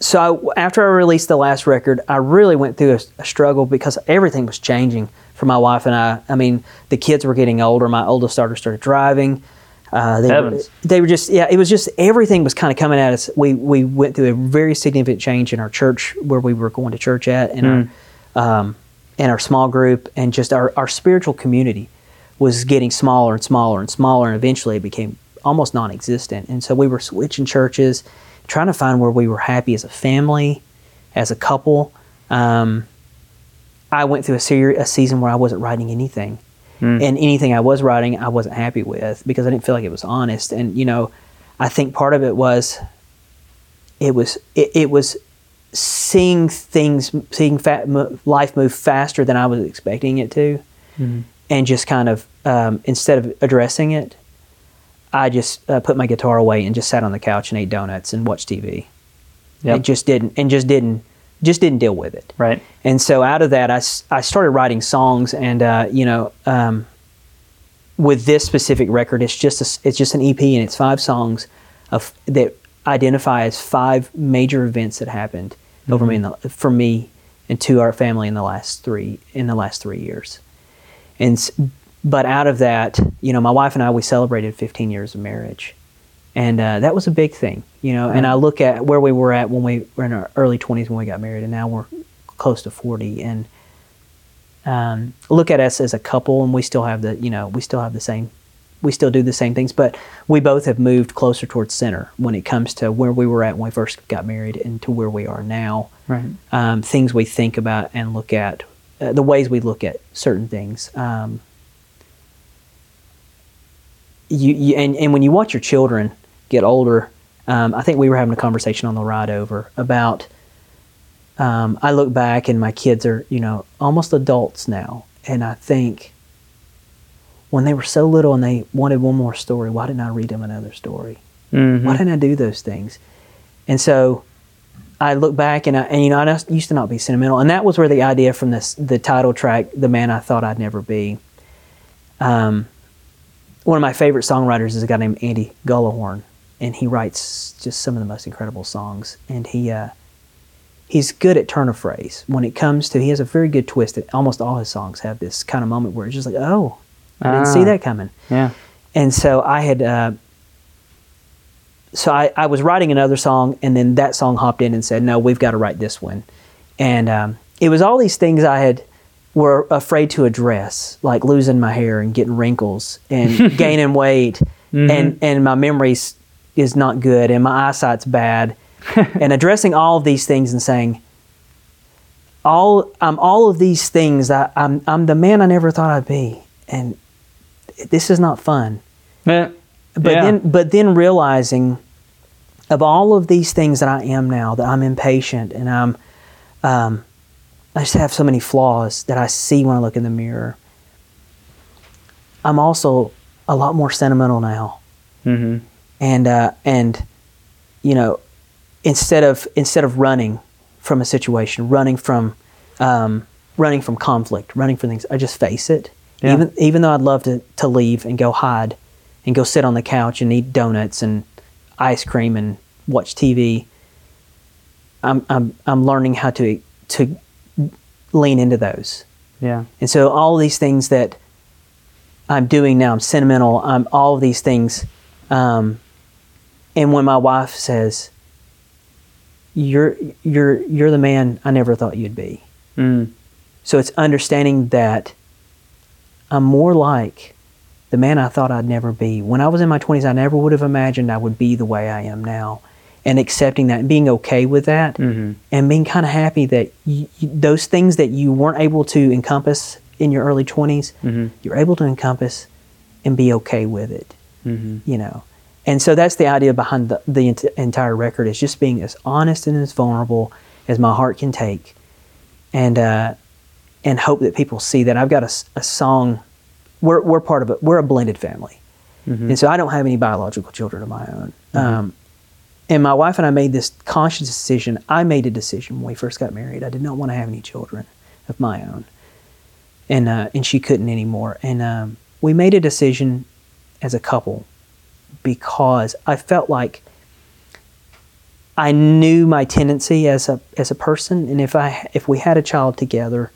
so 0.00 0.52
I, 0.56 0.60
after 0.60 0.82
I 0.82 0.94
released 0.94 1.28
the 1.28 1.36
last 1.36 1.66
record, 1.66 2.00
I 2.08 2.16
really 2.16 2.56
went 2.56 2.76
through 2.76 2.92
a, 2.92 3.00
a 3.18 3.24
struggle 3.24 3.66
because 3.66 3.98
everything 4.06 4.46
was 4.46 4.58
changing 4.58 5.08
for 5.34 5.46
my 5.46 5.58
wife 5.58 5.86
and 5.86 5.94
I. 5.94 6.20
I 6.28 6.34
mean, 6.34 6.64
the 6.88 6.96
kids 6.96 7.24
were 7.24 7.34
getting 7.34 7.60
older. 7.60 7.88
My 7.88 8.04
oldest 8.04 8.36
daughter 8.36 8.56
started 8.56 8.80
driving. 8.80 9.42
Uh, 9.90 10.20
they, 10.20 10.40
were, 10.40 10.60
they 10.82 11.00
were 11.00 11.06
just 11.06 11.30
yeah. 11.30 11.46
It 11.50 11.56
was 11.56 11.70
just 11.70 11.88
everything 11.96 12.44
was 12.44 12.54
kind 12.54 12.70
of 12.70 12.78
coming 12.78 12.98
at 12.98 13.12
us. 13.12 13.30
We 13.36 13.54
we 13.54 13.84
went 13.84 14.14
through 14.14 14.30
a 14.30 14.34
very 14.34 14.74
significant 14.74 15.20
change 15.20 15.52
in 15.52 15.60
our 15.60 15.70
church 15.70 16.14
where 16.22 16.40
we 16.40 16.52
were 16.52 16.70
going 16.70 16.92
to 16.92 16.98
church 16.98 17.26
at, 17.26 17.50
and 17.50 17.90
our 18.34 18.60
um, 18.60 18.76
and 19.18 19.30
our 19.30 19.38
small 19.38 19.68
group, 19.68 20.08
and 20.14 20.32
just 20.32 20.52
our 20.52 20.72
our 20.76 20.88
spiritual 20.88 21.32
community 21.32 21.88
was 22.38 22.64
getting 22.64 22.90
smaller 22.90 23.34
and 23.34 23.42
smaller 23.42 23.80
and 23.80 23.88
smaller, 23.90 24.28
and 24.28 24.36
eventually 24.36 24.76
it 24.76 24.82
became 24.82 25.18
almost 25.44 25.72
non-existent. 25.72 26.48
And 26.48 26.62
so 26.62 26.74
we 26.74 26.86
were 26.86 27.00
switching 27.00 27.46
churches, 27.46 28.04
trying 28.48 28.66
to 28.66 28.72
find 28.72 28.98
where 29.00 29.10
we 29.10 29.28
were 29.28 29.38
happy 29.38 29.74
as 29.74 29.84
a 29.84 29.88
family, 29.88 30.60
as 31.14 31.30
a 31.30 31.36
couple. 31.36 31.92
Um, 32.30 32.86
I 33.92 34.04
went 34.04 34.24
through 34.24 34.34
a, 34.36 34.40
ser- 34.40 34.72
a 34.72 34.84
season 34.84 35.20
where 35.20 35.30
I 35.30 35.36
wasn't 35.36 35.60
writing 35.62 35.90
anything, 35.90 36.38
and 36.80 37.02
anything 37.02 37.52
I 37.52 37.60
was 37.60 37.82
writing, 37.82 38.18
I 38.18 38.28
wasn't 38.28 38.54
happy 38.54 38.82
with 38.82 39.22
because 39.26 39.46
I 39.46 39.50
didn't 39.50 39.64
feel 39.64 39.74
like 39.74 39.84
it 39.84 39.90
was 39.90 40.04
honest. 40.04 40.52
And 40.52 40.76
you 40.76 40.84
know, 40.84 41.10
I 41.60 41.68
think 41.68 41.94
part 41.94 42.14
of 42.14 42.22
it 42.22 42.36
was, 42.36 42.78
it 44.00 44.14
was 44.14 44.38
it, 44.54 44.70
it 44.74 44.90
was 44.90 45.16
seeing 45.72 46.48
things, 46.48 47.14
seeing 47.30 47.58
fa- 47.58 47.84
mo- 47.86 48.18
life 48.24 48.56
move 48.56 48.72
faster 48.74 49.24
than 49.24 49.36
I 49.36 49.46
was 49.46 49.64
expecting 49.64 50.18
it 50.18 50.30
to, 50.32 50.62
and 51.50 51.66
just 51.66 51.86
kind 51.86 52.08
of 52.08 52.26
um, 52.44 52.80
instead 52.84 53.18
of 53.18 53.36
addressing 53.42 53.90
it, 53.92 54.14
I 55.12 55.30
just 55.30 55.68
uh, 55.70 55.80
put 55.80 55.96
my 55.96 56.06
guitar 56.06 56.36
away 56.36 56.64
and 56.64 56.74
just 56.74 56.88
sat 56.88 57.02
on 57.02 57.12
the 57.12 57.18
couch 57.18 57.50
and 57.50 57.58
ate 57.58 57.68
donuts 57.68 58.12
and 58.12 58.26
watched 58.26 58.48
TV. 58.48 58.86
Yep. 59.62 59.76
And 59.76 59.84
just 59.84 60.06
didn't 60.06 60.34
and 60.36 60.50
just 60.50 60.66
didn't 60.66 61.04
just 61.42 61.60
didn't 61.60 61.78
deal 61.78 61.94
with 61.94 62.14
it. 62.14 62.32
Right. 62.38 62.62
And 62.84 63.00
so 63.00 63.22
out 63.22 63.42
of 63.42 63.50
that, 63.50 63.70
I, 63.70 63.80
I 64.10 64.20
started 64.20 64.50
writing 64.50 64.80
songs, 64.80 65.34
and 65.34 65.62
uh, 65.62 65.88
you 65.90 66.04
know, 66.04 66.32
um, 66.46 66.86
with 67.96 68.24
this 68.24 68.44
specific 68.44 68.88
record, 68.90 69.22
it's 69.22 69.36
just 69.36 69.60
a 69.60 69.88
it's 69.88 69.98
just 69.98 70.14
an 70.14 70.22
EP, 70.22 70.40
and 70.40 70.62
it's 70.62 70.76
five 70.76 71.00
songs 71.00 71.46
of 71.90 72.12
that 72.26 72.54
identify 72.86 73.42
as 73.42 73.60
five 73.60 74.14
major 74.14 74.64
events 74.64 74.98
that 74.98 75.08
happened 75.08 75.56
over 75.90 76.06
me 76.06 76.16
in 76.16 76.22
the, 76.22 76.30
for 76.48 76.70
me 76.70 77.10
and 77.48 77.60
to 77.60 77.80
our 77.80 77.92
family 77.92 78.28
in 78.28 78.34
the 78.34 78.42
last 78.42 78.82
three 78.82 79.18
in 79.32 79.46
the 79.46 79.54
last 79.54 79.82
three 79.82 80.00
years. 80.00 80.40
And 81.18 81.72
but 82.08 82.24
out 82.24 82.46
of 82.46 82.58
that, 82.58 82.98
you 83.20 83.32
know, 83.32 83.40
my 83.40 83.50
wife 83.50 83.74
and 83.74 83.82
I 83.82 83.90
we 83.90 84.02
celebrated 84.02 84.54
15 84.54 84.90
years 84.90 85.14
of 85.14 85.20
marriage, 85.20 85.74
and 86.34 86.58
uh, 86.58 86.80
that 86.80 86.94
was 86.94 87.06
a 87.06 87.10
big 87.10 87.34
thing, 87.34 87.62
you 87.82 87.92
know. 87.92 88.10
And 88.10 88.26
I 88.26 88.34
look 88.34 88.60
at 88.60 88.84
where 88.86 89.00
we 89.00 89.12
were 89.12 89.32
at 89.32 89.50
when 89.50 89.62
we 89.62 89.86
were 89.94 90.04
in 90.04 90.12
our 90.12 90.30
early 90.34 90.58
20s 90.58 90.88
when 90.88 90.98
we 90.98 91.04
got 91.04 91.20
married, 91.20 91.42
and 91.42 91.50
now 91.50 91.68
we're 91.68 91.84
close 92.26 92.62
to 92.62 92.70
40, 92.70 93.22
and 93.22 93.44
um, 94.64 95.12
look 95.28 95.50
at 95.50 95.60
us 95.60 95.80
as 95.80 95.92
a 95.92 95.98
couple, 95.98 96.42
and 96.44 96.54
we 96.54 96.62
still 96.62 96.84
have 96.84 97.02
the, 97.02 97.16
you 97.16 97.30
know, 97.30 97.48
we 97.48 97.60
still 97.60 97.82
have 97.82 97.92
the 97.92 98.00
same, 98.00 98.30
we 98.80 98.92
still 98.92 99.10
do 99.10 99.22
the 99.22 99.32
same 99.32 99.54
things, 99.54 99.72
but 99.72 99.98
we 100.26 100.40
both 100.40 100.64
have 100.64 100.78
moved 100.78 101.14
closer 101.14 101.46
towards 101.46 101.74
center 101.74 102.10
when 102.16 102.34
it 102.34 102.44
comes 102.44 102.72
to 102.74 102.90
where 102.90 103.12
we 103.12 103.26
were 103.26 103.44
at 103.44 103.56
when 103.58 103.68
we 103.68 103.70
first 103.70 104.06
got 104.08 104.24
married 104.24 104.56
and 104.56 104.80
to 104.82 104.90
where 104.90 105.10
we 105.10 105.26
are 105.26 105.42
now. 105.42 105.90
Right. 106.06 106.24
Um, 106.52 106.80
things 106.80 107.12
we 107.12 107.24
think 107.26 107.58
about 107.58 107.90
and 107.92 108.14
look 108.14 108.32
at, 108.32 108.62
uh, 109.00 109.12
the 109.12 109.22
ways 109.22 109.50
we 109.50 109.60
look 109.60 109.84
at 109.84 110.00
certain 110.12 110.48
things. 110.48 110.90
Um, 110.94 111.40
you, 114.28 114.54
you 114.54 114.76
and, 114.76 114.96
and 114.96 115.12
when 115.12 115.22
you 115.22 115.30
watch 115.32 115.52
your 115.54 115.60
children 115.60 116.12
get 116.48 116.64
older, 116.64 117.10
um, 117.46 117.74
I 117.74 117.82
think 117.82 117.98
we 117.98 118.08
were 118.08 118.16
having 118.16 118.32
a 118.32 118.36
conversation 118.36 118.88
on 118.88 118.94
the 118.94 119.02
ride 119.02 119.30
over 119.30 119.70
about. 119.76 120.26
Um, 121.38 121.78
I 121.82 121.92
look 121.92 122.12
back 122.12 122.48
and 122.48 122.58
my 122.58 122.72
kids 122.72 123.06
are, 123.06 123.24
you 123.28 123.38
know, 123.38 123.64
almost 123.80 124.12
adults 124.12 124.66
now, 124.66 125.04
and 125.26 125.44
I 125.44 125.54
think 125.54 126.12
when 127.50 127.64
they 127.64 127.72
were 127.74 127.82
so 127.84 128.08
little 128.08 128.34
and 128.34 128.42
they 128.42 128.64
wanted 128.74 129.00
one 129.00 129.14
more 129.14 129.34
story, 129.34 129.70
why 129.70 129.86
didn't 129.86 130.00
I 130.00 130.08
read 130.08 130.28
them 130.28 130.42
another 130.42 130.72
story? 130.72 131.18
Mhm. 131.52 131.84
Why 131.84 131.92
didn't 131.96 132.12
I 132.12 132.16
do 132.16 132.34
those 132.36 132.60
things? 132.60 132.98
And 133.68 133.80
so 133.80 134.24
I 135.00 135.14
look 135.14 135.36
back 135.36 135.66
and, 135.68 135.76
I, 135.76 135.82
and 135.82 136.02
you 136.02 136.10
know, 136.10 136.18
I 136.18 136.38
used 136.52 136.68
to 136.68 136.74
not 136.74 136.88
be 136.88 136.98
sentimental, 136.98 137.38
and 137.38 137.48
that 137.50 137.64
was 137.64 137.78
where 137.78 137.88
the 137.88 138.02
idea 138.02 138.32
from 138.32 138.50
this 138.50 138.74
the 138.74 138.98
title 138.98 139.32
track, 139.32 139.66
"The 139.76 139.88
Man 139.88 140.10
I 140.10 140.18
Thought 140.18 140.42
I'd 140.42 140.58
Never 140.58 140.82
Be." 140.82 141.18
Um, 142.20 142.66
one 143.68 143.76
of 143.76 143.82
my 143.82 143.92
favorite 143.92 144.22
songwriters 144.22 144.68
is 144.68 144.82
a 144.82 144.86
guy 144.86 144.96
named 144.96 145.18
Andy 145.22 145.52
Gullahorn, 145.66 146.22
and 146.58 146.74
he 146.74 146.86
writes 146.86 147.52
just 147.62 147.82
some 147.82 147.96
of 147.96 148.00
the 148.00 148.06
most 148.06 148.26
incredible 148.26 148.64
songs. 148.64 149.18
And 149.28 149.46
he 149.46 149.70
uh, 149.70 149.90
he's 150.88 151.12
good 151.12 151.36
at 151.36 151.48
turn 151.48 151.68
of 151.68 151.76
phrase 151.76 152.24
when 152.28 152.44
it 152.44 152.54
comes 152.54 152.88
to. 152.88 152.98
He 152.98 153.10
has 153.10 153.20
a 153.20 153.24
very 153.26 153.48
good 153.50 153.68
twist. 153.68 153.96
That 153.96 154.08
almost 154.14 154.40
all 154.40 154.56
his 154.56 154.70
songs 154.70 155.00
have 155.00 155.18
this 155.18 155.42
kind 155.42 155.62
of 155.62 155.68
moment 155.68 155.94
where 155.94 156.06
it's 156.06 156.14
just 156.14 156.26
like, 156.26 156.36
oh, 156.38 156.78
I 157.20 157.30
didn't 157.32 157.52
see 157.52 157.60
Ah. 157.60 157.64
that 157.66 157.82
coming. 157.82 158.08
Yeah. 158.30 158.52
And 158.94 159.12
so 159.12 159.42
I 159.42 159.60
had, 159.60 159.82
uh, 159.82 160.12
so 161.92 162.10
I, 162.10 162.32
I 162.38 162.46
was 162.46 162.62
writing 162.62 162.90
another 162.90 163.18
song, 163.18 163.58
and 163.60 163.76
then 163.76 163.96
that 163.96 164.14
song 164.14 164.38
hopped 164.38 164.62
in 164.62 164.72
and 164.72 164.82
said, 164.82 165.02
"No, 165.02 165.18
we've 165.18 165.38
got 165.38 165.50
to 165.50 165.58
write 165.58 165.78
this 165.78 166.00
one." 166.00 166.22
And 166.78 167.10
um, 167.10 167.38
it 167.60 167.68
was 167.68 167.82
all 167.82 167.98
these 167.98 168.16
things 168.16 168.44
I 168.44 168.60
had 168.60 168.82
were 169.34 169.66
afraid 169.70 170.10
to 170.10 170.24
address, 170.24 170.98
like 171.02 171.24
losing 171.24 171.60
my 171.60 171.72
hair 171.72 172.00
and 172.00 172.12
getting 172.14 172.36
wrinkles 172.36 172.98
and 173.10 173.56
gaining 173.58 173.94
weight, 173.94 174.40
and 174.72 175.18
and 175.22 175.44
my 175.44 175.54
memories 175.54 176.14
is 176.56 176.74
not 176.74 176.98
good 177.00 177.30
and 177.30 177.44
my 177.44 177.68
eyesight's 177.68 178.04
bad, 178.04 178.56
and 178.96 179.32
addressing 179.32 179.74
all 179.74 179.96
of 179.98 180.04
these 180.04 180.26
things 180.26 180.52
and 180.52 180.60
saying, 180.62 181.00
all 182.44 182.90
I'm 183.00 183.18
all 183.18 183.48
of 183.50 183.58
these 183.58 183.88
things. 183.88 184.30
I, 184.30 184.50
I'm 184.56 184.82
I'm 184.86 185.06
the 185.06 185.14
man 185.14 185.40
I 185.42 185.46
never 185.46 185.70
thought 185.70 185.90
I'd 185.90 186.06
be, 186.06 186.40
and 186.68 186.96
this 187.90 188.10
is 188.10 188.18
not 188.18 188.40
fun 188.40 188.80
Yeah. 189.24 189.50
but 189.94 190.12
Yeah. 190.12 190.22
then 190.24 190.50
but 190.50 190.70
then 190.72 190.94
realizing 190.94 191.78
of 192.70 192.82
all 192.82 193.14
of 193.14 193.28
these 193.28 193.52
things 193.52 193.80
that 193.80 193.88
I 193.88 194.02
am 194.04 194.28
now 194.28 194.54
that 194.56 194.66
I'm 194.66 194.82
impatient 194.82 195.52
and 195.52 195.70
I'm 195.70 195.96
um, 196.62 197.04
I 197.78 197.82
just 197.82 197.94
have 197.94 198.12
so 198.12 198.24
many 198.24 198.40
flaws 198.40 199.04
that 199.04 199.18
I 199.18 199.28
see 199.28 199.64
when 199.64 199.76
I 199.76 199.78
look 199.78 199.96
in 199.96 200.02
the 200.02 200.10
mirror. 200.10 200.56
I'm 202.44 202.58
also 202.58 203.12
a 203.46 203.54
lot 203.54 203.76
more 203.76 203.88
sentimental 203.88 204.40
now, 204.40 204.80
Mhm. 205.24 205.60
and 206.00 206.26
uh, 206.26 206.50
and 206.64 207.00
you 207.82 207.94
know 207.94 208.18
instead 208.82 209.22
of 209.22 209.46
instead 209.54 209.84
of 209.84 209.96
running 210.00 210.40
from 210.80 211.00
a 211.00 211.04
situation, 211.04 211.68
running 211.68 211.96
from 211.96 212.34
um, 212.80 213.28
running 213.56 213.80
from 213.80 213.94
conflict, 213.94 214.56
running 214.56 214.76
from 214.76 214.90
things, 214.90 215.06
I 215.08 215.16
just 215.16 215.38
face 215.38 215.70
it. 215.70 215.92
Yeah. 216.20 216.32
Even 216.34 216.52
even 216.58 216.82
though 216.82 216.90
I'd 216.92 217.00
love 217.00 217.22
to 217.24 217.42
to 217.58 217.68
leave 217.68 218.04
and 218.04 218.18
go 218.18 218.32
hide 218.32 218.76
and 219.24 219.36
go 219.36 219.44
sit 219.44 219.64
on 219.64 219.74
the 219.74 219.82
couch 219.82 220.20
and 220.20 220.32
eat 220.32 220.52
donuts 220.52 221.00
and 221.00 221.22
ice 221.78 222.02
cream 222.02 222.36
and 222.36 222.56
watch 222.88 223.14
TV. 223.14 223.66
I'm 225.04 225.24
I'm 225.30 225.54
I'm 225.64 225.84
learning 225.84 226.14
how 226.14 226.30
to 226.30 226.60
to 226.88 227.16
lean 228.12 228.38
into 228.38 228.56
those. 228.56 229.04
Yeah. 229.40 229.64
And 229.80 229.88
so 229.88 230.08
all 230.08 230.36
these 230.36 230.58
things 230.58 230.88
that 230.88 231.16
I'm 232.28 232.46
doing 232.46 232.78
now, 232.78 232.92
I'm 232.92 233.00
sentimental. 233.00 233.60
I'm 233.62 233.86
all 233.92 234.14
of 234.14 234.20
these 234.20 234.40
things. 234.40 234.84
Um, 235.30 235.78
and 236.76 236.92
when 236.92 237.04
my 237.04 237.16
wife 237.16 237.50
says, 237.50 238.10
"You're 239.54 239.96
you're 240.22 240.60
you're 240.62 240.90
the 240.90 240.98
man 240.98 241.40
I 241.44 241.50
never 241.50 241.74
thought 241.74 241.96
you'd 241.96 242.14
be," 242.14 242.42
Mm. 242.76 243.10
so 243.64 243.78
it's 243.78 243.90
understanding 243.96 244.68
that 244.68 245.14
I'm 246.30 246.44
more 246.44 246.74
like 246.74 247.34
the 247.90 247.96
man 247.96 248.18
I 248.18 248.28
thought 248.28 248.50
I'd 248.50 248.66
never 248.66 248.92
be. 248.92 249.22
When 249.22 249.40
I 249.40 249.48
was 249.48 249.60
in 249.60 249.68
my 249.68 249.78
20s, 249.78 250.04
I 250.04 250.12
never 250.12 250.36
would 250.36 250.52
have 250.52 250.62
imagined 250.62 251.10
I 251.10 251.16
would 251.16 251.38
be 251.38 251.54
the 251.56 251.64
way 251.64 251.88
I 251.90 252.02
am 252.02 252.22
now, 252.22 252.60
and 253.08 253.18
accepting 253.18 253.68
that 253.68 253.80
and 253.80 253.88
being 253.88 254.06
okay 254.08 254.44
with 254.44 254.66
that 254.66 254.96
Mhm. 254.98 255.34
and 255.50 255.66
being 255.68 255.84
kind 255.86 256.04
of 256.04 256.12
happy 256.12 256.44
that 256.46 256.70
you, 256.84 257.06
those 257.22 257.64
things 257.66 257.96
that 257.96 258.10
you 258.10 258.30
weren't 258.30 258.60
able 258.60 258.84
to 258.84 259.00
encompass 259.12 259.78
in 259.98 260.12
your 260.12 260.24
early 260.24 260.44
20s, 260.44 260.92
Mhm. 261.02 261.30
you're 261.42 261.56
able 261.56 261.74
to 261.76 261.84
encompass 261.84 262.46
and 263.06 263.16
be 263.16 263.32
okay 263.32 263.64
with 263.64 263.90
it, 263.90 264.14
Mhm. 264.46 264.80
you 264.84 264.98
know. 264.98 265.22
And 265.66 265.80
so 265.80 265.94
that's 265.94 266.16
the 266.16 266.26
idea 266.26 266.52
behind 266.52 266.90
the, 266.90 267.00
the 267.08 267.28
ent- 267.28 267.44
entire 267.56 267.96
record 267.96 268.26
is 268.28 268.38
just 268.38 268.60
being 268.60 268.82
as 268.82 268.94
honest 269.06 269.46
and 269.46 269.56
as 269.56 269.72
vulnerable 269.72 270.30
as 270.68 270.78
my 270.78 270.94
heart 270.94 271.16
can 271.18 271.32
take, 271.32 271.74
and 272.52 272.78
uh, 272.78 273.14
and 273.84 274.00
hope 274.00 274.20
that 274.20 274.34
people 274.36 274.60
see 274.60 274.82
that 274.84 274.96
I've 274.98 275.08
got 275.08 275.22
a 275.56 275.62
song. 275.62 276.20
We're 276.82 277.00
we're 277.00 277.20
part 277.20 277.42
of 277.42 277.48
it. 277.50 277.62
We're 277.62 277.78
a 277.78 277.82
blended 277.82 278.18
family, 278.18 278.60
Mhm. 279.08 279.28
and 279.30 279.38
so 279.38 279.48
I 279.48 279.56
don't 279.56 279.72
have 279.72 279.86
any 279.86 279.96
biological 279.96 280.52
children 280.52 280.82
of 280.82 280.88
my 280.88 281.06
own. 281.06 281.32
Um, 281.54 281.92
and 282.68 282.82
my 282.82 282.94
wife 282.94 283.18
and 283.18 283.26
I 283.26 283.30
made 283.30 283.52
this 283.52 283.70
conscious 283.84 284.28
decision. 284.28 284.78
I 284.88 285.04
made 285.04 285.26
a 285.26 285.30
decision 285.30 285.76
when 285.76 285.86
we 285.86 285.94
first 285.94 286.20
got 286.20 286.34
married. 286.34 286.62
I 286.62 286.70
did 286.70 286.82
not 286.82 286.96
want 286.96 287.10
to 287.10 287.14
have 287.14 287.28
any 287.28 287.40
children 287.40 287.86
of 288.28 288.38
my 288.38 288.62
own, 288.62 288.84
and 289.88 290.08
uh, 290.08 290.28
and 290.34 290.44
she 290.44 290.60
couldn't 290.60 290.88
anymore. 290.88 291.38
And 291.42 291.62
um, 291.62 291.96
we 292.20 292.34
made 292.34 292.54
a 292.54 292.60
decision 292.60 293.24
as 293.80 293.94
a 293.94 294.00
couple 294.00 294.44
because 295.22 295.96
I 296.06 296.16
felt 296.16 296.50
like 296.50 296.82
I 298.56 298.72
knew 298.72 299.26
my 299.26 299.44
tendency 299.44 300.08
as 300.08 300.28
a 300.28 300.40
as 300.58 300.70
a 300.70 300.74
person, 300.74 301.28
and 301.28 301.40
if 301.40 301.56
I 301.56 301.88
if 301.94 302.06
we 302.06 302.18
had 302.18 302.36
a 302.36 302.42
child 302.42 302.76
together, 302.76 303.32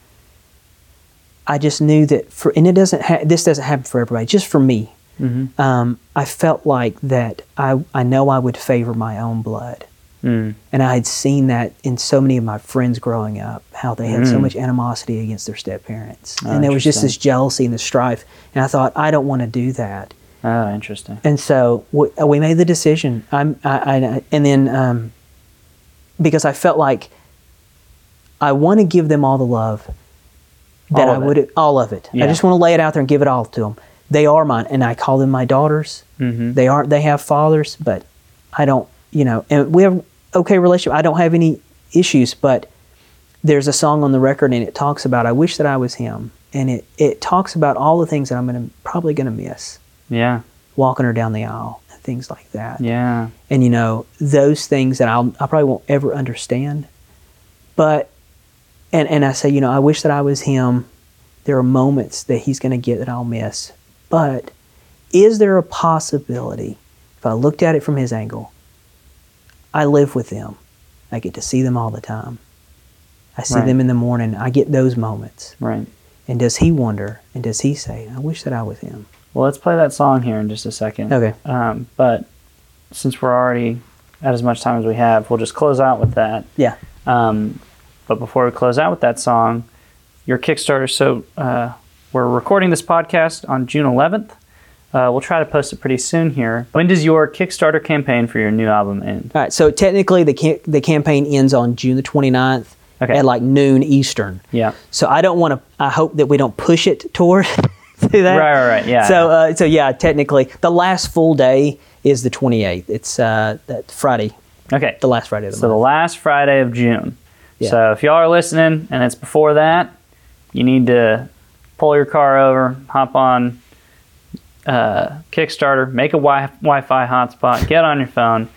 I 1.47 1.57
just 1.57 1.81
knew 1.81 2.05
that 2.07 2.31
for 2.31 2.53
and 2.55 2.67
it 2.67 2.75
doesn't 2.75 3.03
ha- 3.03 3.25
this 3.25 3.45
doesn't 3.45 3.65
happen 3.65 3.85
for 3.85 4.03
everybody, 4.03 4.27
just 4.27 4.47
for 4.47 4.61
me 4.61 4.93
Mhm. 5.21 5.59
um, 5.59 5.99
I 6.17 6.25
felt 6.25 6.65
like 6.67 7.01
that 7.03 7.43
I, 7.57 7.85
I 7.95 8.03
know 8.03 8.29
I 8.29 8.39
would 8.39 8.57
favor 8.57 8.95
my 8.95 9.19
own 9.19 9.43
blood. 9.43 9.85
Mm. 10.25 10.55
And 10.73 10.83
I 10.85 10.95
had 10.95 11.07
seen 11.07 11.49
that 11.49 11.73
in 11.83 11.99
so 11.99 12.21
many 12.21 12.37
of 12.37 12.45
my 12.45 12.59
friends 12.59 12.99
growing 13.01 13.41
up, 13.41 13.65
how 13.75 13.95
they 13.95 14.07
had 14.09 14.27
so 14.27 14.37
Mm. 14.39 14.43
much 14.43 14.55
animosity 14.57 15.19
against 15.21 15.47
their 15.47 15.57
step 15.57 15.85
parents. 15.85 16.37
Oh, 16.45 16.51
and 16.51 16.63
there 16.63 16.71
was 16.71 16.85
just 16.85 17.03
this 17.03 17.17
jealousy 17.17 17.65
and 17.65 17.75
this 17.75 17.83
strife. 17.83 18.25
And 18.55 18.65
I 18.65 18.69
thought, 18.69 18.93
I 18.95 19.11
don't 19.11 19.27
want 19.27 19.43
to 19.43 19.49
do 19.49 19.73
that. 19.73 20.15
Oh, 20.45 20.73
interesting. 20.73 21.19
And 21.25 21.39
so 21.41 21.85
we, 21.93 22.09
we 22.25 22.39
made 22.41 22.55
the 22.55 22.65
decision. 22.65 23.25
I'm, 23.33 23.59
I, 23.65 23.79
I, 23.97 24.23
and 24.31 24.47
then 24.47 24.69
um, 24.69 25.13
because 26.21 26.45
I 26.45 26.53
felt 26.53 26.79
like 26.79 27.11
I 28.41 28.53
want 28.53 28.79
to 28.81 28.85
give 28.85 29.09
them 29.09 29.25
all 29.25 29.39
the 29.39 29.45
love 29.47 29.89
that 30.91 31.09
All 31.09 31.15
I 31.15 31.17
of 31.17 31.23
it. 31.23 31.27
would, 31.27 31.51
all 31.57 31.81
of 31.81 31.93
it. 31.93 32.09
Yeah. 32.13 32.25
I 32.25 32.29
just 32.29 32.43
want 32.43 32.53
to 32.53 32.59
lay 32.63 32.75
it 32.75 32.81
out 32.81 32.93
there 32.95 33.01
and 33.01 33.09
give 33.09 33.23
it 33.23 33.29
all 33.29 33.45
to 33.47 33.61
them. 33.61 33.77
They 34.13 34.27
are 34.27 34.45
mine, 34.45 34.67
and 34.71 34.83
I 34.85 34.95
call 34.95 35.17
them 35.19 35.31
my 35.31 35.45
daughters. 35.45 36.03
Mhm. 36.21 36.55
They 36.55 36.69
aren't. 36.69 36.91
They 36.91 37.01
have 37.03 37.21
fathers, 37.21 37.77
but 37.89 38.03
I 38.57 38.65
don't. 38.65 38.87
You 39.11 39.25
know, 39.25 39.45
and 39.51 39.75
we 39.75 39.83
have 39.85 40.03
okay 40.35 40.59
relationship. 40.59 40.97
I 40.99 41.03
don't 41.03 41.19
have 41.19 41.35
any 41.35 41.61
issues, 41.93 42.35
but 42.35 42.67
there's 43.45 43.69
a 43.69 43.73
song 43.73 44.03
on 44.05 44.13
the 44.13 44.21
record, 44.21 44.53
and 44.53 44.63
it 44.67 44.75
talks 44.75 45.05
about 45.05 45.27
I 45.27 45.33
wish 45.33 45.57
that 45.57 45.67
I 45.67 45.77
was 45.77 45.95
him, 45.95 46.31
and 46.53 46.69
it 46.71 46.85
it 46.99 47.21
talks 47.21 47.55
about 47.55 47.77
all 47.77 47.99
the 47.99 48.07
things 48.07 48.29
that 48.29 48.37
I'm 48.39 48.47
gonna 48.47 48.69
probably 48.85 49.15
gonna 49.15 49.31
miss. 49.47 49.79
Yeah. 50.11 50.41
walking 50.77 51.05
her 51.05 51.13
down 51.13 51.33
the 51.35 51.45
aisle, 51.45 51.83
and 51.93 52.01
things 52.03 52.31
like 52.31 52.51
that. 52.53 52.81
Yeah. 52.81 53.29
And 53.51 53.63
you 53.63 53.69
know, 53.71 54.07
those 54.19 54.67
things 54.67 54.97
that 54.99 55.09
I'll 55.09 55.33
I 55.41 55.47
probably 55.47 55.65
won't 55.65 55.85
ever 55.89 56.15
understand. 56.15 56.87
But 57.77 58.09
and 58.93 59.07
and 59.09 59.25
I 59.25 59.33
say, 59.33 59.49
you 59.51 59.61
know, 59.61 59.71
I 59.71 59.79
wish 59.79 60.01
that 60.03 60.11
I 60.13 60.23
was 60.23 60.43
him. 60.43 60.87
There 61.45 61.59
are 61.59 61.63
moments 61.63 62.23
that 62.25 62.39
he's 62.39 62.59
going 62.59 62.71
to 62.73 62.79
get 62.79 62.99
that 63.01 63.09
I'll 63.09 63.25
miss. 63.25 63.73
But 64.13 64.51
is 65.11 65.39
there 65.39 65.57
a 65.57 65.63
possibility 65.63 66.77
if 67.17 67.25
I 67.25 67.33
looked 67.33 67.63
at 67.63 67.75
it 67.75 67.83
from 67.83 67.97
his 67.97 68.13
angle? 68.13 68.53
I 69.73 69.87
live 69.87 70.15
with 70.15 70.29
them. 70.29 70.57
I 71.11 71.19
get 71.19 71.33
to 71.35 71.41
see 71.41 71.63
them 71.63 71.79
all 71.79 71.89
the 71.89 72.03
time. 72.03 72.39
I 73.39 73.43
see 73.43 73.55
Right. 73.55 73.65
them 73.65 73.81
in 73.81 73.87
the 73.87 73.95
morning. 73.95 74.35
I 74.37 74.51
get 74.51 74.71
those 74.71 74.99
moments. 74.99 75.57
Right. 75.61 75.87
And 76.29 76.39
does 76.39 76.59
he 76.59 76.71
wonder? 76.71 77.23
And 77.35 77.43
does 77.43 77.63
he 77.63 77.75
say, 77.75 78.07
I 78.15 78.19
wish 78.19 78.43
that 78.43 78.53
I 78.53 78.63
was 78.63 78.81
him? 78.81 79.07
Well, 79.33 79.47
let's 79.47 79.57
play 79.57 79.77
that 79.77 79.95
song 79.95 80.21
here 80.21 80.39
in 80.39 80.51
just 80.51 80.67
a 80.67 80.73
second. 80.73 81.11
Okay. 81.11 81.33
Um, 81.47 81.87
but 81.97 82.27
since 82.91 83.23
we're 83.23 83.33
already 83.35 83.81
at 84.21 84.35
as 84.35 84.43
much 84.43 84.61
time 84.61 84.79
as 84.79 84.85
we 84.85 84.95
have, 84.97 85.31
we'll 85.31 85.39
just 85.39 85.55
close 85.55 85.81
out 85.81 86.01
with 86.01 86.13
that. 86.17 86.45
Yeah. 86.59 86.75
Um, 87.07 87.61
but 88.07 88.19
before 88.19 88.45
we 88.45 88.51
close 88.51 88.79
out 88.79 88.91
with 88.91 89.01
that 89.01 89.19
song, 89.19 89.65
your 90.27 90.37
Kickstarter. 90.37 90.91
So 90.91 91.25
uh, 91.39 91.73
we're 92.13 92.29
recording 92.29 92.71
this 92.71 92.83
podcast 92.83 93.49
on 93.49 93.67
June 93.67 93.87
11th. 93.87 94.31
Uh, 94.93 95.09
we'll 95.11 95.23
try 95.23 95.39
to 95.39 95.47
post 95.47 95.73
it 95.73 95.81
pretty 95.81 95.97
soon 95.97 96.31
here. 96.31 96.67
When 96.73 96.87
does 96.87 97.05
your 97.05 97.27
Kickstarter 97.27 97.83
campaign 97.83 98.27
for 98.27 98.39
your 98.39 98.51
new 98.51 98.67
album 98.69 99.03
end? 99.03 99.33
All 99.35 99.41
right. 99.43 99.53
So 99.53 99.71
technically, 99.71 100.23
the, 100.23 100.35
cam- 100.35 100.59
the 100.67 100.83
campaign 100.83 101.25
ends 101.27 101.55
on 101.55 101.77
June 101.77 101.97
the 101.97 102.03
29th 102.03 102.75
Okay. 103.01 103.17
at 103.19 103.25
like 103.25 103.43
noon 103.43 103.83
Eastern. 103.83 104.41
Yeah. 104.53 104.75
So 104.93 105.09
I 105.09 105.23
don't 105.23 105.39
want 105.39 105.55
to. 105.55 105.83
I 105.83 105.91
hope 105.91 106.15
that 106.19 106.27
we 106.27 106.37
don't 106.37 106.57
push 106.57 106.87
it 106.87 107.13
toward 107.13 107.47
to 108.01 108.09
that. 108.09 108.37
Right, 108.37 108.53
right, 108.53 108.69
right. 108.69 108.87
Yeah. 108.87 109.09
So, 109.09 109.29
uh, 109.29 109.55
so 109.57 109.65
yeah, 109.65 109.91
technically, 109.91 110.45
the 110.61 110.71
last 110.71 111.13
full 111.13 111.35
day 111.35 111.81
is 112.05 112.23
the 112.23 112.31
28th. 112.31 112.89
It's 112.89 113.19
uh, 113.19 113.59
that 113.67 113.91
Friday, 113.91 114.31
okay. 114.73 114.99
the 115.01 115.09
last 115.09 115.31
Friday 115.31 115.49
of 115.49 115.55
the 115.55 115.59
So 115.59 115.69
the 115.69 115.75
last 115.75 116.19
Friday 116.19 116.61
of 116.61 116.73
June. 116.75 117.17
Yeah. 117.59 117.71
So 117.71 117.91
if 117.93 118.05
y'all 118.05 118.15
are 118.15 118.29
listening 118.29 118.87
and 118.91 119.03
it's 119.03 119.17
before 119.17 119.55
that, 119.55 119.97
you 120.53 120.63
need 120.63 120.87
to 120.87 121.29
pull 121.83 121.97
your 121.97 122.05
car 122.05 122.39
over, 122.39 122.77
hop 122.89 123.17
on 123.17 123.61
uh, 124.67 125.19
Kickstarter, 125.33 125.93
make 125.93 126.11
a 126.11 126.17
wi- 126.17 126.47
Wi-Fi 126.61 127.09
hotspot, 127.09 127.67
get 127.67 127.85
on 127.85 127.99
your 127.99 128.07
phone, 128.07 128.49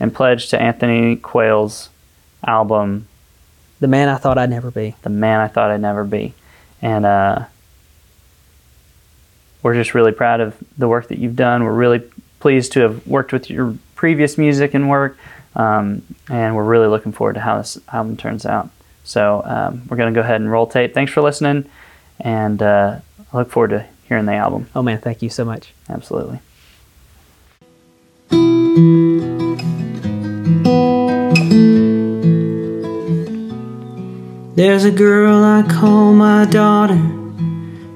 and 0.00 0.12
pledge 0.12 0.48
to 0.48 0.60
Anthony 0.60 1.14
Quayle's 1.14 1.90
album, 2.44 3.06
The 3.78 3.86
man 3.86 4.08
I 4.08 4.16
thought 4.16 4.36
I'd 4.36 4.50
never 4.50 4.72
be. 4.72 4.96
"The 5.02 5.10
Man 5.10 5.38
I 5.38 5.46
Thought 5.46 5.70
I'd 5.70 5.80
Never 5.80 6.02
Be," 6.02 6.34
and 6.82 7.06
uh, 7.06 7.44
we're 9.62 9.74
just 9.74 9.94
really 9.94 10.10
proud 10.10 10.40
of 10.40 10.56
the 10.76 10.88
work 10.88 11.06
that 11.06 11.18
you've 11.18 11.36
done. 11.36 11.62
We're 11.62 11.70
really 11.72 12.02
pleased 12.40 12.72
to 12.72 12.80
have 12.80 13.06
worked 13.06 13.32
with 13.32 13.48
your 13.48 13.76
previous 13.94 14.36
music 14.36 14.74
and 14.74 14.90
work, 14.90 15.16
um, 15.54 16.02
and 16.28 16.56
we're 16.56 16.64
really 16.64 16.88
looking 16.88 17.12
forward 17.12 17.34
to 17.34 17.40
how 17.40 17.58
this 17.58 17.78
album 17.92 18.16
turns 18.16 18.44
out. 18.44 18.70
So 19.04 19.42
um, 19.44 19.82
we're 19.88 19.96
going 19.98 20.12
to 20.12 20.18
go 20.18 20.24
ahead 20.24 20.40
and 20.40 20.50
roll 20.50 20.66
tape. 20.66 20.94
Thanks 20.94 21.12
for 21.12 21.22
listening, 21.22 21.70
and 22.22 22.62
uh, 22.62 23.00
I 23.32 23.36
look 23.36 23.50
forward 23.50 23.70
to 23.70 23.86
hearing 24.08 24.26
the 24.26 24.34
album. 24.34 24.68
Oh 24.74 24.82
man, 24.82 24.98
thank 24.98 25.22
you 25.22 25.28
so 25.28 25.44
much. 25.44 25.74
Absolutely. 25.88 26.40
There's 34.54 34.84
a 34.84 34.90
girl 34.90 35.42
I 35.42 35.62
call 35.68 36.12
my 36.12 36.44
daughter 36.44 37.02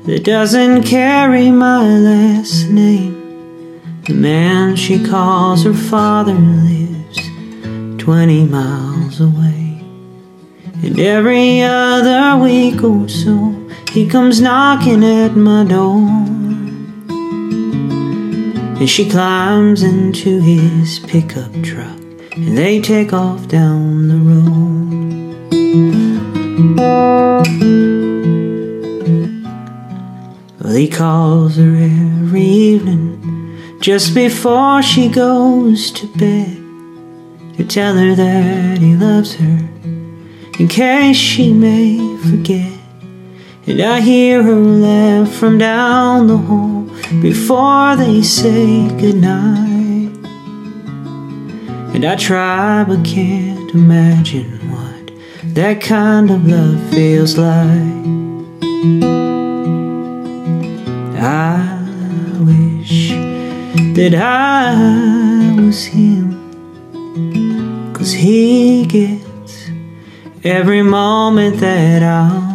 that 0.06 0.22
doesn't 0.24 0.84
carry 0.84 1.50
my 1.50 1.82
last 1.82 2.68
name. 2.70 3.80
The 4.06 4.14
man 4.14 4.74
she 4.74 5.04
calls 5.04 5.64
her 5.64 5.74
father 5.74 6.34
lives 6.34 7.18
20 8.02 8.44
miles 8.46 9.20
away. 9.20 9.80
And 10.82 10.98
every 10.98 11.62
other 11.62 12.42
week 12.42 12.82
or 12.82 13.08
so, 13.08 13.65
he 13.96 14.06
comes 14.06 14.42
knocking 14.42 15.02
at 15.02 15.34
my 15.36 15.64
door. 15.64 16.06
And 18.78 18.90
she 18.90 19.08
climbs 19.08 19.82
into 19.82 20.38
his 20.38 20.98
pickup 20.98 21.50
truck, 21.62 21.98
and 22.32 22.58
they 22.58 22.78
take 22.82 23.14
off 23.14 23.48
down 23.48 24.08
the 24.08 24.16
road. 24.30 24.66
Well, 30.60 30.74
he 30.74 30.88
calls 30.88 31.56
her 31.56 31.74
every 31.74 32.42
evening 32.42 33.78
just 33.80 34.14
before 34.14 34.82
she 34.82 35.08
goes 35.08 35.90
to 35.92 36.06
bed 36.18 36.58
to 37.56 37.64
tell 37.64 37.96
her 37.96 38.14
that 38.14 38.76
he 38.76 38.94
loves 38.94 39.36
her 39.36 39.68
in 40.58 40.68
case 40.68 41.16
she 41.16 41.50
may 41.50 41.96
forget. 42.18 42.75
And 43.68 43.80
I 43.82 44.00
hear 44.00 44.44
her 44.44 44.54
laugh 44.54 45.32
from 45.32 45.58
down 45.58 46.28
the 46.28 46.38
hall 46.38 46.82
before 47.20 47.96
they 47.96 48.22
say 48.22 48.86
goodnight. 48.90 50.14
And 51.92 52.04
I 52.04 52.14
try 52.14 52.84
but 52.84 53.04
can't 53.04 53.68
imagine 53.74 54.70
what 54.70 55.10
that 55.54 55.80
kind 55.80 56.30
of 56.30 56.46
love 56.46 56.80
feels 56.90 57.36
like. 57.36 58.06
I 61.18 61.82
wish 62.42 63.10
that 63.96 64.14
I 64.14 65.56
was 65.60 65.86
him, 65.86 66.38
cause 67.92 68.12
he 68.12 68.86
gets 68.86 69.70
every 70.44 70.82
moment 70.82 71.58
that 71.58 72.02
miss. 72.04 72.45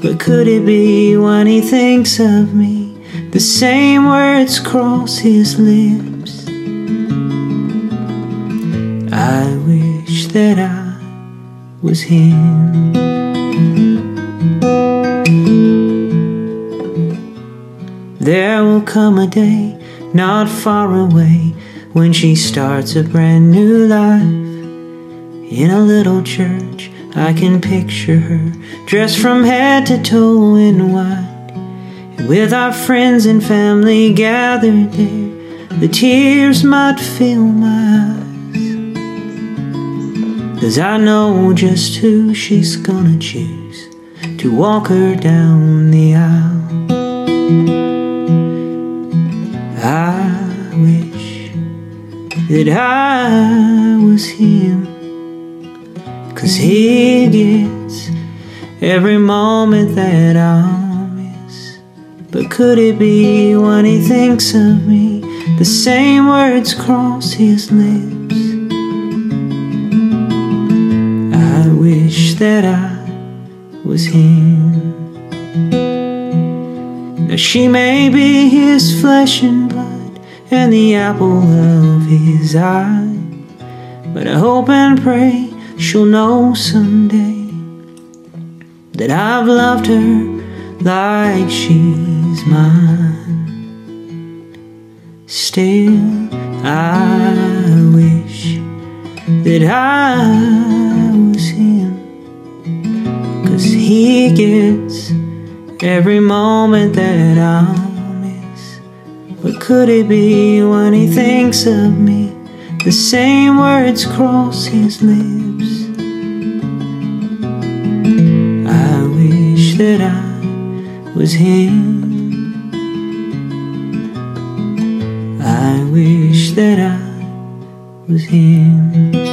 But 0.00 0.20
could 0.20 0.46
it 0.46 0.64
be 0.64 1.16
when 1.16 1.48
he 1.48 1.60
thinks 1.60 2.20
of 2.20 2.54
me, 2.54 2.96
the 3.32 3.40
same 3.40 4.06
words 4.06 4.60
cross 4.60 5.18
his 5.18 5.58
lips? 5.58 6.46
I 9.12 9.56
wish 9.66 10.28
that 10.28 10.58
I 10.60 11.02
was 11.82 12.02
him. 12.02 12.92
There 18.20 18.62
will 18.62 18.82
come 18.82 19.18
a 19.18 19.26
day 19.26 19.76
not 20.14 20.48
far 20.48 20.94
away 20.94 21.54
when 21.92 22.12
she 22.12 22.36
starts 22.36 22.94
a 22.94 23.02
brand 23.02 23.50
new 23.50 23.86
life. 23.88 24.22
In 25.50 25.70
a 25.70 25.80
little 25.80 26.22
church, 26.22 26.92
I 27.18 27.32
can 27.32 27.60
picture 27.60 28.20
her 28.20 28.52
dressed 28.86 29.18
from 29.18 29.42
head 29.42 29.86
to 29.86 30.00
toe 30.00 30.54
in 30.54 30.92
white. 30.92 31.50
And 32.16 32.28
with 32.28 32.52
our 32.52 32.72
friends 32.72 33.26
and 33.26 33.42
family 33.42 34.14
gathered 34.14 34.92
there, 34.92 35.78
the 35.80 35.88
tears 35.88 36.62
might 36.62 37.00
fill 37.00 37.44
my 37.44 38.14
eyes. 38.14 38.20
Cause 40.60 40.78
I 40.78 40.96
know 40.96 41.52
just 41.54 41.96
who 41.96 42.34
she's 42.34 42.76
gonna 42.76 43.18
choose 43.18 43.88
to 44.38 44.54
walk 44.54 44.86
her 44.86 45.16
down 45.16 45.90
the 45.90 46.14
aisle. 46.14 46.58
I 49.82 50.70
wish 50.76 51.50
that 52.48 52.68
I 52.68 54.04
was 54.04 54.28
him. 54.28 54.97
Cause 56.48 56.56
he 56.56 57.28
gets 57.28 58.08
every 58.80 59.18
moment 59.18 59.94
that 59.96 60.34
I'll 60.34 61.08
miss. 61.08 61.78
But 62.30 62.50
could 62.50 62.78
it 62.78 62.98
be 62.98 63.54
when 63.54 63.84
he 63.84 64.00
thinks 64.00 64.54
of 64.54 64.86
me, 64.86 65.20
the 65.58 65.66
same 65.66 66.26
words 66.26 66.72
cross 66.72 67.32
his 67.32 67.70
lips? 67.70 68.34
I 71.36 71.68
wish 71.68 72.32
that 72.36 72.64
I 72.64 73.84
was 73.84 74.06
him. 74.06 75.18
Now 77.28 77.36
she 77.36 77.68
may 77.68 78.08
be 78.08 78.48
his 78.48 78.98
flesh 79.02 79.42
and 79.42 79.68
blood 79.68 80.18
and 80.50 80.72
the 80.72 80.94
apple 80.94 81.42
of 81.42 82.06
his 82.06 82.56
eye. 82.56 83.18
But 84.14 84.26
I 84.26 84.38
hope 84.38 84.70
and 84.70 84.98
pray 85.02 85.47
she'll 85.78 86.04
know 86.04 86.54
someday 86.54 87.46
that 88.92 89.10
I've 89.10 89.46
loved 89.46 89.86
her 89.86 90.38
like 90.80 91.48
she's 91.48 92.44
mine. 92.46 93.28
Still, 95.26 96.28
I 96.64 97.90
wish 97.94 98.58
that 99.44 99.62
I 99.70 101.10
was 101.32 101.48
him. 101.48 101.94
Cause 103.46 103.64
he 103.64 104.32
gets 104.32 105.12
every 105.82 106.18
moment 106.20 106.94
that 106.94 107.38
I'll 107.38 108.14
miss. 108.14 108.80
But 109.42 109.60
could 109.60 109.88
it 109.88 110.08
be 110.08 110.62
when 110.62 110.92
he 110.92 111.06
thinks 111.06 111.66
of 111.66 111.96
me? 111.96 112.27
The 112.88 112.92
same 112.92 113.58
words 113.58 114.06
cross 114.06 114.64
his 114.64 115.02
lips. 115.02 115.84
I 118.66 119.04
wish 119.14 119.76
that 119.76 120.00
I 120.00 121.12
was 121.14 121.34
him. 121.34 121.76
I 125.42 125.84
wish 125.92 126.52
that 126.52 126.78
I 126.80 128.10
was 128.10 128.24
him. 128.24 129.27